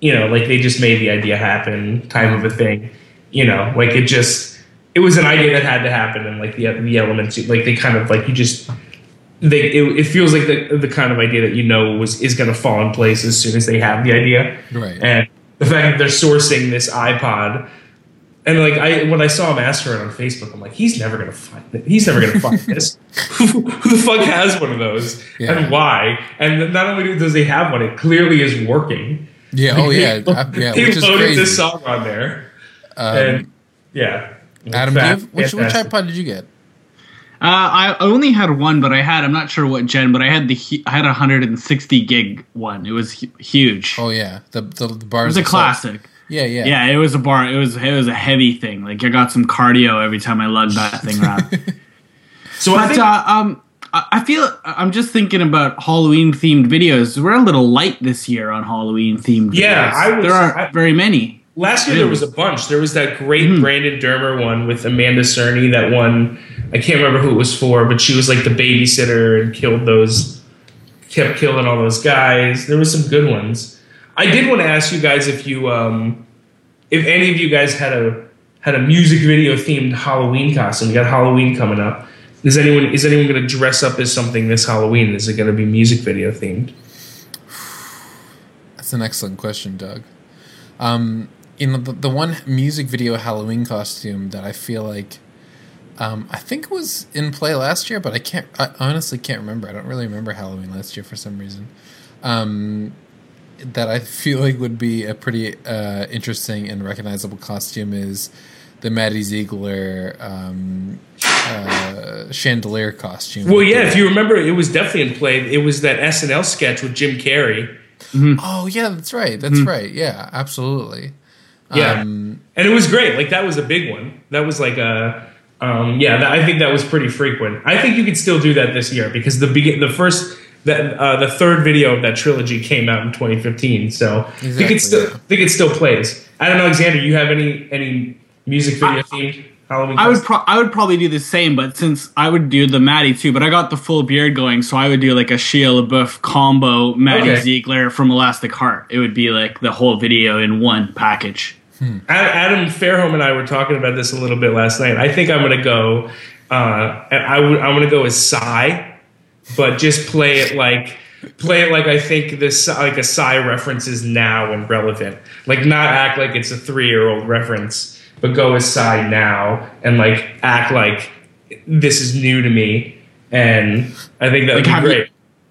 you 0.00 0.12
know, 0.14 0.26
like 0.28 0.48
they 0.48 0.58
just 0.58 0.80
made 0.80 0.98
the 0.98 1.10
idea 1.10 1.36
happen 1.36 2.08
type 2.08 2.32
of 2.36 2.42
a 2.44 2.50
thing. 2.50 2.90
You 3.30 3.44
know, 3.44 3.72
like 3.76 3.90
it 3.90 4.06
just 4.06 4.49
it 5.00 5.04
was 5.08 5.16
an 5.16 5.24
idea 5.26 5.52
that 5.54 5.62
had 5.62 5.82
to 5.82 5.90
happen 5.90 6.26
and 6.26 6.38
like 6.38 6.56
the 6.56 6.66
the 6.88 6.98
elements 6.98 7.38
like 7.48 7.64
they 7.64 7.74
kind 7.76 7.96
of 7.96 8.10
like 8.10 8.28
you 8.28 8.34
just 8.34 8.70
they 9.40 9.62
it, 9.78 9.98
it 10.00 10.04
feels 10.04 10.32
like 10.34 10.46
the 10.46 10.76
the 10.76 10.88
kind 10.88 11.10
of 11.12 11.18
idea 11.18 11.40
that 11.40 11.54
you 11.54 11.62
know 11.62 11.96
was 11.96 12.20
is 12.20 12.34
going 12.34 12.48
to 12.54 12.58
fall 12.64 12.78
in 12.86 12.92
place 12.92 13.24
as 13.24 13.40
soon 13.42 13.56
as 13.56 13.64
they 13.66 13.78
have 13.80 14.04
the 14.04 14.12
idea. 14.12 14.58
right. 14.72 14.98
And 15.02 15.28
the 15.58 15.66
fact 15.66 15.82
that 15.90 15.98
they're 15.98 16.08
sourcing 16.24 16.70
this 16.70 16.90
iPod, 16.90 17.68
and 18.46 18.58
like 18.60 18.74
I 18.74 19.04
when 19.10 19.20
I 19.22 19.28
saw 19.28 19.50
him 19.52 19.58
ask 19.58 19.82
for 19.84 19.94
it 19.94 20.00
on 20.00 20.10
Facebook, 20.10 20.52
I'm 20.52 20.60
like, 20.60 20.72
he's 20.74 20.98
never 20.98 21.16
gonna 21.18 21.32
find 21.32 21.64
it. 21.74 21.86
He's 21.86 22.06
never 22.06 22.20
gonna 22.20 22.40
find 22.40 22.58
this. 22.60 22.98
who, 23.38 23.46
who 23.46 23.90
the 23.96 24.02
fuck 24.02 24.20
has 24.26 24.60
one 24.60 24.72
of 24.72 24.78
those, 24.78 25.22
Yeah. 25.38 25.52
and 25.52 25.70
why? 25.70 26.18
And 26.38 26.72
not 26.72 26.86
only 26.86 27.18
does 27.18 27.32
he 27.34 27.44
have 27.44 27.72
one, 27.72 27.82
it 27.82 27.96
clearly 27.98 28.42
is 28.42 28.66
working. 28.68 29.26
yeah. 29.52 29.74
Oh 29.78 29.88
yeah. 29.90 30.16
He- 30.54 30.60
yeah. 30.62 30.72
he 30.74 30.84
Which 30.84 30.96
is 30.96 31.02
loaded 31.02 31.18
crazy. 31.26 31.40
this 31.40 31.56
song 31.56 31.82
on 31.86 32.04
there, 32.04 32.50
Um, 32.96 33.16
and 33.16 33.52
yeah. 33.94 34.34
Adam, 34.72 34.94
do 34.94 35.00
you 35.00 35.06
have, 35.06 35.22
which, 35.32 35.54
which 35.54 35.72
iPod 35.72 36.06
did 36.06 36.16
you 36.16 36.24
get? 36.24 36.44
Uh, 37.42 37.46
I 37.72 37.96
only 38.00 38.32
had 38.32 38.50
one, 38.58 38.82
but 38.82 38.92
I 38.92 39.00
had 39.00 39.24
I'm 39.24 39.32
not 39.32 39.48
sure 39.48 39.66
what 39.66 39.86
gen, 39.86 40.12
but 40.12 40.20
I 40.20 40.28
had 40.28 40.46
the 40.48 40.54
hu- 40.54 40.82
I 40.86 40.90
had 40.90 41.04
a 41.06 41.08
160 41.08 42.04
gig 42.04 42.44
one. 42.52 42.84
It 42.84 42.90
was 42.90 43.12
huge. 43.38 43.96
Oh 43.98 44.10
yeah, 44.10 44.40
the 44.50 44.60
the, 44.60 44.88
the 44.88 45.06
it 45.06 45.24
was 45.24 45.36
a 45.36 45.40
itself. 45.40 45.46
classic. 45.46 46.02
Yeah, 46.28 46.44
yeah, 46.44 46.64
Yeah, 46.66 46.84
it 46.86 46.96
was 46.96 47.14
a 47.14 47.18
bar. 47.18 47.50
It 47.50 47.56
was 47.56 47.76
it 47.76 47.92
was 47.92 48.06
a 48.08 48.14
heavy 48.14 48.52
thing. 48.58 48.84
Like 48.84 49.02
I 49.02 49.08
got 49.08 49.32
some 49.32 49.46
cardio 49.46 50.04
every 50.04 50.20
time 50.20 50.40
I 50.40 50.46
lugged 50.46 50.76
that 50.76 51.00
thing 51.00 51.20
around. 51.22 51.74
So 52.58 52.74
I 52.74 52.82
but 52.82 52.88
think 52.88 53.00
uh, 53.00 53.24
um, 53.26 53.62
I 53.94 54.06
I 54.12 54.24
feel 54.24 54.46
I'm 54.66 54.92
just 54.92 55.10
thinking 55.10 55.40
about 55.40 55.82
Halloween 55.82 56.30
themed 56.34 56.66
videos. 56.66 57.16
We're 57.16 57.32
a 57.36 57.40
little 57.42 57.66
light 57.70 57.96
this 58.02 58.28
year 58.28 58.50
on 58.50 58.64
Halloween 58.64 59.16
themed. 59.16 59.54
Yeah, 59.54 59.90
videos. 59.90 59.94
I 59.94 60.10
was- 60.16 60.24
there 60.26 60.34
aren't 60.34 60.56
I- 60.58 60.70
very 60.70 60.92
many. 60.92 61.39
Last 61.60 61.86
year 61.86 61.98
there 61.98 62.06
was 62.06 62.22
a 62.22 62.26
bunch. 62.26 62.68
There 62.68 62.80
was 62.80 62.94
that 62.94 63.18
great 63.18 63.46
Hmm. 63.46 63.60
Brandon 63.60 64.00
Dermer 64.00 64.42
one 64.42 64.66
with 64.66 64.86
Amanda 64.86 65.20
Cerny. 65.20 65.70
That 65.70 65.90
one 65.90 66.38
I 66.72 66.78
can't 66.78 66.96
remember 67.02 67.18
who 67.18 67.32
it 67.32 67.34
was 67.34 67.54
for, 67.54 67.84
but 67.84 68.00
she 68.00 68.16
was 68.16 68.30
like 68.30 68.44
the 68.44 68.50
babysitter 68.50 69.42
and 69.42 69.54
killed 69.54 69.84
those, 69.84 70.40
kept 71.10 71.38
killing 71.38 71.66
all 71.66 71.76
those 71.76 72.02
guys. 72.02 72.66
There 72.66 72.78
was 72.78 72.90
some 72.90 73.10
good 73.10 73.30
ones. 73.30 73.78
I 74.16 74.24
did 74.24 74.48
want 74.48 74.62
to 74.62 74.66
ask 74.66 74.90
you 74.90 75.00
guys 75.00 75.28
if 75.28 75.46
you, 75.46 75.70
um, 75.70 76.26
if 76.90 77.04
any 77.04 77.30
of 77.30 77.36
you 77.36 77.50
guys 77.50 77.74
had 77.74 77.92
a 77.92 78.24
had 78.60 78.74
a 78.74 78.78
music 78.80 79.20
video 79.20 79.54
themed 79.54 79.92
Halloween 79.92 80.54
costume. 80.54 80.88
We 80.88 80.94
got 80.94 81.06
Halloween 81.06 81.54
coming 81.54 81.78
up. 81.78 82.08
Is 82.42 82.56
anyone 82.56 82.86
is 82.86 83.04
anyone 83.04 83.26
going 83.26 83.42
to 83.42 83.46
dress 83.46 83.82
up 83.82 83.98
as 83.98 84.10
something 84.10 84.48
this 84.48 84.66
Halloween? 84.66 85.14
Is 85.14 85.28
it 85.28 85.36
going 85.36 85.50
to 85.50 85.52
be 85.52 85.66
music 85.66 86.00
video 86.00 86.30
themed? 86.30 86.72
That's 88.76 88.94
an 88.94 89.02
excellent 89.02 89.36
question, 89.36 89.76
Doug. 89.76 90.04
Um, 90.78 91.28
you 91.60 91.66
know, 91.66 91.76
the, 91.76 91.92
the 91.92 92.08
one 92.08 92.38
music 92.46 92.86
video 92.86 93.16
Halloween 93.16 93.66
costume 93.66 94.30
that 94.30 94.44
I 94.44 94.52
feel 94.52 94.82
like, 94.82 95.18
um, 95.98 96.26
I 96.30 96.38
think 96.38 96.64
it 96.64 96.70
was 96.70 97.06
in 97.12 97.30
play 97.32 97.54
last 97.54 97.90
year, 97.90 98.00
but 98.00 98.14
I 98.14 98.18
can't, 98.18 98.46
I 98.58 98.72
honestly 98.80 99.18
can't 99.18 99.40
remember. 99.40 99.68
I 99.68 99.72
don't 99.72 99.86
really 99.86 100.06
remember 100.06 100.32
Halloween 100.32 100.70
last 100.70 100.96
year 100.96 101.04
for 101.04 101.16
some 101.16 101.38
reason. 101.38 101.68
Um, 102.22 102.94
that 103.58 103.90
I 103.90 103.98
feel 103.98 104.40
like 104.40 104.58
would 104.58 104.78
be 104.78 105.04
a 105.04 105.14
pretty 105.14 105.54
uh, 105.66 106.06
interesting 106.06 106.66
and 106.66 106.82
recognizable 106.82 107.36
costume 107.36 107.92
is 107.92 108.30
the 108.80 108.88
Maddie 108.88 109.22
Ziegler 109.22 110.16
um, 110.18 110.98
uh, 111.22 112.32
chandelier 112.32 112.90
costume. 112.90 113.50
Well, 113.50 113.62
yeah, 113.62 113.86
if 113.86 113.96
you 113.96 114.08
remember, 114.08 114.36
it 114.36 114.52
was 114.52 114.72
definitely 114.72 115.12
in 115.12 115.14
play. 115.14 115.52
It 115.52 115.58
was 115.58 115.82
that 115.82 115.98
SNL 115.98 116.46
sketch 116.46 116.82
with 116.82 116.94
Jim 116.94 117.18
Carrey. 117.18 117.76
Oh 118.14 118.66
yeah, 118.66 118.88
that's 118.88 119.12
right. 119.12 119.38
That's 119.38 119.60
right. 119.60 119.90
Yeah, 119.92 120.30
absolutely. 120.32 121.12
Yeah, 121.74 122.00
Um, 122.00 122.40
and 122.56 122.66
it 122.66 122.70
was 122.72 122.86
great. 122.88 123.16
Like 123.16 123.30
that 123.30 123.44
was 123.44 123.56
a 123.56 123.62
big 123.62 123.90
one. 123.90 124.20
That 124.30 124.40
was 124.40 124.58
like 124.60 124.76
a. 124.78 125.26
Um, 125.60 126.00
yeah, 126.00 126.16
that, 126.16 126.32
I 126.32 126.44
think 126.44 126.58
that 126.60 126.72
was 126.72 126.82
pretty 126.84 127.08
frequent. 127.08 127.62
I 127.66 127.80
think 127.80 127.96
you 127.96 128.04
could 128.04 128.16
still 128.16 128.40
do 128.40 128.54
that 128.54 128.72
this 128.72 128.92
year 128.94 129.10
because 129.10 129.40
the 129.40 129.46
begin 129.46 129.78
the 129.80 129.90
first 129.90 130.38
that 130.64 130.94
uh, 130.98 131.16
the 131.16 131.28
third 131.28 131.62
video 131.64 131.94
of 131.94 132.02
that 132.02 132.16
trilogy 132.16 132.62
came 132.62 132.88
out 132.88 133.02
in 133.06 133.12
2015. 133.12 133.90
So 133.90 134.24
I 134.26 134.30
think 134.30 134.70
it 134.70 134.80
still 134.80 135.02
yeah. 135.10 135.16
Think 135.28 135.40
it 135.42 135.50
still 135.50 135.68
plays. 135.70 136.26
I 136.40 136.48
don't 136.48 136.58
know, 136.58 136.64
Alexander. 136.64 136.98
You 137.00 137.14
have 137.14 137.28
any 137.28 137.68
any 137.70 138.16
music 138.46 138.74
video 138.74 139.02
themed 139.02 139.44
Halloween? 139.68 139.98
I 139.98 140.08
would 140.08 140.22
pro- 140.22 140.42
I 140.46 140.56
would 140.58 140.72
probably 140.72 140.96
do 140.96 141.08
the 141.08 141.20
same, 141.20 141.56
but 141.56 141.76
since 141.76 142.10
I 142.16 142.30
would 142.30 142.48
do 142.48 142.66
the 142.66 142.80
Maddie 142.80 143.14
too, 143.14 143.30
but 143.32 143.42
I 143.42 143.50
got 143.50 143.68
the 143.68 143.76
full 143.76 144.02
beard 144.02 144.34
going, 144.34 144.62
so 144.62 144.76
I 144.78 144.88
would 144.88 145.00
do 145.00 145.14
like 145.14 145.30
a 145.30 145.34
Shia 145.34 145.86
LaBeouf 145.86 146.22
combo 146.22 146.94
Maddie 146.94 147.32
Okay. 147.32 147.40
Ziegler 147.42 147.90
from 147.90 148.10
Elastic 148.10 148.52
Heart. 148.52 148.86
It 148.90 148.98
would 148.98 149.12
be 149.14 149.28
like 149.30 149.60
the 149.60 149.72
whole 149.72 149.96
video 149.98 150.38
in 150.38 150.60
one 150.60 150.92
package. 150.94 151.56
Ad- 151.80 152.04
Adam 152.08 152.66
Fairholm 152.66 153.14
and 153.14 153.22
I 153.22 153.32
were 153.32 153.46
talking 153.46 153.76
about 153.76 153.94
this 153.96 154.12
a 154.12 154.16
little 154.18 154.38
bit 154.38 154.52
last 154.52 154.80
night. 154.80 154.96
I 154.96 155.10
think 155.12 155.30
I'm 155.30 155.40
gonna 155.42 155.62
go. 155.62 156.10
Uh, 156.50 157.04
and 157.10 157.24
I 157.24 157.38
would. 157.40 157.58
I'm 157.60 157.74
gonna 157.74 157.88
go 157.90 158.02
with 158.02 158.12
Psy, 158.14 158.90
but 159.56 159.78
just 159.78 160.08
play 160.08 160.40
it 160.40 160.54
like 160.56 160.96
play 161.38 161.62
it 161.62 161.70
like 161.70 161.86
I 161.86 161.98
think 162.00 162.38
this 162.40 162.66
like 162.68 162.98
a 162.98 163.02
Psy 163.04 163.38
reference 163.46 163.86
is 163.86 164.04
now 164.04 164.52
and 164.52 164.68
relevant. 164.68 165.18
Like 165.46 165.64
not 165.64 165.86
act 165.86 166.18
like 166.18 166.34
it's 166.34 166.50
a 166.50 166.56
three 166.56 166.88
year 166.88 167.08
old 167.08 167.28
reference, 167.28 168.02
but 168.20 168.34
go 168.34 168.52
with 168.54 168.64
Psy 168.64 169.08
now 169.08 169.70
and 169.82 169.96
like 169.96 170.26
act 170.42 170.72
like 170.72 171.10
this 171.66 172.00
is 172.00 172.14
new 172.14 172.42
to 172.42 172.50
me. 172.50 172.96
And 173.32 173.94
I 174.20 174.28
think 174.28 174.46
that 174.48 174.54
would 174.56 174.56
Like, 174.56 174.64
be 174.64 174.70
have 174.70 174.82
you- 174.82 174.88
great. 174.88 175.09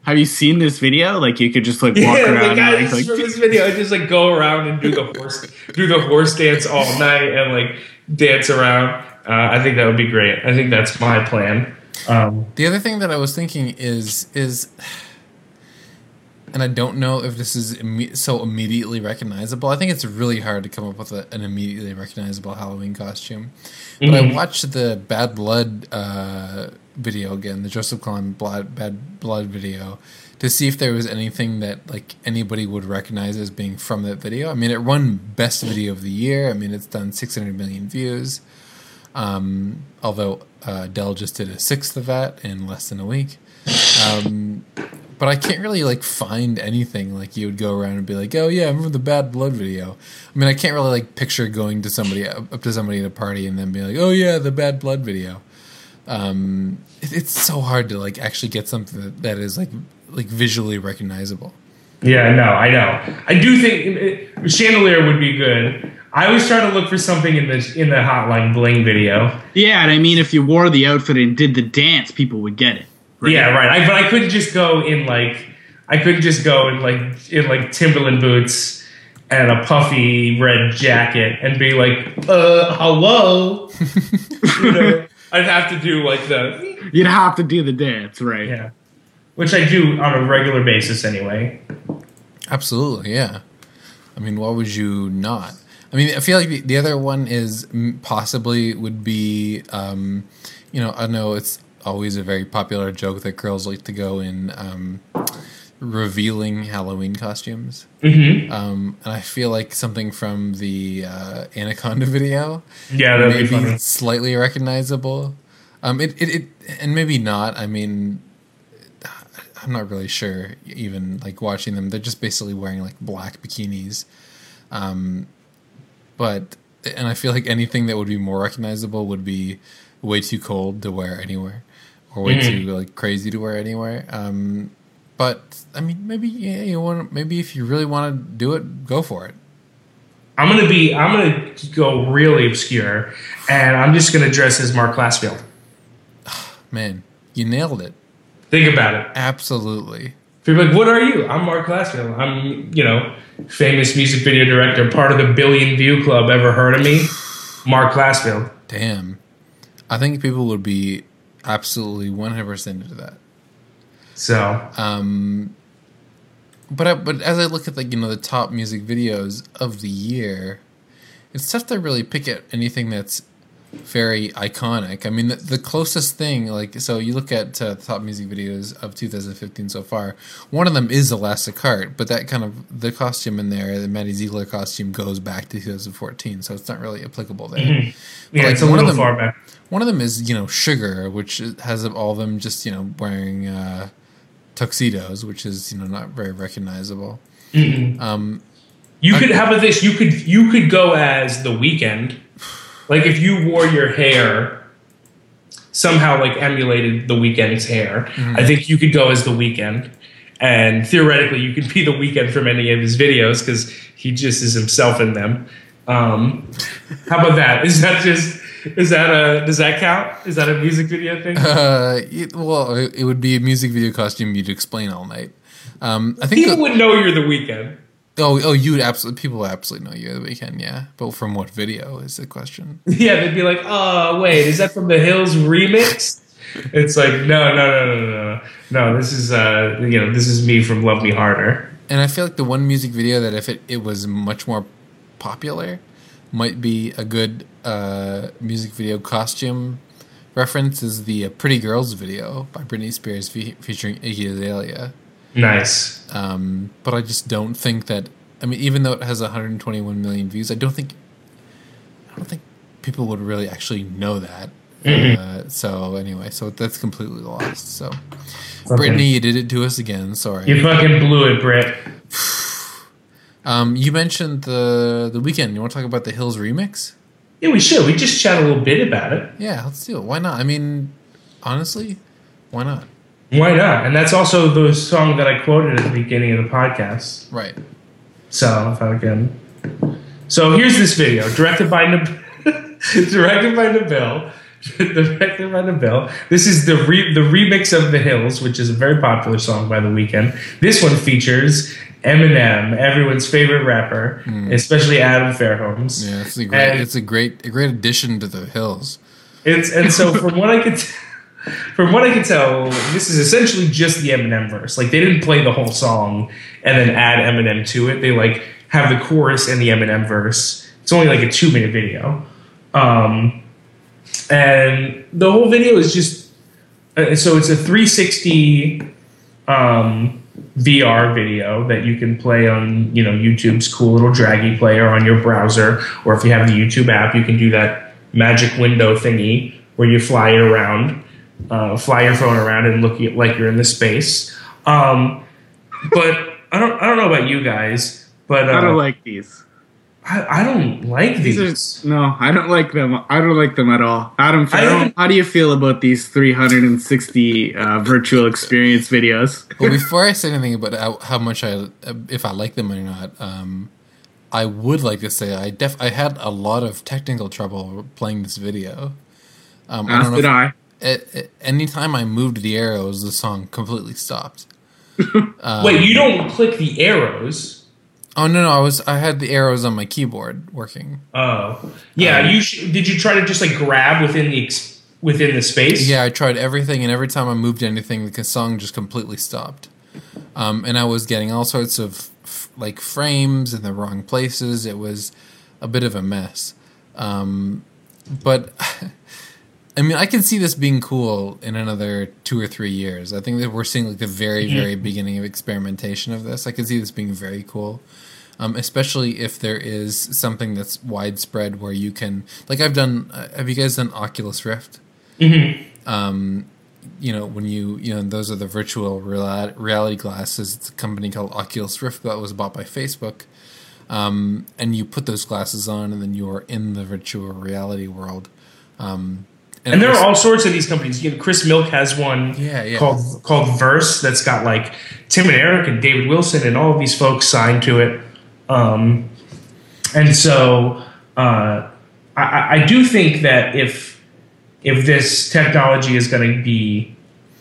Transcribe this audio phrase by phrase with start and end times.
[0.09, 1.19] Have you seen this video?
[1.19, 3.15] Like you could just like walk Yeah, around like I, and, this like, is from
[3.17, 3.67] like this video.
[3.67, 7.31] I just like go around and do the horse, do the horse dance all night
[7.31, 7.75] and like
[8.15, 9.05] dance around.
[9.27, 10.43] Uh, I think that would be great.
[10.43, 11.75] I think that's my plan.
[12.07, 14.69] Um, The other thing that I was thinking is is,
[16.55, 19.69] and I don't know if this is imme- so immediately recognizable.
[19.69, 23.51] I think it's really hard to come up with a, an immediately recognizable Halloween costume.
[23.99, 26.69] But I watched the Bad Blood uh,
[26.99, 29.99] video again, the Joseph Kahn blood, Bad Blood video,
[30.39, 34.17] to see if there was anything that like anybody would recognize as being from that
[34.17, 34.51] video.
[34.51, 36.49] I mean, it won Best Video of the Year.
[36.49, 38.41] I mean, it's done 600 million views.
[39.15, 43.37] Um, although uh, Dell just did a sixth of that in less than a week.
[44.05, 44.65] Um,
[45.19, 48.33] but I can't really like find anything like you would go around and be like,
[48.35, 49.97] oh yeah, I remember the Bad Blood video.
[50.33, 53.09] I mean, I can't really like picture going to somebody up to somebody at a
[53.09, 55.41] party and then be like, oh yeah, the Bad Blood video.
[56.09, 59.69] Um, it, it's so hard to like actually get something that, that is like
[60.09, 61.53] like visually recognizable.
[62.01, 63.15] yeah, no, I know.
[63.27, 65.91] I do think uh, chandelier would be good.
[66.11, 69.39] I always try to look for something in the in the Hotline Bling video.
[69.53, 69.83] yeah.
[69.83, 72.77] And I mean, if you wore the outfit and did the dance, people would get
[72.77, 72.85] it.
[73.21, 73.81] Yeah, right.
[73.81, 75.45] I, but I couldn't just go in like
[75.87, 78.83] I couldn't just go in like in like Timberland boots
[79.29, 83.69] and a puffy red jacket and be like, uh, hello.
[84.63, 88.47] you know, I'd have to do like the You'd have to do the dance, right?
[88.47, 88.69] yeah,
[89.35, 91.61] which I do on a regular basis anyway.
[92.49, 93.41] Absolutely, yeah.
[94.17, 95.53] I mean, why would you not?
[95.91, 97.67] I mean, I feel like the, the other one is
[98.01, 100.27] possibly would be, um,
[100.71, 104.19] you know, I know it's always a very popular joke that girls like to go
[104.19, 104.99] in um,
[105.79, 107.87] revealing Halloween costumes.
[108.03, 108.51] Mm-hmm.
[108.51, 113.47] Um, and I feel like something from the uh, Anaconda video, Yeah, that'd be maybe
[113.65, 113.77] funny.
[113.77, 115.35] slightly recognizable.
[115.81, 116.47] Um, it, it, it,
[116.81, 117.57] and maybe not.
[117.57, 118.21] I mean,
[119.63, 120.51] I'm not really sure.
[120.65, 124.05] Even like watching them, they're just basically wearing like black bikinis.
[124.71, 125.27] Um,
[126.17, 126.55] but
[126.95, 129.59] and I feel like anything that would be more recognizable would be
[130.01, 131.63] way too cold to wear anywhere,
[132.15, 132.41] or way Mhm.
[132.65, 134.05] too like crazy to wear anywhere.
[134.09, 134.71] Um,
[135.19, 138.85] but I mean, maybe yeah, you want maybe if you really want to do it,
[138.85, 139.35] go for it.
[140.37, 143.13] I'm gonna be I'm gonna go really obscure,
[143.49, 145.41] and I'm just gonna dress as Marc Klasfeld.
[146.71, 147.03] Man,
[147.33, 147.93] you nailed it.
[148.49, 149.07] Think about it.
[149.13, 150.13] Absolutely.
[150.45, 151.27] People are like, what are you?
[151.27, 152.17] I'm Marc Klasfeld.
[152.17, 153.13] I'm, you know,
[153.49, 156.29] famous music video director, part of the Billion View Club.
[156.29, 157.05] Ever heard of me?
[157.69, 158.49] Marc Klasfeld.
[158.69, 159.19] Damn.
[159.89, 161.03] I think people would be
[161.43, 163.15] absolutely 100% into that.
[164.19, 165.55] So Um,
[166.69, 169.79] but I, but as I look at like you know the top music videos of
[169.79, 170.59] the year,
[171.33, 173.21] it's tough to really pick at anything that's
[173.71, 175.05] very iconic.
[175.05, 178.27] I mean, the, the closest thing, like, so you look at uh, the top music
[178.27, 180.15] videos of 2015 so far.
[180.49, 183.87] One of them is Elastic Heart, but that kind of the costume in there, the
[183.87, 187.61] Maddie Ziegler costume, goes back to 2014, so it's not really applicable there.
[187.61, 189.37] yeah, like, it's a one of little them- far back.
[189.69, 192.91] One of them is you know Sugar, which has all of them just you know
[192.97, 193.89] wearing uh,
[194.59, 197.19] tuxedos, which is you know not very recognizable.
[197.99, 198.41] Um,
[199.01, 199.81] You could how about this?
[199.81, 202.17] You could you could go as the Weeknd.
[202.89, 204.63] Like if you wore your hair
[205.71, 208.35] somehow like emulated the Weeknd's hair, Mm-hmm.
[208.39, 209.89] I think you could go as the Weeknd.
[210.41, 214.41] And theoretically, you could be the Weeknd from any of his videos because he just
[214.41, 215.45] is himself in them.
[215.87, 216.49] Um,
[217.09, 217.65] how about that?
[217.65, 218.38] Is that just
[218.77, 220.15] is that a does that count?
[220.27, 221.37] Is that a music video thing?
[221.37, 225.31] uh, it, well, it, it would be a music video costume you'd explain all night.
[225.81, 227.77] Um, I think People the- would know you're the Weeknd.
[228.21, 230.85] Oh, oh, you would absolutely people would absolutely know you're the Weeknd, yeah.
[230.97, 232.81] But from what video is the question?
[232.85, 236.19] Yeah, they'd be like, "Oh, wait, is that from the Hills remix?"
[236.73, 238.41] It's like, no, no, no, no, no,
[238.71, 238.97] no.
[238.97, 241.69] This is, uh, you know, this is me from Love Me Harder.
[241.89, 244.65] And I feel like the one music video that if it, it was much more
[245.19, 245.79] popular,
[246.31, 249.79] might be a good uh, music video costume
[250.35, 254.93] reference is the uh, Pretty Girls video by Britney Spears fe- featuring Iggy Azalea.
[255.35, 256.07] Nice.
[256.15, 258.09] Um, but I just don't think that.
[258.41, 260.93] I mean, even though it has 121 million views, I don't think.
[262.11, 262.41] I don't think
[262.81, 264.49] people would really actually know that.
[264.83, 265.21] Mm-hmm.
[265.21, 267.75] Uh, so anyway, so that's completely lost.
[267.75, 267.91] So,
[268.71, 268.89] Okay.
[268.89, 270.15] Britney, you did it to us again.
[270.15, 270.47] Sorry.
[270.47, 271.75] You fucking blew it, Britt.
[273.49, 275.55] Um, you mentioned the the Weeknd.
[275.55, 276.93] You want to talk about the Hills remix?
[277.41, 277.83] Yeah, we should.
[277.87, 279.27] We just chat a little bit about it.
[279.39, 280.03] Yeah, let's do it.
[280.03, 280.39] Why not?
[280.39, 280.93] I mean,
[281.41, 281.97] honestly,
[282.51, 282.83] why not?
[283.31, 283.87] Why not?
[283.87, 287.31] And that's also the song that I quoted at the beginning of the podcast.
[287.31, 287.55] Right.
[288.29, 289.39] So if I can.
[290.27, 292.23] So here's this video directed by Nab-
[292.93, 294.31] directed by Nabil.
[294.77, 296.11] directed by Nabil.
[296.29, 299.67] This is the re- the remix of The Hills, which is a very popular song
[299.67, 300.37] by The Weeknd.
[300.59, 306.09] This one features Eminem, everyone's favorite rapper, especially Adam Fairholm's.
[306.09, 306.69] Yeah, it's a great.
[306.69, 308.99] And- it's a great, a great addition to the Hills.
[309.45, 310.87] It's and so from what I could t-
[311.75, 314.77] from what I could tell, this is essentially just the Eminem verse.
[314.77, 316.31] Like they didn't play the whole song
[316.63, 318.01] and then add Eminem to it.
[318.01, 320.69] They like have the chorus and the Eminem verse.
[320.83, 322.23] It's only like a two minute video,
[322.73, 323.43] um,
[324.29, 326.31] and the whole video is just
[326.97, 328.81] uh, so it's a 360
[329.47, 330.21] um,
[330.59, 335.05] VR video that you can play on you know YouTube's cool little draggy player on
[335.05, 338.95] your browser, or if you have the YouTube app, you can do that magic window
[338.95, 341.03] thingy where you fly it around,
[341.49, 344.37] uh, fly your phone around and look at, like you're in the space.
[344.65, 345.23] Um,
[345.91, 346.15] but
[346.51, 349.45] I don't I don't know about you guys, but uh, I don't like these.
[350.11, 351.37] I, I don't like these.
[351.37, 352.95] These are no, I don't like them.
[353.09, 354.11] I don't like them at all.
[354.17, 359.45] Adam, I Farrell, don't- how do you feel about these 360 uh, virtual experience videos?
[359.59, 361.67] Well, before I say anything about how, how much I,
[362.09, 363.69] if I like them or not, um,
[364.31, 368.23] I would like to say I def I had a lot of technical trouble playing
[368.23, 368.93] this video.
[369.67, 370.53] Um, As did if, I.
[370.81, 374.47] a- a- anytime I moved the arrows, the song completely stopped.
[374.99, 377.58] Um, Wait, you don't click the arrows.
[378.21, 380.99] Oh no, no, I was I had the arrows on my keyboard working.
[381.13, 382.29] Oh, yeah.
[382.29, 385.87] you sh- did you try to just like grab within the ex- within the space?
[385.87, 389.69] Yeah, I tried everything, and every time I moved anything, the song just completely stopped.
[390.35, 394.65] Um, and I was getting all sorts of f- like frames in the wrong places.
[394.65, 395.13] It was
[395.61, 396.53] a bit of a mess.
[396.95, 397.63] Um,
[398.23, 398.51] but
[399.77, 403.13] I mean, I can see this being cool in another two or three years.
[403.13, 406.45] I think that we're seeing like the very, very beginning of experimentation of this.
[406.45, 407.81] I can see this being very cool.
[408.41, 413.11] Um, especially if there is something that's widespread where you can, like I've done.
[413.13, 414.79] Uh, have you guys done Oculus Rift?
[415.85, 416.45] um,
[417.01, 420.55] you know, when you, you know, those are the virtual reali- reality glasses.
[420.55, 423.23] It's a company called Oculus Rift that was bought by Facebook.
[423.89, 427.87] Um, and you put those glasses on, and then you are in the virtual reality
[427.87, 428.29] world.
[428.79, 429.25] Um,
[429.65, 431.03] And it there was- are all sorts of these companies.
[431.03, 432.77] You know, Chris Milk has one Yeah, yeah.
[432.77, 434.73] called called Verse that's got like
[435.09, 437.99] Tim and Eric and David Wilson and all of these folks signed to it.
[438.49, 439.09] Um,
[439.95, 440.83] and so
[441.17, 441.69] uh,
[442.17, 444.01] I- I, do think that if
[444.63, 446.95] if this technology is going to be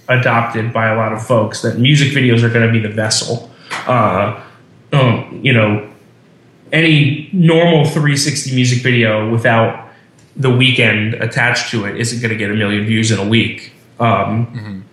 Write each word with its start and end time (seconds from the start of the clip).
adopted 0.09 0.73
by 0.73 0.89
a 0.89 0.97
lot 0.97 1.13
of 1.13 1.27
folks, 1.27 1.63
that 1.63 1.79
music 1.79 2.13
videos 2.13 2.43
are 2.43 2.49
going 2.49 2.67
to 2.67 2.73
be 2.73 2.79
the 2.79 2.89
vessel. 2.95 3.51
Uh, 3.87 4.41
um, 4.93 5.41
you 5.43 5.53
know, 5.53 5.89
any 6.73 7.29
normal 7.33 7.85
360 7.85 8.55
music 8.55 8.83
video 8.83 9.31
without 9.31 9.89
the 10.37 10.49
Weeknd 10.49 11.21
attached 11.21 11.71
to 11.71 11.85
it 11.85 11.97
isn't 11.99 12.21
going 12.21 12.31
to 12.31 12.37
get 12.37 12.51
a 12.51 12.55
million 12.55 12.87
views 12.87 13.11
in 13.11 13.19
a 13.19 13.27
week. 13.29 13.73
Um, 13.99 14.85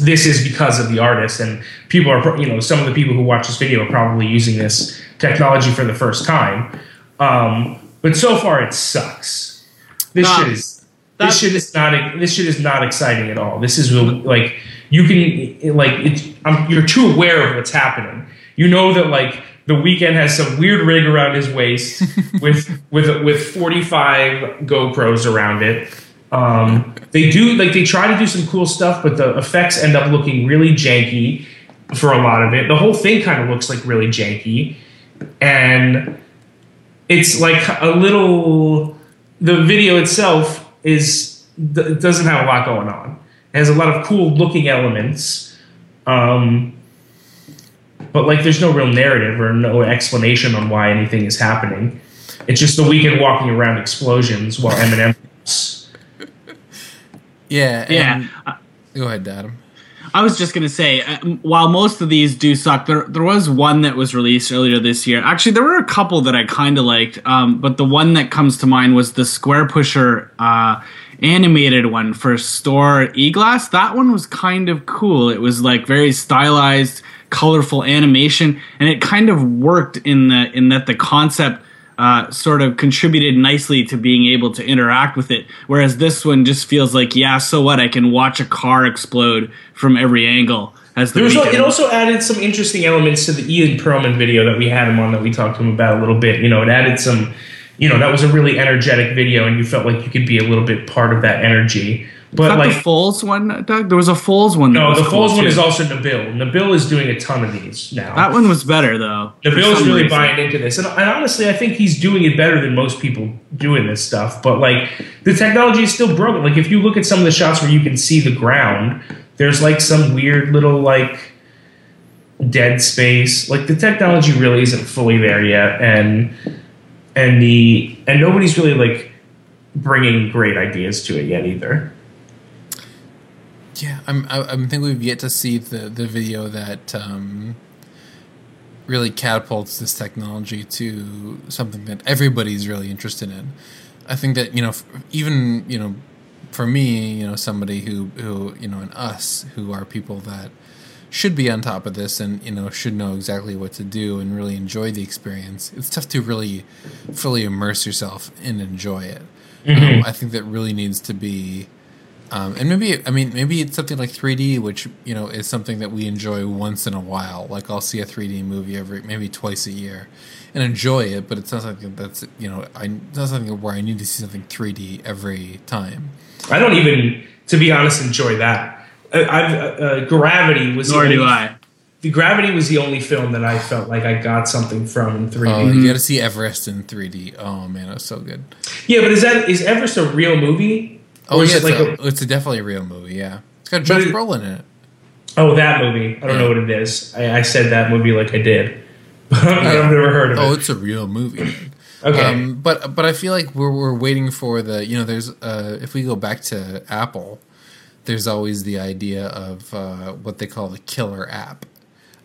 This 0.00 0.24
is 0.24 0.42
because 0.48 0.80
of 0.80 0.88
the 0.90 1.00
artist, 1.00 1.40
and 1.40 1.62
people 1.90 2.10
are, 2.12 2.36
you 2.38 2.46
know, 2.46 2.60
some 2.60 2.78
of 2.80 2.86
the 2.86 2.94
people 2.94 3.14
who 3.14 3.22
watch 3.22 3.46
this 3.46 3.58
video 3.58 3.82
are 3.84 3.90
probably 3.90 4.26
using 4.26 4.56
this 4.58 5.01
technology 5.22 5.70
for 5.70 5.84
the 5.84 5.94
first 5.94 6.26
time. 6.26 6.78
Um, 7.18 7.78
but 8.02 8.16
so 8.16 8.36
far, 8.36 8.62
it 8.62 8.74
sucks. 8.74 9.66
This 10.12 10.26
Nah, 10.28 10.38
shit 10.38 10.48
is. 10.48 10.84
This 11.18 11.38
shit 11.38 11.54
is 11.54 11.72
not. 11.72 12.18
This 12.18 12.34
shit 12.34 12.46
is 12.46 12.60
not 12.60 12.82
exciting 12.82 13.30
at 13.30 13.38
all. 13.38 13.60
This 13.60 13.78
is 13.78 13.92
like 13.92 14.56
you 14.90 15.04
can 15.06 15.76
like 15.76 15.92
it's, 16.00 16.28
um, 16.44 16.66
you're 16.68 16.86
too 16.86 17.12
aware 17.12 17.48
of 17.48 17.56
what's 17.56 17.70
happening. 17.70 18.26
You 18.56 18.68
know 18.68 18.92
that 18.92 19.06
like 19.06 19.40
the 19.66 19.74
Weeknd 19.74 20.14
has 20.14 20.36
some 20.36 20.58
weird 20.58 20.84
rig 20.86 21.06
around 21.06 21.36
his 21.36 21.48
waist 21.48 22.02
with 22.42 22.68
with 22.90 23.22
with 23.24 23.54
45 23.54 24.66
GoPros 24.66 25.32
around 25.32 25.62
it. 25.62 25.88
Um, 26.32 26.94
they 27.12 27.30
do 27.30 27.54
like 27.54 27.72
they 27.72 27.84
try 27.84 28.08
to 28.12 28.18
do 28.18 28.26
some 28.26 28.46
cool 28.48 28.66
stuff, 28.66 29.02
but 29.02 29.16
the 29.16 29.38
effects 29.38 29.78
end 29.78 29.94
up 29.96 30.10
looking 30.10 30.46
really 30.46 30.72
janky 30.74 31.46
for 31.94 32.12
a 32.12 32.18
lot 32.18 32.42
of 32.42 32.52
it. 32.54 32.66
The 32.68 32.76
whole 32.76 32.94
thing 32.94 33.22
kind 33.22 33.42
of 33.42 33.48
looks 33.48 33.68
like 33.70 33.84
really 33.84 34.06
janky, 34.08 34.74
and 35.40 36.18
it's 37.08 37.40
like 37.40 37.62
a 37.80 37.90
little. 37.90 38.96
The 39.40 39.62
video 39.64 40.00
itself 40.00 40.68
is 40.84 41.44
it 41.58 42.00
doesn't 42.00 42.26
have 42.26 42.44
a 42.44 42.46
lot 42.46 42.64
going 42.64 42.88
on. 42.88 43.18
It 43.52 43.58
has 43.58 43.68
a 43.68 43.74
lot 43.74 43.88
of 43.94 44.06
cool 44.06 44.30
looking 44.30 44.68
elements. 44.68 45.56
Um, 46.06 46.74
but 48.12 48.26
like 48.26 48.42
there's 48.42 48.60
no 48.60 48.72
real 48.72 48.86
narrative 48.86 49.40
or 49.40 49.52
no 49.52 49.82
explanation 49.82 50.54
on 50.54 50.68
why 50.68 50.90
anything 50.90 51.24
is 51.24 51.38
happening. 51.40 52.00
It's 52.48 52.60
just 52.60 52.76
the 52.76 52.82
Weeknd 52.82 53.20
walking 53.20 53.50
around 53.50 53.78
explosions 53.78 54.58
while 54.60 54.76
Eminem. 54.76 55.14
yeah, 57.48 57.86
Yeah. 57.88 58.14
and- 58.16 58.30
Go 58.94 59.06
ahead, 59.06 59.26
Adam. 59.26 59.58
I 60.14 60.22
was 60.22 60.36
just 60.36 60.52
gonna 60.52 60.68
say, 60.68 61.00
uh, 61.00 61.18
while 61.40 61.68
most 61.68 62.02
of 62.02 62.10
these 62.10 62.36
do 62.36 62.54
suck, 62.54 62.86
there 62.86 63.04
there 63.08 63.22
was 63.22 63.48
one 63.48 63.80
that 63.82 63.96
was 63.96 64.14
released 64.14 64.52
earlier 64.52 64.78
this 64.78 65.06
year. 65.06 65.22
Actually, 65.22 65.52
there 65.52 65.62
were 65.62 65.78
a 65.78 65.84
couple 65.84 66.20
that 66.22 66.34
I 66.34 66.44
kind 66.44 66.76
of 66.76 66.84
liked, 66.84 67.18
um, 67.24 67.60
but 67.60 67.78
the 67.78 67.84
one 67.84 68.12
that 68.14 68.30
comes 68.30 68.58
to 68.58 68.66
mind 68.66 68.94
was 68.94 69.14
the 69.14 69.22
Squarepusher 69.22 70.28
uh, 70.38 70.82
animated 71.22 71.86
one 71.86 72.12
for 72.12 72.36
Stor 72.36 73.08
Eiglass. 73.08 73.70
That 73.70 73.96
one 73.96 74.12
was 74.12 74.26
kind 74.26 74.68
of 74.68 74.84
cool. 74.84 75.30
It 75.30 75.40
was 75.40 75.62
like 75.62 75.86
very 75.86 76.12
stylized, 76.12 77.02
colorful 77.30 77.82
animation, 77.82 78.60
and 78.78 78.90
it 78.90 79.00
kind 79.00 79.30
of 79.30 79.42
worked 79.42 79.96
in 79.98 80.28
the 80.28 80.50
in 80.52 80.68
that 80.68 80.84
the 80.84 80.94
concept 80.94 81.64
uh, 82.02 82.28
sort 82.32 82.60
of 82.62 82.76
contributed 82.78 83.36
nicely 83.36 83.84
to 83.84 83.96
being 83.96 84.26
able 84.26 84.52
to 84.52 84.66
interact 84.66 85.16
with 85.16 85.30
it. 85.30 85.46
Whereas 85.68 85.98
this 85.98 86.24
one 86.24 86.44
just 86.44 86.66
feels 86.66 86.96
like, 86.96 87.14
yeah, 87.14 87.38
so 87.38 87.62
what? 87.62 87.78
I 87.78 87.86
can 87.86 88.10
watch 88.10 88.40
a 88.40 88.44
car 88.44 88.84
explode 88.84 89.52
from 89.72 89.96
every 89.96 90.26
angle. 90.26 90.74
As 90.96 91.12
the 91.12 91.20
There 91.20 91.24
was, 91.26 91.34
Weeknd- 91.34 91.54
it 91.54 91.60
also 91.60 91.88
added 91.92 92.20
some 92.20 92.42
interesting 92.42 92.84
elements 92.84 93.26
to 93.26 93.32
the 93.32 93.44
Ian 93.54 93.78
Perlman 93.78 94.18
video 94.18 94.44
that 94.46 94.58
we 94.58 94.68
had 94.68 94.88
him 94.88 94.98
on 94.98 95.12
that 95.12 95.22
we 95.22 95.30
talked 95.30 95.58
to 95.58 95.62
him 95.62 95.72
about 95.74 95.98
a 95.98 96.00
little 96.00 96.18
bit. 96.18 96.40
You 96.40 96.48
know, 96.48 96.60
it 96.62 96.68
added 96.68 96.98
some, 96.98 97.32
you 97.78 97.88
know, 97.88 98.00
that 98.00 98.10
was 98.10 98.24
a 98.24 98.32
really 98.32 98.58
energetic 98.58 99.14
video, 99.14 99.46
and 99.46 99.56
you 99.56 99.64
felt 99.64 99.86
like 99.86 100.04
you 100.04 100.10
could 100.10 100.26
be 100.26 100.38
a 100.38 100.42
little 100.42 100.64
bit 100.64 100.88
part 100.88 101.14
of 101.14 101.22
that 101.22 101.44
energy. 101.44 102.08
But 102.34 102.44
Is 102.44 102.48
that 102.48 102.58
like, 102.58 102.74
the 102.74 102.80
Foals 102.80 103.22
one, 103.22 103.64
Doug? 103.66 103.90
There 103.90 103.96
was 103.96 104.08
a 104.08 104.14
Foals 104.14 104.56
one. 104.56 104.72
no, 104.72 104.94
the 104.94 105.02
cool, 105.02 105.10
Foals 105.10 105.32
one 105.34 105.42
too. 105.42 105.48
is 105.48 105.58
also 105.58 105.84
Nabil. 105.84 106.34
Nabil 106.34 106.74
is 106.74 106.88
doing 106.88 107.08
a 107.08 107.20
ton 107.20 107.44
of 107.44 107.52
these 107.52 107.92
now. 107.92 108.14
That 108.14 108.32
one 108.32 108.48
was 108.48 108.64
better 108.64 108.96
though. 108.96 109.34
Nabil's 109.44 109.80
some 109.80 109.88
really 109.88 110.04
reason. 110.04 110.18
buying 110.18 110.38
into 110.38 110.56
this, 110.56 110.78
and, 110.78 110.86
and 110.86 111.10
honestly, 111.10 111.46
I 111.50 111.52
think 111.52 111.74
he's 111.74 112.00
doing 112.00 112.24
it 112.24 112.34
better 112.34 112.58
than 112.58 112.74
most 112.74 113.00
people 113.00 113.30
doing 113.54 113.86
this 113.86 114.02
stuff. 114.02 114.42
But 114.42 114.60
like, 114.60 114.88
the 115.24 115.34
technology 115.34 115.82
is 115.82 115.92
still 115.92 116.16
broken. 116.16 116.42
Like, 116.42 116.56
if 116.56 116.70
you 116.70 116.80
look 116.80 116.96
at 116.96 117.04
some 117.04 117.18
of 117.18 117.26
the 117.26 117.32
shots 117.32 117.60
where 117.60 117.70
you 117.70 117.80
can 117.80 117.98
see 117.98 118.20
the 118.20 118.34
ground, 118.34 119.02
there's 119.36 119.60
like 119.60 119.82
some 119.82 120.14
weird 120.14 120.54
little 120.54 120.80
like 120.80 121.32
dead 122.48 122.80
space. 122.80 123.50
Like, 123.50 123.66
the 123.66 123.76
technology 123.76 124.32
really 124.32 124.62
isn't 124.62 124.86
fully 124.86 125.18
there 125.18 125.44
yet, 125.44 125.82
and 125.82 126.34
and 127.14 127.42
the 127.42 127.94
and 128.06 128.22
nobody's 128.22 128.56
really 128.56 128.72
like 128.72 129.12
bringing 129.76 130.30
great 130.30 130.56
ideas 130.56 131.02
to 131.04 131.18
it 131.18 131.26
yet 131.26 131.44
either. 131.44 131.92
Yeah, 133.76 134.00
I'm. 134.06 134.26
I, 134.28 134.42
I 134.52 134.56
think 134.66 134.82
we've 134.82 135.02
yet 135.02 135.18
to 135.20 135.30
see 135.30 135.58
the 135.58 135.88
the 135.88 136.06
video 136.06 136.48
that 136.48 136.94
um, 136.94 137.56
really 138.86 139.10
catapults 139.10 139.78
this 139.78 139.94
technology 139.94 140.64
to 140.64 141.40
something 141.48 141.84
that 141.86 142.06
everybody's 142.06 142.68
really 142.68 142.90
interested 142.90 143.30
in. 143.30 143.52
I 144.06 144.16
think 144.16 144.34
that 144.34 144.54
you 144.54 144.62
know, 144.62 144.70
f- 144.70 144.84
even 145.10 145.64
you 145.68 145.78
know, 145.78 145.94
for 146.50 146.66
me, 146.66 147.12
you 147.14 147.26
know, 147.26 147.36
somebody 147.36 147.80
who 147.80 148.06
who 148.16 148.54
you 148.60 148.68
know, 148.68 148.80
and 148.80 148.92
us 148.94 149.46
who 149.54 149.72
are 149.72 149.84
people 149.84 150.18
that 150.20 150.50
should 151.08 151.34
be 151.36 151.50
on 151.50 151.60
top 151.60 151.84
of 151.86 151.94
this 151.94 152.20
and 152.20 152.42
you 152.42 152.50
know 152.50 152.70
should 152.70 152.94
know 152.94 153.14
exactly 153.14 153.54
what 153.54 153.72
to 153.72 153.84
do 153.84 154.18
and 154.18 154.36
really 154.36 154.56
enjoy 154.56 154.90
the 154.90 155.02
experience. 155.02 155.72
It's 155.76 155.88
tough 155.90 156.08
to 156.08 156.20
really 156.20 156.64
fully 157.12 157.44
immerse 157.44 157.86
yourself 157.86 158.30
and 158.42 158.60
enjoy 158.60 159.04
it. 159.04 159.22
Um, 159.66 160.02
I 160.04 160.12
think 160.12 160.32
that 160.32 160.42
really 160.42 160.72
needs 160.74 161.00
to 161.00 161.14
be. 161.14 161.68
Um, 162.32 162.56
and 162.58 162.66
maybe 162.68 163.06
I 163.06 163.10
mean 163.10 163.34
maybe 163.34 163.60
it's 163.60 163.76
something 163.76 163.98
like 163.98 164.08
3D, 164.10 164.58
which 164.58 164.88
you 165.04 165.14
know 165.14 165.28
is 165.28 165.46
something 165.46 165.80
that 165.80 165.92
we 165.92 166.06
enjoy 166.06 166.46
once 166.46 166.86
in 166.86 166.94
a 166.94 167.00
while. 167.00 167.46
Like 167.50 167.70
I'll 167.70 167.82
see 167.82 168.00
a 168.00 168.06
3D 168.06 168.42
movie 168.42 168.76
every 168.76 169.02
maybe 169.02 169.28
twice 169.28 169.66
a 169.66 169.70
year, 169.70 170.08
and 170.54 170.64
enjoy 170.64 171.04
it. 171.04 171.28
But 171.28 171.36
it's 171.36 171.52
not 171.52 171.60
something 171.60 171.94
that's 171.94 172.24
you 172.38 172.48
know 172.48 172.66
I 172.74 172.84
it's 172.84 173.18
not 173.18 173.28
something 173.28 173.60
where 173.60 173.74
I 173.74 173.82
need 173.82 173.98
to 173.98 174.06
see 174.06 174.22
something 174.22 174.44
3D 174.44 175.04
every 175.04 175.60
time. 175.66 176.08
I 176.50 176.58
don't 176.58 176.72
even, 176.72 177.24
to 177.48 177.56
be 177.58 177.70
honest, 177.70 178.02
enjoy 178.02 178.36
that. 178.38 178.84
I, 179.12 179.24
I've, 179.24 179.54
uh, 179.54 179.84
uh, 179.84 180.04
Gravity 180.06 180.74
was 180.74 180.88
the 180.88 180.94
Nor 180.94 181.08
do 181.08 181.20
only- 181.20 181.32
I. 181.32 181.56
The 182.00 182.10
Gravity 182.10 182.50
was 182.50 182.68
the 182.68 182.78
only 182.78 182.98
film 182.98 183.30
that 183.30 183.44
I 183.44 183.60
felt 183.60 183.88
like 183.88 184.02
I 184.02 184.20
got 184.20 184.48
something 184.48 184.86
from 184.86 185.16
in 185.16 185.30
3D. 185.30 185.54
Oh, 185.54 185.70
you 185.70 185.86
got 185.86 185.92
to 185.92 186.00
see 186.00 186.20
Everest 186.20 186.66
in 186.66 186.82
3D. 186.82 187.36
Oh 187.38 187.68
man, 187.68 187.90
it 187.90 187.94
was 187.94 188.04
so 188.04 188.18
good. 188.18 188.42
Yeah, 188.88 189.02
but 189.02 189.12
is 189.12 189.22
that 189.22 189.48
is 189.48 189.62
Everest 189.62 189.96
a 189.98 190.04
real 190.04 190.34
movie? 190.36 191.00
Oh 191.32 191.42
yeah, 191.42 191.56
it's, 191.56 191.64
like 191.64 191.74
a, 191.74 192.06
it's 192.06 192.20
a 192.22 192.26
definitely 192.26 192.58
a 192.58 192.64
real 192.64 192.84
movie. 192.84 193.14
Yeah, 193.14 193.40
it's 193.60 193.70
got 193.70 193.82
Josh 193.84 194.02
it- 194.06 194.14
Brolin 194.14 194.40
in 194.42 194.52
it. 194.52 194.64
oh 195.36 195.54
that 195.56 195.80
movie? 195.82 196.16
I 196.22 196.26
don't 196.26 196.38
know 196.38 196.48
what 196.48 196.58
it 196.58 196.70
is. 196.70 197.14
I, 197.14 197.38
I 197.38 197.42
said 197.42 197.70
that 197.72 197.90
movie 197.90 198.12
like 198.12 198.34
I 198.34 198.38
did. 198.42 198.80
I've 199.32 199.90
never 199.90 200.12
heard 200.12 200.32
of 200.32 200.38
Oh, 200.38 200.42
it. 200.42 200.46
Oh, 200.50 200.52
it's 200.52 200.68
a 200.68 200.74
real 200.76 201.06
movie. 201.06 201.54
Okay, 202.04 202.20
Um, 202.20 202.56
but 202.60 202.96
but 202.96 203.04
I 203.04 203.12
feel 203.12 203.32
like 203.32 203.54
we're 203.54 203.70
we're 203.70 203.94
waiting 203.94 204.32
for 204.32 204.60
the 204.60 204.84
you 204.84 204.98
know 204.98 205.04
there's 205.04 205.30
uh, 205.40 205.78
if 205.80 205.94
we 205.94 206.02
go 206.02 206.16
back 206.16 206.40
to 206.50 206.82
Apple, 206.88 207.38
there's 208.06 208.26
always 208.26 208.64
the 208.64 208.76
idea 208.80 209.26
of 209.28 209.72
uh, 209.72 210.14
what 210.14 210.38
they 210.38 210.48
call 210.48 210.66
the 210.68 210.80
killer 210.80 211.28
app, 211.30 211.64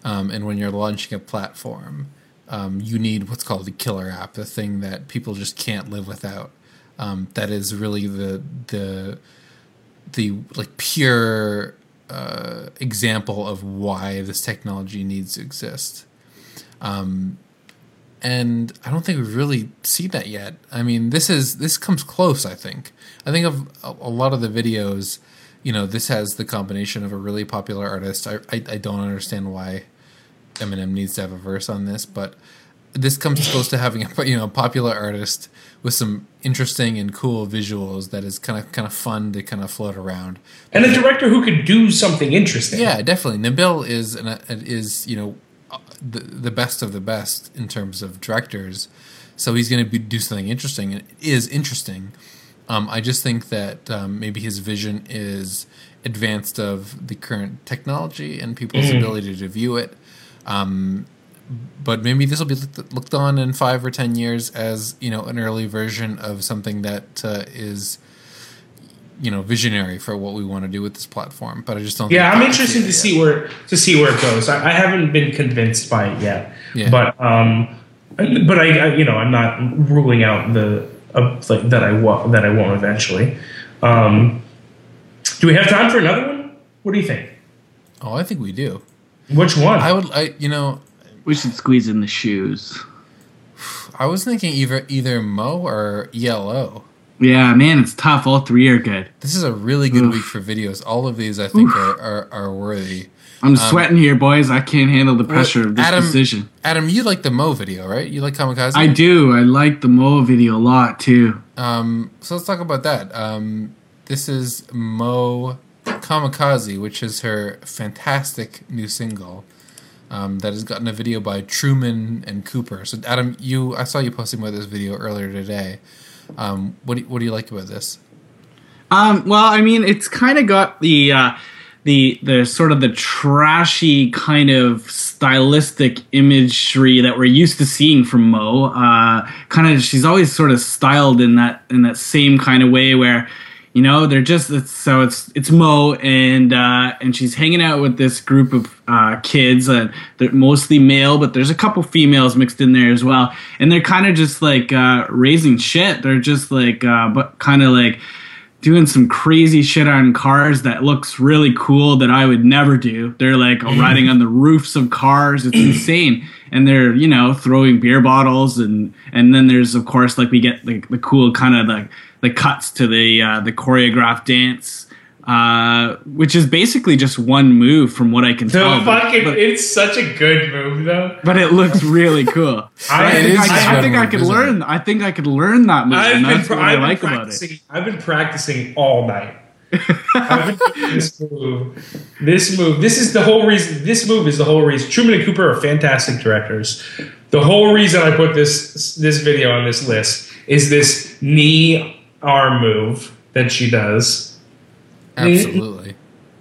um, 0.04 0.32
and 0.32 0.48
when 0.48 0.58
you're 0.58 0.72
launching 0.72 1.16
a 1.16 1.20
platform, 1.20 2.08
um, 2.50 2.82
you 2.82 2.98
need 2.98 3.30
what's 3.30 3.44
called 3.44 3.66
the 3.66 3.72
killer 3.72 4.10
app, 4.10 4.34
the 4.34 4.46
thing 4.46 4.80
that 4.80 5.08
people 5.10 5.36
just 5.36 5.56
can't 5.58 5.92
live 5.92 6.08
without. 6.08 6.50
Um, 7.00 7.28
that 7.36 7.50
is 7.50 7.76
really 7.76 8.08
the 8.08 8.42
the 8.68 9.20
the 10.14 10.36
like 10.56 10.78
pure 10.78 11.76
uh, 12.10 12.68
example 12.80 13.48
of 13.48 13.64
why 13.64 14.22
this 14.22 14.42
technology 14.42 15.04
needs 15.04 15.34
to 15.36 15.42
exist 15.42 16.06
and 18.22 18.74
I 18.86 18.92
don't 18.92 19.06
think 19.06 19.20
we 19.20 19.26
really 19.26 19.70
see 19.84 20.08
that 20.08 20.28
yet. 20.28 20.56
I 20.72 20.84
mean, 20.84 21.12
this 21.12 21.30
is 21.30 21.58
this 21.58 21.78
comes 21.78 22.04
close. 22.04 22.46
I 22.46 22.56
think. 22.56 22.92
I 23.26 23.32
think 23.32 23.46
of 23.46 23.68
a, 23.84 23.96
a 24.02 24.10
lot 24.10 24.34
of 24.34 24.42
the 24.42 24.50
videos. 24.50 25.20
You 25.64 25.74
know, 25.74 25.86
this 25.86 26.08
has 26.08 26.36
the 26.36 26.46
combination 26.46 27.04
of 27.04 27.12
a 27.12 27.18
really 27.18 27.46
popular 27.46 27.88
artist. 27.88 28.28
I, 28.28 28.36
I 28.52 28.64
I 28.70 28.78
don't 28.78 29.00
understand 29.00 29.54
why 29.54 29.84
Eminem 30.56 30.92
needs 30.92 31.16
to 31.16 31.22
have 31.22 31.32
a 31.32 31.38
verse 31.38 31.70
on 31.70 31.86
this, 31.86 32.06
but 32.06 32.36
this 32.94 33.18
comes 33.18 33.48
close 33.52 33.68
to 33.70 33.78
having 33.78 34.04
a 34.04 34.10
you 34.26 34.38
know 34.38 34.48
popular 34.48 34.94
artist 34.94 35.50
with 35.84 35.94
some 35.94 36.28
interesting 36.44 36.98
and 36.98 37.14
cool 37.14 37.46
visuals 37.48 38.10
that 38.10 38.24
is 38.24 38.40
kind 38.40 38.58
of 38.60 38.72
kind 38.72 38.88
of 38.88 38.94
fun 38.94 39.32
to 39.34 39.44
kind 39.44 39.64
of 39.64 39.70
float 39.72 39.96
around. 39.96 40.40
and 40.72 40.86
a 40.86 40.94
director 40.94 41.30
who 41.30 41.44
could 41.44 41.66
do 41.66 41.92
something 41.92 42.34
interesting. 42.34 42.80
Yeah, 42.80 43.02
definitely. 43.02 43.48
Nabil 43.50 43.88
is 43.88 44.16
an, 44.16 44.40
is 44.50 45.08
you 45.08 45.16
know 45.16 45.36
the 46.02 46.20
the 46.20 46.52
best 46.52 46.82
of 46.82 46.94
the 46.94 47.02
best 47.02 47.56
in 47.56 47.68
terms 47.68 48.02
of 48.02 48.20
directors, 48.22 48.88
so 49.36 49.54
he's 49.54 49.70
going 49.70 49.84
to 49.84 49.90
be 49.90 50.00
do 50.00 50.20
something 50.20 50.48
interesting. 50.48 50.94
and 50.94 51.02
It 51.02 51.28
is 51.28 51.48
interesting. 51.48 52.14
Um, 52.70 52.90
I 52.90 53.00
just 53.00 53.24
think 53.24 53.48
that 53.50 53.90
um, 53.90 54.20
maybe 54.20 54.42
his 54.42 54.60
vision 54.60 55.06
is 55.10 55.68
advanced 56.04 56.60
of 56.60 57.08
the 57.08 57.16
current 57.16 57.66
technology 57.66 58.40
and 58.42 58.58
people's 58.58 58.90
ability 58.90 59.36
to 59.38 59.48
view 59.48 59.78
it. 59.78 59.94
Um, 60.46 61.06
but 61.84 62.04
maybe 62.04 62.26
this 62.26 62.40
will 62.40 62.46
be 62.48 62.56
looked, 62.92 63.14
on 63.14 63.38
in 63.38 63.54
five 63.54 63.86
or 63.86 63.92
ten 63.92 64.16
years 64.16 64.50
as 64.52 64.96
you 65.00 65.10
know 65.10 65.24
an 65.24 65.40
early 65.40 65.66
version 65.68 66.20
of 66.20 66.44
something 66.44 66.82
that 66.82 67.24
uh, 67.24 67.44
is 67.54 67.98
you 69.22 69.32
know 69.32 69.42
visionary 69.42 69.98
for 69.98 70.16
what 70.18 70.34
we 70.34 70.44
want 70.44 70.64
to 70.66 70.68
do 70.68 70.82
with 70.82 70.94
this 70.96 71.06
platform. 71.08 71.64
But 71.66 71.78
I 71.78 71.80
just 71.82 71.98
don't. 71.98 72.12
Yeah, 72.12 72.32
I'm 72.32 72.42
interested 72.42 72.80
to 72.82 72.86
yet. 72.86 72.94
see 72.94 73.20
where 73.20 73.50
to 73.68 73.78
see 73.78 74.00
where 74.02 74.14
it 74.14 74.22
goes. 74.22 74.50
I, 74.50 74.68
I 74.68 74.72
haven't 74.72 75.12
been 75.14 75.32
convinced 75.32 75.90
by 75.90 76.08
it 76.10 76.22
yet, 76.22 76.54
Yeah. 76.76 76.90
but 76.90 77.20
um, 77.22 77.76
but 78.18 78.60
I, 78.60 78.78
I 78.80 78.96
you 78.96 79.06
know 79.06 79.16
I'm 79.18 79.32
not 79.32 79.60
ruling 79.90 80.24
out 80.24 80.54
the 80.54 80.88
uh, 81.16 81.40
like 81.50 81.70
that 81.70 81.84
I 81.84 81.94
wa- 82.00 82.28
that 82.28 82.46
I 82.46 82.50
won't 82.50 82.76
eventually. 82.76 83.38
Um, 83.82 84.42
do 85.40 85.48
we 85.48 85.54
have 85.54 85.70
time 85.70 85.90
for 85.92 86.00
another 86.00 86.28
one? 86.28 86.58
What 86.84 86.94
do 86.94 87.00
you 87.00 87.06
think? 87.08 87.30
Oh, 88.02 88.14
I 88.14 88.24
think 88.24 88.40
we 88.42 88.52
do. 88.52 88.82
Which 89.30 89.56
one? 89.58 89.80
I 89.80 89.94
would. 89.94 90.12
I 90.12 90.34
you 90.40 90.50
know 90.50 90.80
We 91.28 91.36
should 91.36 91.54
squeeze 91.56 91.90
in 91.90 92.00
the 92.00 92.08
shoes. 92.08 92.80
I 94.00 94.06
was 94.06 94.24
thinking 94.24 94.54
either 94.54 94.86
either 94.88 95.22
Mo 95.22 95.58
or 95.58 96.10
ELO. 96.16 96.86
Yeah, 97.20 97.54
man, 97.54 97.80
it's 97.80 97.94
tough. 97.94 98.26
All 98.26 98.40
three 98.40 98.70
are 98.70 98.80
good. 98.80 99.10
This 99.20 99.36
is 99.36 99.44
a 99.44 99.52
really 99.52 99.90
good 99.90 100.04
Oof. 100.04 100.14
week 100.14 100.24
for 100.24 100.40
videos. 100.40 100.82
All 100.86 101.06
of 101.06 101.18
these 101.18 101.38
I 101.38 101.50
think 101.50 101.76
are, 101.76 102.00
are, 102.00 102.30
are 102.32 102.54
worthy. 102.54 103.10
I'm 103.44 103.58
sweating 103.58 103.98
here, 103.98 104.16
boys. 104.16 104.50
I 104.50 104.62
can't 104.62 104.90
handle 104.90 105.16
the 105.16 105.26
pressure 105.26 105.68
of 105.68 105.76
this 105.76 105.86
Adam- 105.86 106.02
decision. 106.02 106.50
Adam, 106.64 106.88
you 106.88 107.04
like 107.04 107.24
the 107.24 107.32
Mo 107.32 107.52
video, 107.52 107.90
right? 107.90 108.10
You 108.10 108.22
like 108.22 108.36
Kamikaze? 108.36 108.78
I 108.78 108.88
do. 108.88 109.34
I 109.34 109.42
like 109.42 109.82
the 109.82 109.90
Mo 109.90 110.22
video 110.22 110.56
a 110.56 110.58
lot 110.60 110.98
too. 111.02 111.44
Um, 111.58 112.10
so 112.22 112.36
let's 112.36 112.48
talk 112.48 112.62
about 112.62 112.84
that. 112.84 113.14
Um, 113.14 113.76
this 114.06 114.30
is 114.30 114.66
Mo 114.72 115.58
Kamikaze, 115.84 116.80
which 116.80 117.04
is 117.04 117.20
her 117.20 117.60
fantastic 117.66 118.62
new 118.70 118.88
single 118.88 119.44
um, 120.10 120.40
that 120.40 120.54
has 120.54 120.64
gotten 120.64 120.88
a 120.88 120.94
video 120.94 121.20
by 121.20 121.42
Truman 121.42 122.24
and 122.28 122.46
Cooper. 122.46 122.86
So 122.86 122.98
Adam, 123.06 123.36
you 123.40 123.76
I 123.76 123.84
saw 123.84 124.00
you 124.00 124.12
posting 124.12 124.40
about 124.40 124.54
this 124.54 124.66
video 124.66 124.96
earlier 124.96 125.32
today. 125.32 125.80
Um, 126.38 126.76
what 126.84 126.98
do 126.98 127.04
what 127.06 127.20
do 127.20 127.26
you 127.26 127.32
like 127.32 127.52
about 127.52 127.68
this? 127.68 128.00
Um, 128.90 129.28
well, 129.28 129.46
I 129.46 129.62
mean, 129.62 129.84
it's 129.84 130.08
kind 130.08 130.38
of 130.38 130.48
got 130.48 130.80
the 130.82 131.12
uh, 131.12 131.32
the 131.84 132.20
the 132.24 132.46
sort 132.46 132.72
of 132.72 132.82
the 132.82 132.90
trashy 132.90 134.12
kind 134.12 134.50
of 134.50 134.90
stylistic 134.90 136.02
imagery 136.12 137.02
that 137.02 137.18
we're 137.18 137.26
used 137.26 137.58
to 137.58 137.66
seeing 137.66 138.04
from 138.06 138.30
Mo. 138.30 138.66
Uh, 138.66 139.30
kind 139.50 139.68
of, 139.74 139.82
she's 139.82 140.06
always 140.06 140.34
sort 140.34 140.52
of 140.52 140.60
styled 140.60 141.22
in 141.22 141.36
that 141.36 141.64
in 141.70 141.82
that 141.82 141.98
same 141.98 142.38
kind 142.38 142.64
of 142.64 142.70
way 142.70 142.96
where. 142.96 143.30
You 143.78 143.84
know 143.84 144.08
they're 144.08 144.24
just 144.24 144.50
it's, 144.50 144.72
so 144.72 145.02
it's 145.02 145.32
it's 145.36 145.52
Mo 145.52 145.94
and 145.94 146.52
uh, 146.52 146.94
and 147.00 147.16
she's 147.16 147.36
hanging 147.36 147.62
out 147.62 147.80
with 147.80 147.96
this 147.96 148.20
group 148.20 148.52
of 148.52 148.82
uh, 148.88 149.20
kids 149.22 149.68
and 149.68 149.94
they're 150.18 150.32
mostly 150.32 150.80
male 150.80 151.20
but 151.20 151.36
there's 151.36 151.52
a 151.52 151.56
couple 151.56 151.84
females 151.84 152.36
mixed 152.36 152.60
in 152.60 152.74
there 152.74 152.92
as 152.92 153.04
well. 153.04 153.32
And 153.60 153.72
they're 153.72 153.80
kind 153.80 154.08
of 154.08 154.16
just 154.16 154.42
like 154.42 154.74
uh, 154.74 155.06
raising 155.10 155.60
shit. 155.60 156.02
They're 156.02 156.20
just 156.20 156.50
like 156.50 156.84
uh, 156.84 157.10
but 157.10 157.38
kind 157.38 157.62
of 157.62 157.70
like 157.70 158.00
doing 158.62 158.88
some 158.88 159.08
crazy 159.08 159.62
shit 159.62 159.88
on 159.88 160.12
cars 160.12 160.64
that 160.64 160.82
looks 160.82 161.20
really 161.20 161.54
cool 161.56 161.98
that 161.98 162.10
I 162.10 162.26
would 162.26 162.44
never 162.44 162.78
do. 162.78 163.14
They're 163.20 163.38
like 163.38 163.62
riding 163.84 164.10
on 164.10 164.18
the 164.18 164.28
roofs 164.28 164.76
of 164.76 164.90
cars. 164.90 165.46
It's 165.46 165.56
insane. 165.56 166.28
And 166.52 166.68
they're 166.68 166.96
you 166.96 167.08
know 167.08 167.36
throwing 167.36 167.80
beer 167.80 168.02
bottles 168.02 168.58
and 168.58 168.92
and 169.14 169.36
then 169.36 169.46
there's 169.46 169.76
of 169.76 169.86
course 169.86 170.18
like 170.18 170.32
we 170.32 170.40
get 170.40 170.66
like 170.66 170.90
the 170.90 170.98
cool 170.98 171.32
kind 171.32 171.56
of 171.56 171.68
like 171.68 171.92
the 172.22 172.30
cuts 172.30 172.72
to 172.72 172.88
the 172.88 173.22
uh, 173.22 173.40
the 173.42 173.52
choreographed 173.52 174.26
dance, 174.26 174.88
uh, 175.26 175.96
which 176.06 176.36
is 176.36 176.46
basically 176.48 176.96
just 176.96 177.20
one 177.20 177.54
move 177.54 177.94
from 177.94 178.12
what 178.12 178.24
I 178.26 178.34
can 178.34 178.48
The 178.48 178.60
tell. 178.60 178.84
fucking, 178.84 179.24
but, 179.26 179.38
it's 179.38 179.68
such 179.70 179.98
a 179.98 180.14
good 180.18 180.52
move 180.52 180.86
though. 180.86 181.20
but 181.24 181.38
it 181.38 181.52
looks 181.54 181.84
really 181.84 182.26
cool. 182.26 182.70
I- 182.92 183.08
I, 183.08 183.12
think, 183.22 183.40
I, 183.40 183.78
I 183.78 183.82
think 183.82 183.96
I 183.96 184.06
could 184.08 184.22
learn. 184.22 184.64
I 184.64 184.80
think 184.80 185.04
I 185.04 185.12
could 185.12 185.28
learn 185.28 185.68
that 185.68 185.88
move. 185.88 185.98
I've 185.98 186.16
and 186.16 186.26
been, 186.26 186.38
that's 186.38 186.50
what 186.50 186.60
I've 186.60 186.80
I 186.80 186.82
like 186.82 187.04
about 187.04 187.28
it. 187.34 187.62
I've 187.70 187.86
been 187.86 187.98
practicing 188.00 188.74
all 188.76 189.08
night. 189.08 189.36
I've 190.16 190.58
been 190.58 190.74
doing 190.74 190.94
this 190.96 191.20
move. 191.20 192.08
This 192.22 192.58
move. 192.58 192.82
This 192.82 192.98
is 192.98 193.12
the 193.12 193.22
whole 193.22 193.46
reason. 193.46 193.84
This 193.84 194.08
move 194.08 194.28
is 194.28 194.38
the 194.38 194.46
whole 194.46 194.62
reason. 194.64 194.90
Truman 194.90 195.16
and 195.16 195.26
Cooper 195.26 195.52
are 195.52 195.60
fantastic 195.60 196.22
directors. 196.22 196.82
The 197.32 197.44
whole 197.44 197.74
reason 197.74 198.02
I 198.02 198.16
put 198.16 198.34
this 198.34 198.96
this 198.96 199.20
video 199.22 199.52
on 199.52 199.66
this 199.66 199.86
list 199.86 200.32
is 200.48 200.70
this 200.70 201.18
knee 201.22 201.97
arm 202.22 202.62
move 202.62 203.16
that 203.34 203.52
she 203.52 203.70
does. 203.70 204.38
Absolutely. 205.16 205.96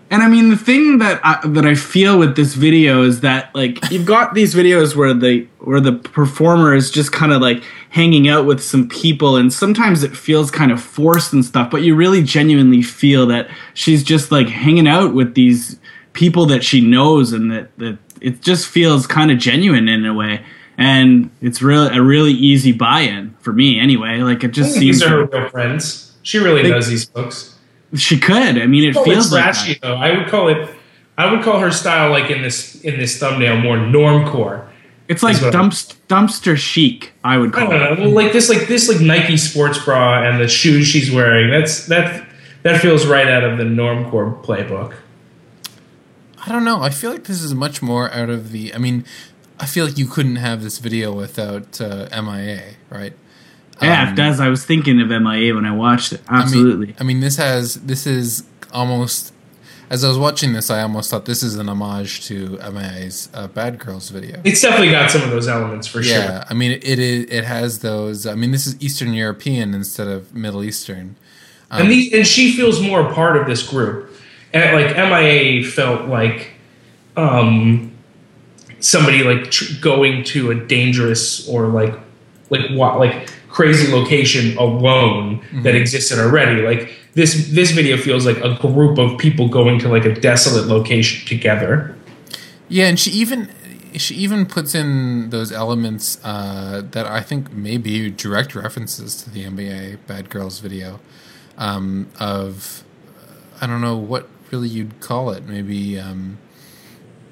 And 0.08 0.22
I 0.22 0.28
mean, 0.28 0.50
the 0.50 0.56
thing 0.56 0.98
that 0.98 1.20
I, 1.24 1.40
that 1.48 1.66
I 1.66 1.74
feel 1.74 2.16
with 2.18 2.36
this 2.36 2.54
video 2.54 3.02
is 3.02 3.20
that 3.20 3.52
like 3.56 3.90
you've 3.90 4.06
got 4.06 4.34
these 4.34 4.54
videos 4.54 4.94
where 4.94 5.12
the 5.12 5.48
where 5.58 5.80
the 5.80 5.94
performer 5.94 6.74
is 6.74 6.92
just 6.92 7.10
kind 7.10 7.32
of 7.32 7.42
like 7.42 7.64
hanging 7.90 8.28
out 8.28 8.46
with 8.46 8.62
some 8.62 8.88
people, 8.88 9.36
and 9.36 9.52
sometimes 9.52 10.04
it 10.04 10.16
feels 10.16 10.50
kind 10.50 10.70
of 10.70 10.80
forced 10.80 11.32
and 11.32 11.44
stuff. 11.44 11.72
But 11.72 11.82
you 11.82 11.96
really 11.96 12.22
genuinely 12.22 12.82
feel 12.82 13.26
that 13.26 13.50
she's 13.74 14.04
just 14.04 14.30
like 14.30 14.48
hanging 14.48 14.86
out 14.86 15.12
with 15.12 15.34
these 15.34 15.80
people 16.12 16.46
that 16.46 16.62
she 16.62 16.80
knows, 16.80 17.32
and 17.32 17.50
that 17.50 17.76
that 17.78 17.98
it 18.20 18.42
just 18.42 18.68
feels 18.68 19.08
kind 19.08 19.32
of 19.32 19.38
genuine 19.38 19.88
in 19.88 20.06
a 20.06 20.14
way. 20.14 20.44
And 20.78 21.30
it's 21.40 21.62
really 21.62 21.96
a 21.96 22.02
really 22.02 22.32
easy 22.32 22.72
buy-in 22.72 23.34
for 23.40 23.52
me, 23.52 23.80
anyway. 23.80 24.18
Like 24.18 24.44
it 24.44 24.52
just 24.52 24.72
seems 24.74 25.00
these 25.00 25.02
are 25.02 25.08
her 25.08 25.24
real 25.24 25.48
friends. 25.48 26.12
She 26.22 26.38
really 26.38 26.62
They- 26.62 26.70
knows 26.70 26.88
these 26.88 27.04
folks. 27.06 27.54
she 27.94 28.18
could. 28.18 28.58
I 28.58 28.66
mean, 28.66 28.84
it 28.84 28.94
call 28.94 29.04
it 29.04 29.06
feels 29.06 29.32
like 29.32 29.44
that. 29.54 29.78
though. 29.82 29.94
I 29.96 30.16
would 30.18 30.28
call 30.28 30.48
it. 30.48 30.68
I 31.18 31.32
would 31.32 31.42
call 31.42 31.60
her 31.60 31.70
style 31.70 32.10
like 32.10 32.30
in 32.30 32.42
this 32.42 32.74
in 32.82 32.98
this 32.98 33.18
thumbnail 33.18 33.56
more 33.58 33.78
normcore. 33.78 34.66
It's 35.08 35.22
like 35.22 35.36
Is 35.36 35.40
dumpst, 35.42 35.94
dumpster 36.08 36.56
chic. 36.58 37.12
I 37.24 37.38
would 37.38 37.54
I 37.54 37.58
call 37.60 37.70
don't 37.70 37.80
it. 37.80 37.98
know, 37.98 38.04
well, 38.06 38.10
like 38.14 38.32
this, 38.32 38.48
like 38.50 38.66
this, 38.66 38.88
like 38.88 39.00
Nike 39.00 39.36
sports 39.36 39.78
bra 39.82 40.28
and 40.28 40.40
the 40.40 40.48
shoes 40.48 40.86
she's 40.88 41.10
wearing. 41.10 41.50
That's 41.50 41.86
that. 41.86 42.26
That 42.64 42.80
feels 42.82 43.06
right 43.06 43.28
out 43.28 43.44
of 43.44 43.56
the 43.58 43.64
normcore 43.64 44.42
playbook. 44.44 44.94
I 46.44 46.50
don't 46.52 46.64
know. 46.64 46.82
I 46.82 46.90
feel 46.90 47.10
like 47.12 47.24
this 47.24 47.40
is 47.42 47.54
much 47.54 47.80
more 47.82 48.12
out 48.12 48.28
of 48.30 48.50
the. 48.52 48.74
I 48.74 48.78
mean, 48.78 49.04
I 49.58 49.66
feel 49.66 49.86
like 49.86 49.96
you 49.98 50.06
couldn't 50.06 50.36
have 50.36 50.62
this 50.62 50.78
video 50.78 51.12
without 51.12 51.80
uh, 51.80 52.08
MIA, 52.22 52.74
right? 52.90 53.12
Yeah, 53.82 54.02
Um, 54.04 54.08
it 54.12 54.16
does. 54.16 54.40
I 54.40 54.48
was 54.48 54.64
thinking 54.64 55.00
of 55.00 55.08
MIA 55.08 55.54
when 55.54 55.64
I 55.66 55.72
watched 55.74 56.12
it. 56.12 56.20
I 56.28 56.32
mean- 56.34 56.42
Absolutely. 56.42 56.94
I 57.00 57.04
mean, 57.04 57.20
this 57.20 57.36
has 57.36 57.74
this 57.76 58.06
is 58.06 58.44
almost. 58.72 59.32
As 59.88 60.02
I 60.02 60.08
was 60.08 60.18
watching 60.18 60.52
this, 60.52 60.68
I 60.68 60.82
almost 60.82 61.10
thought 61.12 61.26
this 61.26 61.44
is 61.44 61.54
an 61.54 61.68
homage 61.68 62.24
to 62.26 62.58
MIA's 62.72 63.28
uh, 63.32 63.46
Bad 63.46 63.78
Girls 63.78 64.10
video. 64.10 64.40
It's 64.42 64.60
definitely 64.60 64.90
got 64.90 65.12
some 65.12 65.22
of 65.22 65.30
those 65.30 65.46
elements 65.46 65.86
for 65.86 66.02
sure. 66.02 66.18
Yeah, 66.18 66.42
I 66.50 66.54
mean, 66.54 66.72
it 66.72 66.98
is. 66.98 67.26
It 67.30 67.44
has 67.44 67.78
those. 67.80 68.26
I 68.26 68.34
mean, 68.34 68.50
this 68.50 68.66
is 68.66 68.74
Eastern 68.82 69.14
European 69.14 69.74
instead 69.74 70.08
of 70.08 70.34
Middle 70.34 70.64
Eastern. 70.64 71.14
Um, 71.70 71.82
and 71.82 71.90
these, 71.92 72.12
and 72.12 72.26
she 72.26 72.52
feels 72.56 72.80
more 72.80 73.00
a 73.08 73.14
part 73.14 73.36
of 73.36 73.46
this 73.46 73.62
group. 73.62 74.10
And 74.52 74.74
like 74.74 74.96
MIA 74.96 75.62
felt 75.64 76.08
like 76.08 76.50
um, 77.16 77.92
somebody 78.80 79.22
like 79.22 79.50
tr- 79.50 79.80
going 79.80 80.24
to 80.24 80.50
a 80.50 80.54
dangerous 80.54 81.48
or 81.48 81.66
like 81.68 81.94
like 82.50 82.70
what 82.70 82.98
like 82.98 83.28
crazy 83.48 83.90
location 83.90 84.56
alone 84.58 85.42
that 85.62 85.74
existed 85.74 86.18
already. 86.18 86.62
Like 86.62 86.92
this 87.14 87.48
this 87.50 87.70
video 87.70 87.96
feels 87.96 88.26
like 88.26 88.38
a 88.38 88.54
group 88.54 88.98
of 88.98 89.18
people 89.18 89.48
going 89.48 89.78
to 89.80 89.88
like 89.88 90.04
a 90.04 90.14
desolate 90.14 90.66
location 90.66 91.26
together. 91.26 91.96
Yeah, 92.68 92.86
and 92.86 92.98
she 92.98 93.10
even 93.12 93.50
she 93.94 94.14
even 94.16 94.44
puts 94.46 94.74
in 94.74 95.30
those 95.30 95.50
elements 95.50 96.18
uh, 96.22 96.82
that 96.90 97.06
I 97.06 97.22
think 97.22 97.52
may 97.52 97.78
be 97.78 98.10
direct 98.10 98.54
references 98.54 99.16
to 99.22 99.30
the 99.30 99.48
MIA 99.48 99.98
Bad 100.06 100.28
Girls 100.28 100.60
video 100.60 101.00
um, 101.56 102.08
of 102.20 102.84
I 103.60 103.66
don't 103.66 103.80
know 103.80 103.96
what 103.96 104.28
really 104.50 104.68
you'd 104.68 105.00
call 105.00 105.30
it. 105.30 105.46
Maybe 105.46 105.98
um, 105.98 106.38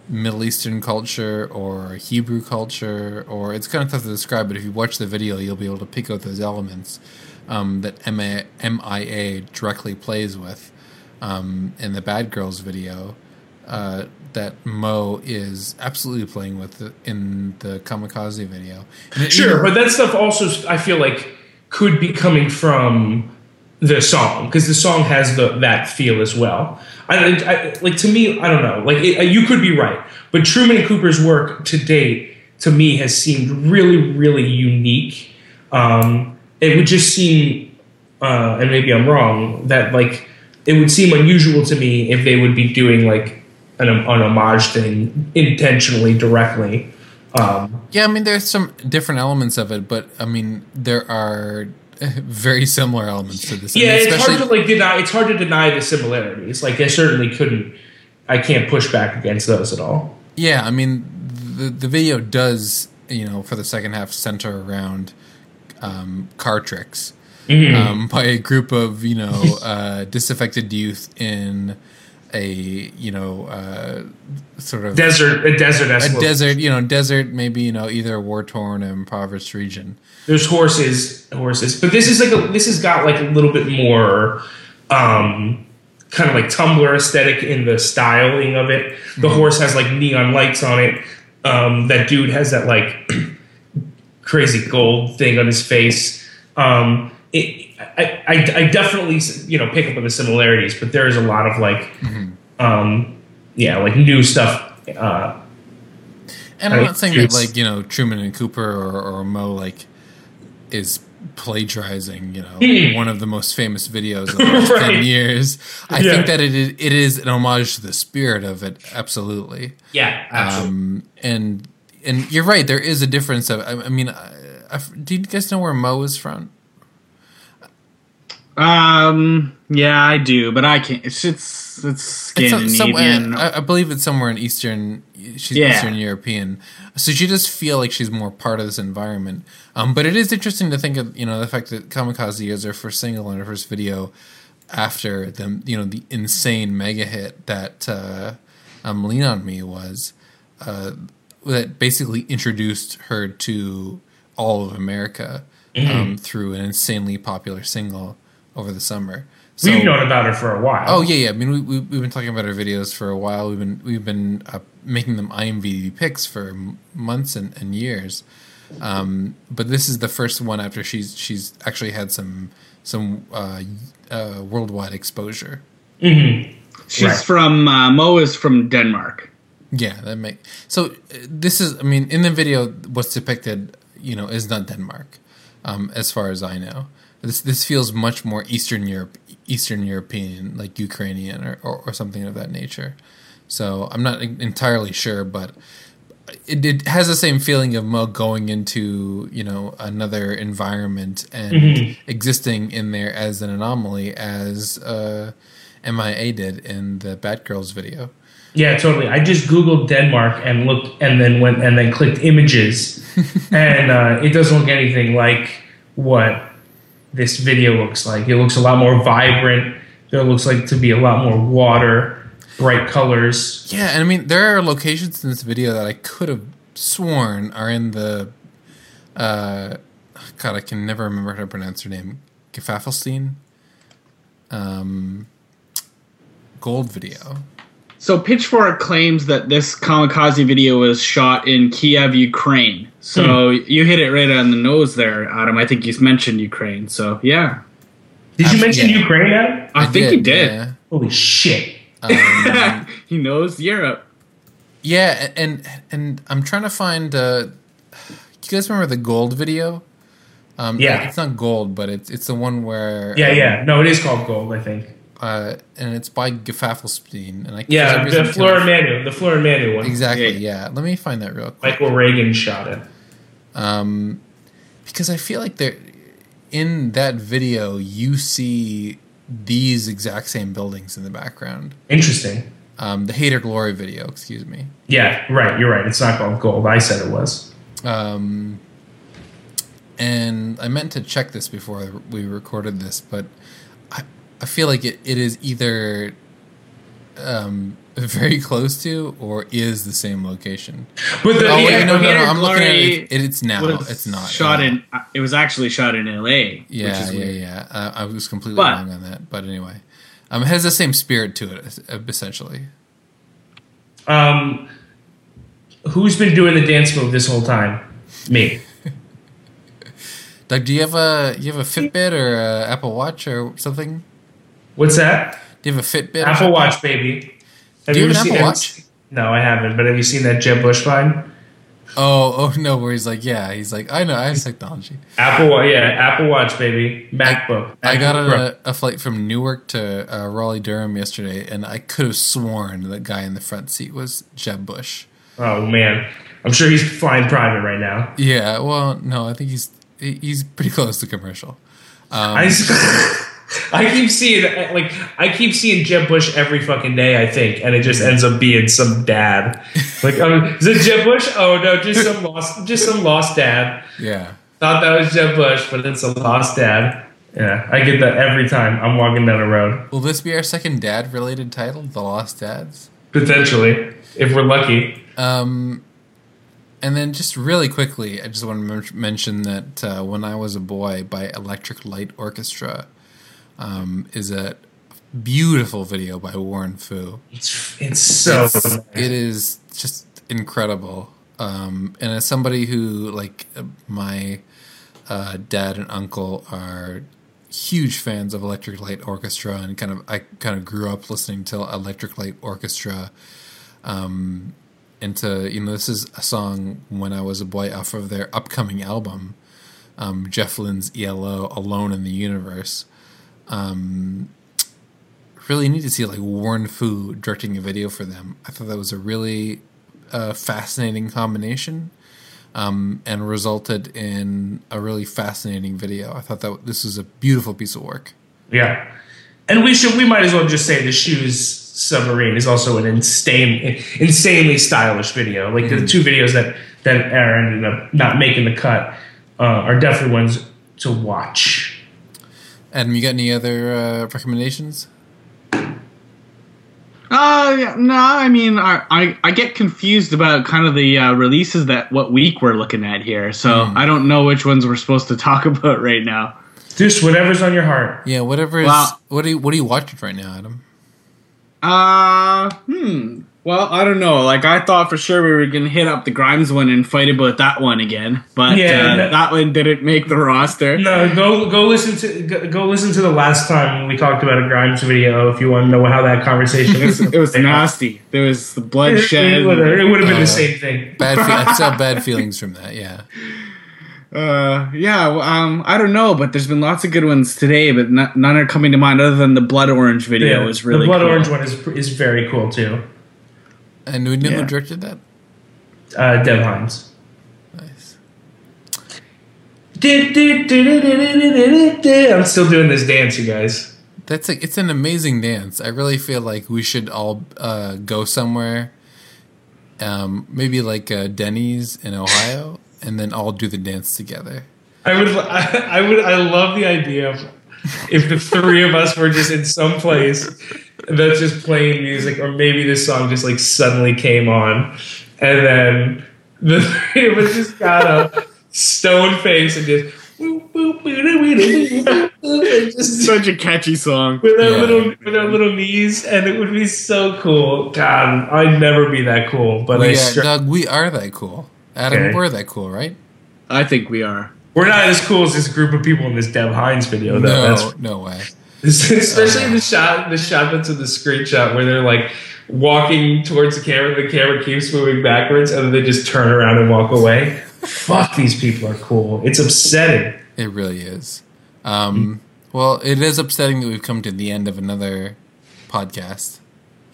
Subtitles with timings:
[0.08, 4.48] Middle Eastern culture or Hebrew culture, or it's kind of tough to describe.
[4.48, 7.00] But if you watch the video, you'll be able to pick out those elements
[7.48, 10.72] um, that MIA, MIA directly plays with
[11.20, 13.14] um, in the Bad Girls video
[13.66, 18.84] uh, that Mo is absolutely playing with in the Kamikaze video.
[19.28, 21.28] Sure, but that stuff also I feel like
[21.70, 23.34] could be coming from
[23.80, 26.80] the song because the song has the that feel as well.
[27.08, 28.82] I, I like to me, I don't know.
[28.84, 33.16] Like it, you could be right, but Truman Cooper's work to date to me has
[33.16, 35.34] seemed really, really unique.
[35.72, 37.76] Um, it would just seem,
[38.22, 40.28] uh, and maybe I'm wrong, that like
[40.66, 43.42] it would seem unusual to me if they would be doing like
[43.78, 46.90] an, an homage thing intentionally, directly.
[47.38, 51.68] Um, Yeah, I mean, there's some different elements of it, but I mean, there are
[52.16, 53.76] very similar elements to this.
[53.76, 54.98] I Yeah, mean, it's hard to like deny.
[54.98, 56.62] It's hard to deny the similarities.
[56.62, 57.74] Like I certainly couldn't.
[58.28, 60.16] I can't push back against those at all.
[60.36, 61.04] Yeah, I mean,
[61.56, 65.12] the the video does, you know, for the second half, center around
[65.82, 67.12] um, car tricks
[67.46, 67.74] Mm-hmm.
[67.76, 71.76] um, by a group of you know uh, disaffected youth in
[72.34, 74.02] a you know uh,
[74.58, 78.20] sort of Desert, a desert, a desert, you know, desert, maybe you know, either a
[78.20, 79.96] war torn or impoverished region.
[80.26, 83.68] There's horses, horses, but this is like a, this has got like a little bit
[83.68, 84.42] more,
[84.90, 85.66] um,
[86.10, 88.98] kind of like Tumblr aesthetic in the styling of it.
[89.18, 91.02] The horse has like neon lights on it.
[91.44, 93.10] Um, that dude has that like
[94.22, 96.26] crazy gold thing on his face.
[96.56, 101.06] Um, it, I, I, I definitely you know pick up on the similarities, but there
[101.08, 101.90] is a lot of like,
[102.60, 103.20] um,
[103.56, 104.72] yeah, like new stuff.
[104.88, 105.40] Uh,
[106.60, 109.86] And I'm not saying that like you know Truman and Cooper or, or Mo like
[110.70, 111.00] is
[111.36, 112.94] plagiarizing you know Mm.
[112.94, 114.80] one of the most famous videos of the last Right.
[114.94, 115.58] ten years.
[115.90, 116.12] I Yeah.
[116.12, 119.72] think that it is, it is an homage to the spirit of it, absolutely.
[119.92, 120.68] yeah, absolutely.
[120.68, 121.68] Um, and
[122.06, 123.60] and you're right, there is a difference of.
[123.60, 124.32] I, I mean, I,
[124.70, 126.50] I, do you guys know where Mo is from?
[128.56, 131.04] Um, yeah, I do, but I can't.
[131.04, 132.64] It's it's it's Scandinavian.
[132.64, 135.02] It's some, I, I, believe it's somewhere in Eastern.
[135.14, 135.70] She's yeah.
[135.70, 136.60] Eastern European,
[136.94, 139.44] so she does feel like she's more part of this environment.
[139.74, 142.62] Um, but it is interesting to think of you know the fact that Kamikaze is
[142.62, 144.12] her first single and her first video
[144.70, 148.34] after the you know the insane mega hit that uh,
[148.84, 150.12] um, "Lean on Me" was.
[150.60, 150.92] Uh,
[151.44, 154.00] that basically introduced her to
[154.36, 155.44] all of America
[155.74, 155.90] mm-hmm.
[155.90, 158.16] um, through an insanely popular single
[158.56, 159.26] over the summer.
[159.56, 160.84] So, we've known about her for a while.
[160.88, 161.28] Oh yeah, yeah.
[161.28, 163.50] I mean, we, we, have been talking about her videos for a while.
[163.50, 166.56] We've been we've been uh, making them IMVDb picks for
[166.92, 168.24] months and, and years.
[168.80, 172.50] Um, but this is the first one after she's she's actually had some
[172.82, 173.62] some uh,
[174.10, 175.62] uh, worldwide exposure.
[176.00, 176.52] Mm-hmm.
[176.88, 177.16] She's right.
[177.16, 179.30] from uh, Mo is from Denmark.
[179.70, 180.38] Yeah, that make
[180.68, 180.86] so.
[180.86, 185.18] Uh, this is, I mean, in the video, what's depicted, you know, is not Denmark,
[185.64, 186.86] um, as far as I know.
[187.24, 192.24] This this feels much more Eastern Europe, Eastern European, like Ukrainian or, or, or something
[192.24, 192.96] of that nature.
[193.48, 195.52] So I'm not entirely sure, but
[196.46, 201.52] it, it has the same feeling of Mo going into you know another environment and
[201.52, 202.10] mm-hmm.
[202.10, 205.32] existing in there as an anomaly as uh,
[205.84, 208.10] MIA did in the Bad Girls video.
[208.54, 209.08] Yeah, totally.
[209.08, 213.04] I just googled Denmark and looked, and then went and then clicked images,
[213.50, 215.50] and uh, it doesn't look anything like
[215.96, 216.53] what
[217.14, 218.28] this video looks like.
[218.28, 219.76] It looks a lot more vibrant.
[220.10, 223.72] There looks like to be a lot more water, bright colors.
[223.72, 226.44] Yeah, and I mean there are locations in this video that I could have
[226.74, 228.30] sworn are in the.
[229.16, 229.76] Uh,
[230.38, 232.20] God, I can never remember how to pronounce her name.
[232.52, 233.34] Gesaffelstein.
[234.50, 235.26] Um,
[236.60, 237.36] gold video.
[238.04, 242.92] So Pitchfork claims that this kamikaze video was shot in Kiev, Ukraine.
[243.00, 243.66] So mm.
[243.66, 245.56] you hit it right on the nose there, Adam.
[245.56, 246.86] I think you mentioned Ukraine.
[246.88, 247.62] So yeah.
[248.36, 248.98] Did you mention yeah.
[248.98, 249.70] Ukraine, Adam?
[249.74, 250.52] I, I think did, you did.
[250.52, 250.72] Yeah.
[250.90, 251.78] Holy shit.
[252.02, 254.04] Um, he knows Europe.
[254.82, 257.14] Yeah, and and I'm trying to find.
[257.14, 257.46] Uh,
[258.10, 259.82] you guys remember the gold video?
[260.58, 263.14] Um, yeah, it's not gold, but it's it's the one where.
[263.16, 263.64] Yeah, um, yeah.
[263.64, 264.52] No, it is called gold.
[264.52, 264.93] I think
[265.24, 267.48] uh, and it's by Gesaffelstein.
[267.48, 269.86] And I yeah, the Fleur Manu, the Fleur Manu one.
[269.86, 270.36] Exactly.
[270.36, 270.68] Yeah.
[270.70, 271.80] Let me find that real quick.
[271.80, 272.78] Michael Reagan shot it.
[273.54, 274.20] Um,
[274.84, 275.76] because I feel like there,
[276.50, 281.74] in that video, you see these exact same buildings in the background.
[281.88, 282.52] Interesting.
[282.78, 284.66] Um, the Hate or Glory video, excuse me.
[284.88, 285.58] Yeah, right.
[285.58, 285.86] You're right.
[285.86, 286.66] It's not called Gold.
[286.66, 287.54] I said it was.
[287.82, 288.60] Um,
[289.98, 293.24] and I meant to check this before we recorded this, but
[293.90, 294.02] I
[294.46, 296.14] feel like it, it is either
[297.16, 300.86] um, very close to or is the same location.
[301.22, 303.12] But the, oh, yeah, no, no, no, I'm looking at it.
[303.12, 303.64] it it's now.
[303.66, 304.82] It's not shot in.
[305.14, 306.64] It was actually shot in L.A.
[306.68, 307.66] Yeah, yeah, yeah.
[307.70, 309.30] Uh, I was completely but, wrong on that.
[309.30, 309.76] But anyway,
[310.30, 311.78] um, it has the same spirit to it,
[312.08, 312.62] essentially.
[314.06, 314.68] Um,
[315.88, 317.80] who's been doing the dance move this whole time?
[318.28, 318.60] Me.
[320.48, 324.02] Doug, do you have a you have a Fitbit or a Apple Watch or something?
[324.76, 325.38] What's that?
[325.62, 326.24] Do you have a Fitbit?
[326.24, 327.34] Apple Watch, baby.
[327.86, 328.82] Have Do you, you have an Apple Watch?
[329.10, 329.76] No, I haven't.
[329.76, 331.32] But have you seen that Jeb Bush vine?
[331.96, 332.76] Oh, oh no!
[332.76, 334.96] Where he's like, yeah, he's like, I know, I have technology.
[335.16, 337.76] Apple, yeah, Apple Watch, baby, MacBook.
[337.82, 341.78] I, I got a, a, flight from Newark to uh, Raleigh Durham yesterday, and I
[341.78, 345.06] could have sworn that guy in the front seat was Jeb Bush.
[345.38, 346.10] Oh man,
[346.44, 348.12] I'm sure he's flying private right now.
[348.18, 351.58] Yeah, well, no, I think he's he's pretty close to commercial.
[352.10, 353.24] Um, I.
[353.72, 357.22] I keep seeing like I keep seeing Jeb Bush every fucking day.
[357.22, 359.64] I think, and it just ends up being some dad.
[360.02, 361.28] Like, um, is it Jeb Bush?
[361.36, 363.84] Oh no, just some lost, just some lost dad.
[363.98, 367.06] Yeah, thought that was Jeb Bush, but it's a lost dad.
[367.36, 369.90] Yeah, I get that every time I'm walking down a road.
[369.90, 372.90] Will this be our second dad-related title, The Lost Dads?
[373.10, 375.02] Potentially, if we're lucky.
[375.16, 375.82] Um,
[376.80, 380.54] and then just really quickly, I just want to mention that uh, when I was
[380.54, 382.86] a boy, by Electric Light Orchestra
[383.58, 384.56] um, is a
[385.22, 387.20] beautiful video by Warren Fu.
[387.30, 391.12] It's, it's so it's, it is just incredible.
[391.38, 393.46] Um, and as somebody who like
[393.88, 394.40] my
[395.08, 397.02] uh, dad and uncle are
[397.48, 401.44] huge fans of Electric Light Orchestra, and kind of I kind of grew up listening
[401.44, 403.10] to Electric Light Orchestra.
[403.84, 404.54] Um,
[405.00, 408.08] and to you know, this is a song when I was a boy off of
[408.08, 409.34] their upcoming album,
[409.98, 412.86] um, Jeff Lynne's ELO, Alone in the Universe
[413.48, 414.28] um,
[415.48, 418.36] really need to see like Warren Fu directing a video for them.
[418.46, 419.60] I thought that was a really
[420.12, 421.90] uh, fascinating combination,
[422.54, 426.12] um, and resulted in a really fascinating video.
[426.14, 428.12] I thought that this was a beautiful piece of work.
[428.50, 428.90] Yeah,
[429.48, 432.86] and we should we might as well just say the shoes submarine is also an
[432.86, 435.52] insane, insanely stylish video.
[435.52, 435.80] Like mm-hmm.
[435.80, 438.94] the two videos that that Aaron ended up not making the cut
[439.40, 440.44] uh, are definitely ones
[440.78, 441.63] to watch.
[442.74, 444.88] Adam, you got any other uh, recommendations?
[445.52, 451.12] Uh, yeah, no, I mean, I, I, I get confused about kind of the uh,
[451.12, 453.76] releases that what week we're looking at here, so mm.
[453.76, 456.36] I don't know which ones we're supposed to talk about right now.
[456.74, 458.04] Just whatever's on your heart.
[458.04, 458.66] Yeah, whatever is.
[458.66, 460.64] Well, what are you What are you watching right now, Adam?
[461.62, 463.20] Uh, hmm.
[463.44, 464.22] Well, I don't know.
[464.22, 467.10] Like I thought for sure we were gonna hit up the Grimes one and fight
[467.10, 470.78] about that one again, but yeah, uh, no, that one didn't make the roster.
[470.78, 474.42] No, go go listen to go, go, listen to the last time we talked about
[474.42, 476.80] a Grimes video if you want to know how that conversation.
[476.80, 478.00] it was, it was nasty.
[478.12, 479.24] There was the bloodshed.
[479.24, 479.58] It, it would
[480.00, 480.96] have been uh, the same thing.
[480.96, 481.18] Bad.
[481.18, 482.74] Fe- I saw bad feelings from that.
[482.74, 483.02] Yeah.
[484.10, 487.90] Uh, yeah, um, I don't know, but there's been lots of good ones today, but
[487.90, 490.82] not, none are coming to mind other than the blood orange video yeah, was really
[490.82, 491.10] the blood cool.
[491.10, 492.80] orange one is is very cool too.
[493.86, 494.36] And we know yeah.
[494.36, 494.98] who directed that?
[495.96, 496.88] Uh, Dev Hynes.
[497.54, 497.96] Nice.
[502.12, 503.76] I'm still doing this dance, you guys.
[504.06, 505.60] That's a, it's an amazing dance.
[505.60, 508.72] I really feel like we should all uh, go somewhere,
[509.80, 514.44] um, maybe like uh, Denny's in Ohio, and then all do the dance together.
[514.84, 517.20] I would, I, I would, I love the idea of
[517.90, 520.28] if the three of us were just in some place
[520.88, 524.76] that's just playing music, or maybe this song just like suddenly came on,
[525.18, 526.04] and then
[526.40, 526.60] the
[526.92, 529.94] three of us just got a stone face and just.
[530.16, 530.44] just
[533.04, 534.56] Such a catchy song with our yeah.
[534.56, 537.70] little with our little knees, and it would be so cool.
[537.70, 541.12] God, I'd never be that cool, but well, I yeah, str- Doug, we are that
[541.12, 541.50] cool.
[541.74, 542.14] Adam, okay.
[542.14, 542.94] we're that cool, right?
[543.50, 544.32] I think we are.
[544.54, 547.18] We're not as cool as this group of people in this Dev Hynes video.
[547.18, 547.28] Though.
[547.28, 548.22] No, that's, no way.
[548.66, 552.10] Especially uh, the shot, the shot that's in the screenshot where they're like
[552.48, 553.94] walking towards the camera.
[553.94, 557.40] The camera keeps moving backwards, and then they just turn around and walk away.
[557.60, 559.20] Fuck, these people are cool.
[559.26, 560.18] It's upsetting.
[560.36, 561.22] It really is.
[561.64, 562.20] Um,
[562.52, 565.16] well, it is upsetting that we've come to the end of another
[565.68, 566.40] podcast.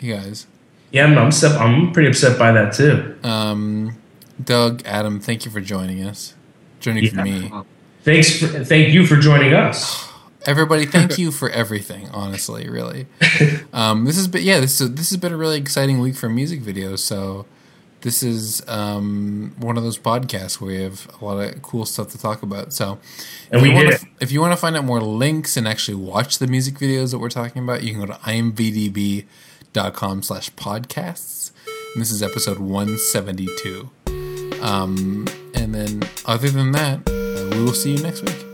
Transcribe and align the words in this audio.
You 0.00 0.14
guys. 0.14 0.46
Yeah, 0.90 1.04
I'm, 1.04 1.16
I'm, 1.16 1.30
I'm 1.58 1.92
pretty 1.92 2.08
upset 2.08 2.38
by 2.38 2.50
that 2.52 2.72
too. 2.72 3.16
Um, 3.22 3.96
Doug, 4.42 4.82
Adam, 4.84 5.20
thank 5.20 5.44
you 5.44 5.50
for 5.50 5.60
joining 5.60 6.02
us. 6.02 6.34
Joining 6.80 7.04
yeah. 7.04 7.10
for 7.10 7.22
me. 7.22 7.52
Thanks. 8.02 8.40
For, 8.40 8.46
thank 8.64 8.88
you 8.88 9.06
for 9.06 9.16
joining 9.16 9.54
us. 9.54 10.08
Everybody, 10.46 10.86
thank 10.86 11.18
you 11.18 11.30
for 11.30 11.50
everything. 11.50 12.08
Honestly, 12.10 12.68
really, 12.68 13.06
um, 13.72 14.04
this 14.04 14.16
has 14.16 14.28
been 14.28 14.42
yeah. 14.42 14.60
This 14.60 14.80
is, 14.80 14.94
this 14.94 15.10
has 15.10 15.18
been 15.18 15.32
a 15.32 15.36
really 15.36 15.58
exciting 15.58 16.00
week 16.00 16.14
for 16.14 16.28
music 16.28 16.60
videos. 16.60 17.00
So, 17.00 17.46
this 18.02 18.22
is 18.22 18.62
um, 18.68 19.54
one 19.58 19.76
of 19.76 19.82
those 19.82 19.98
podcasts 19.98 20.60
where 20.60 20.70
we 20.70 20.82
have 20.82 21.08
a 21.20 21.24
lot 21.24 21.38
of 21.38 21.62
cool 21.62 21.84
stuff 21.84 22.08
to 22.10 22.18
talk 22.18 22.42
about. 22.42 22.72
So, 22.72 22.98
and 23.50 23.62
we 23.62 23.70
did. 23.70 23.98
To, 23.98 24.06
if 24.20 24.32
you 24.32 24.40
want 24.40 24.52
to 24.52 24.56
find 24.56 24.76
out 24.76 24.84
more 24.84 25.00
links 25.00 25.56
and 25.56 25.68
actually 25.68 25.96
watch 25.96 26.38
the 26.38 26.46
music 26.46 26.74
videos 26.74 27.10
that 27.10 27.18
we're 27.18 27.28
talking 27.28 27.62
about, 27.62 27.82
you 27.82 27.92
can 27.92 28.00
go 28.00 28.06
to 28.06 28.18
imvdb.com 28.20 30.22
slash 30.22 30.50
podcasts. 30.52 31.52
And 31.94 32.00
this 32.00 32.10
is 32.10 32.22
episode 32.22 32.58
172. 32.58 33.90
Um, 34.62 35.26
and 35.54 35.74
then, 35.74 36.02
other 36.26 36.50
than 36.50 36.72
that, 36.72 37.08
uh, 37.08 37.56
we 37.56 37.64
will 37.64 37.72
see 37.72 37.94
you 37.94 38.02
next 38.02 38.22
week. 38.22 38.49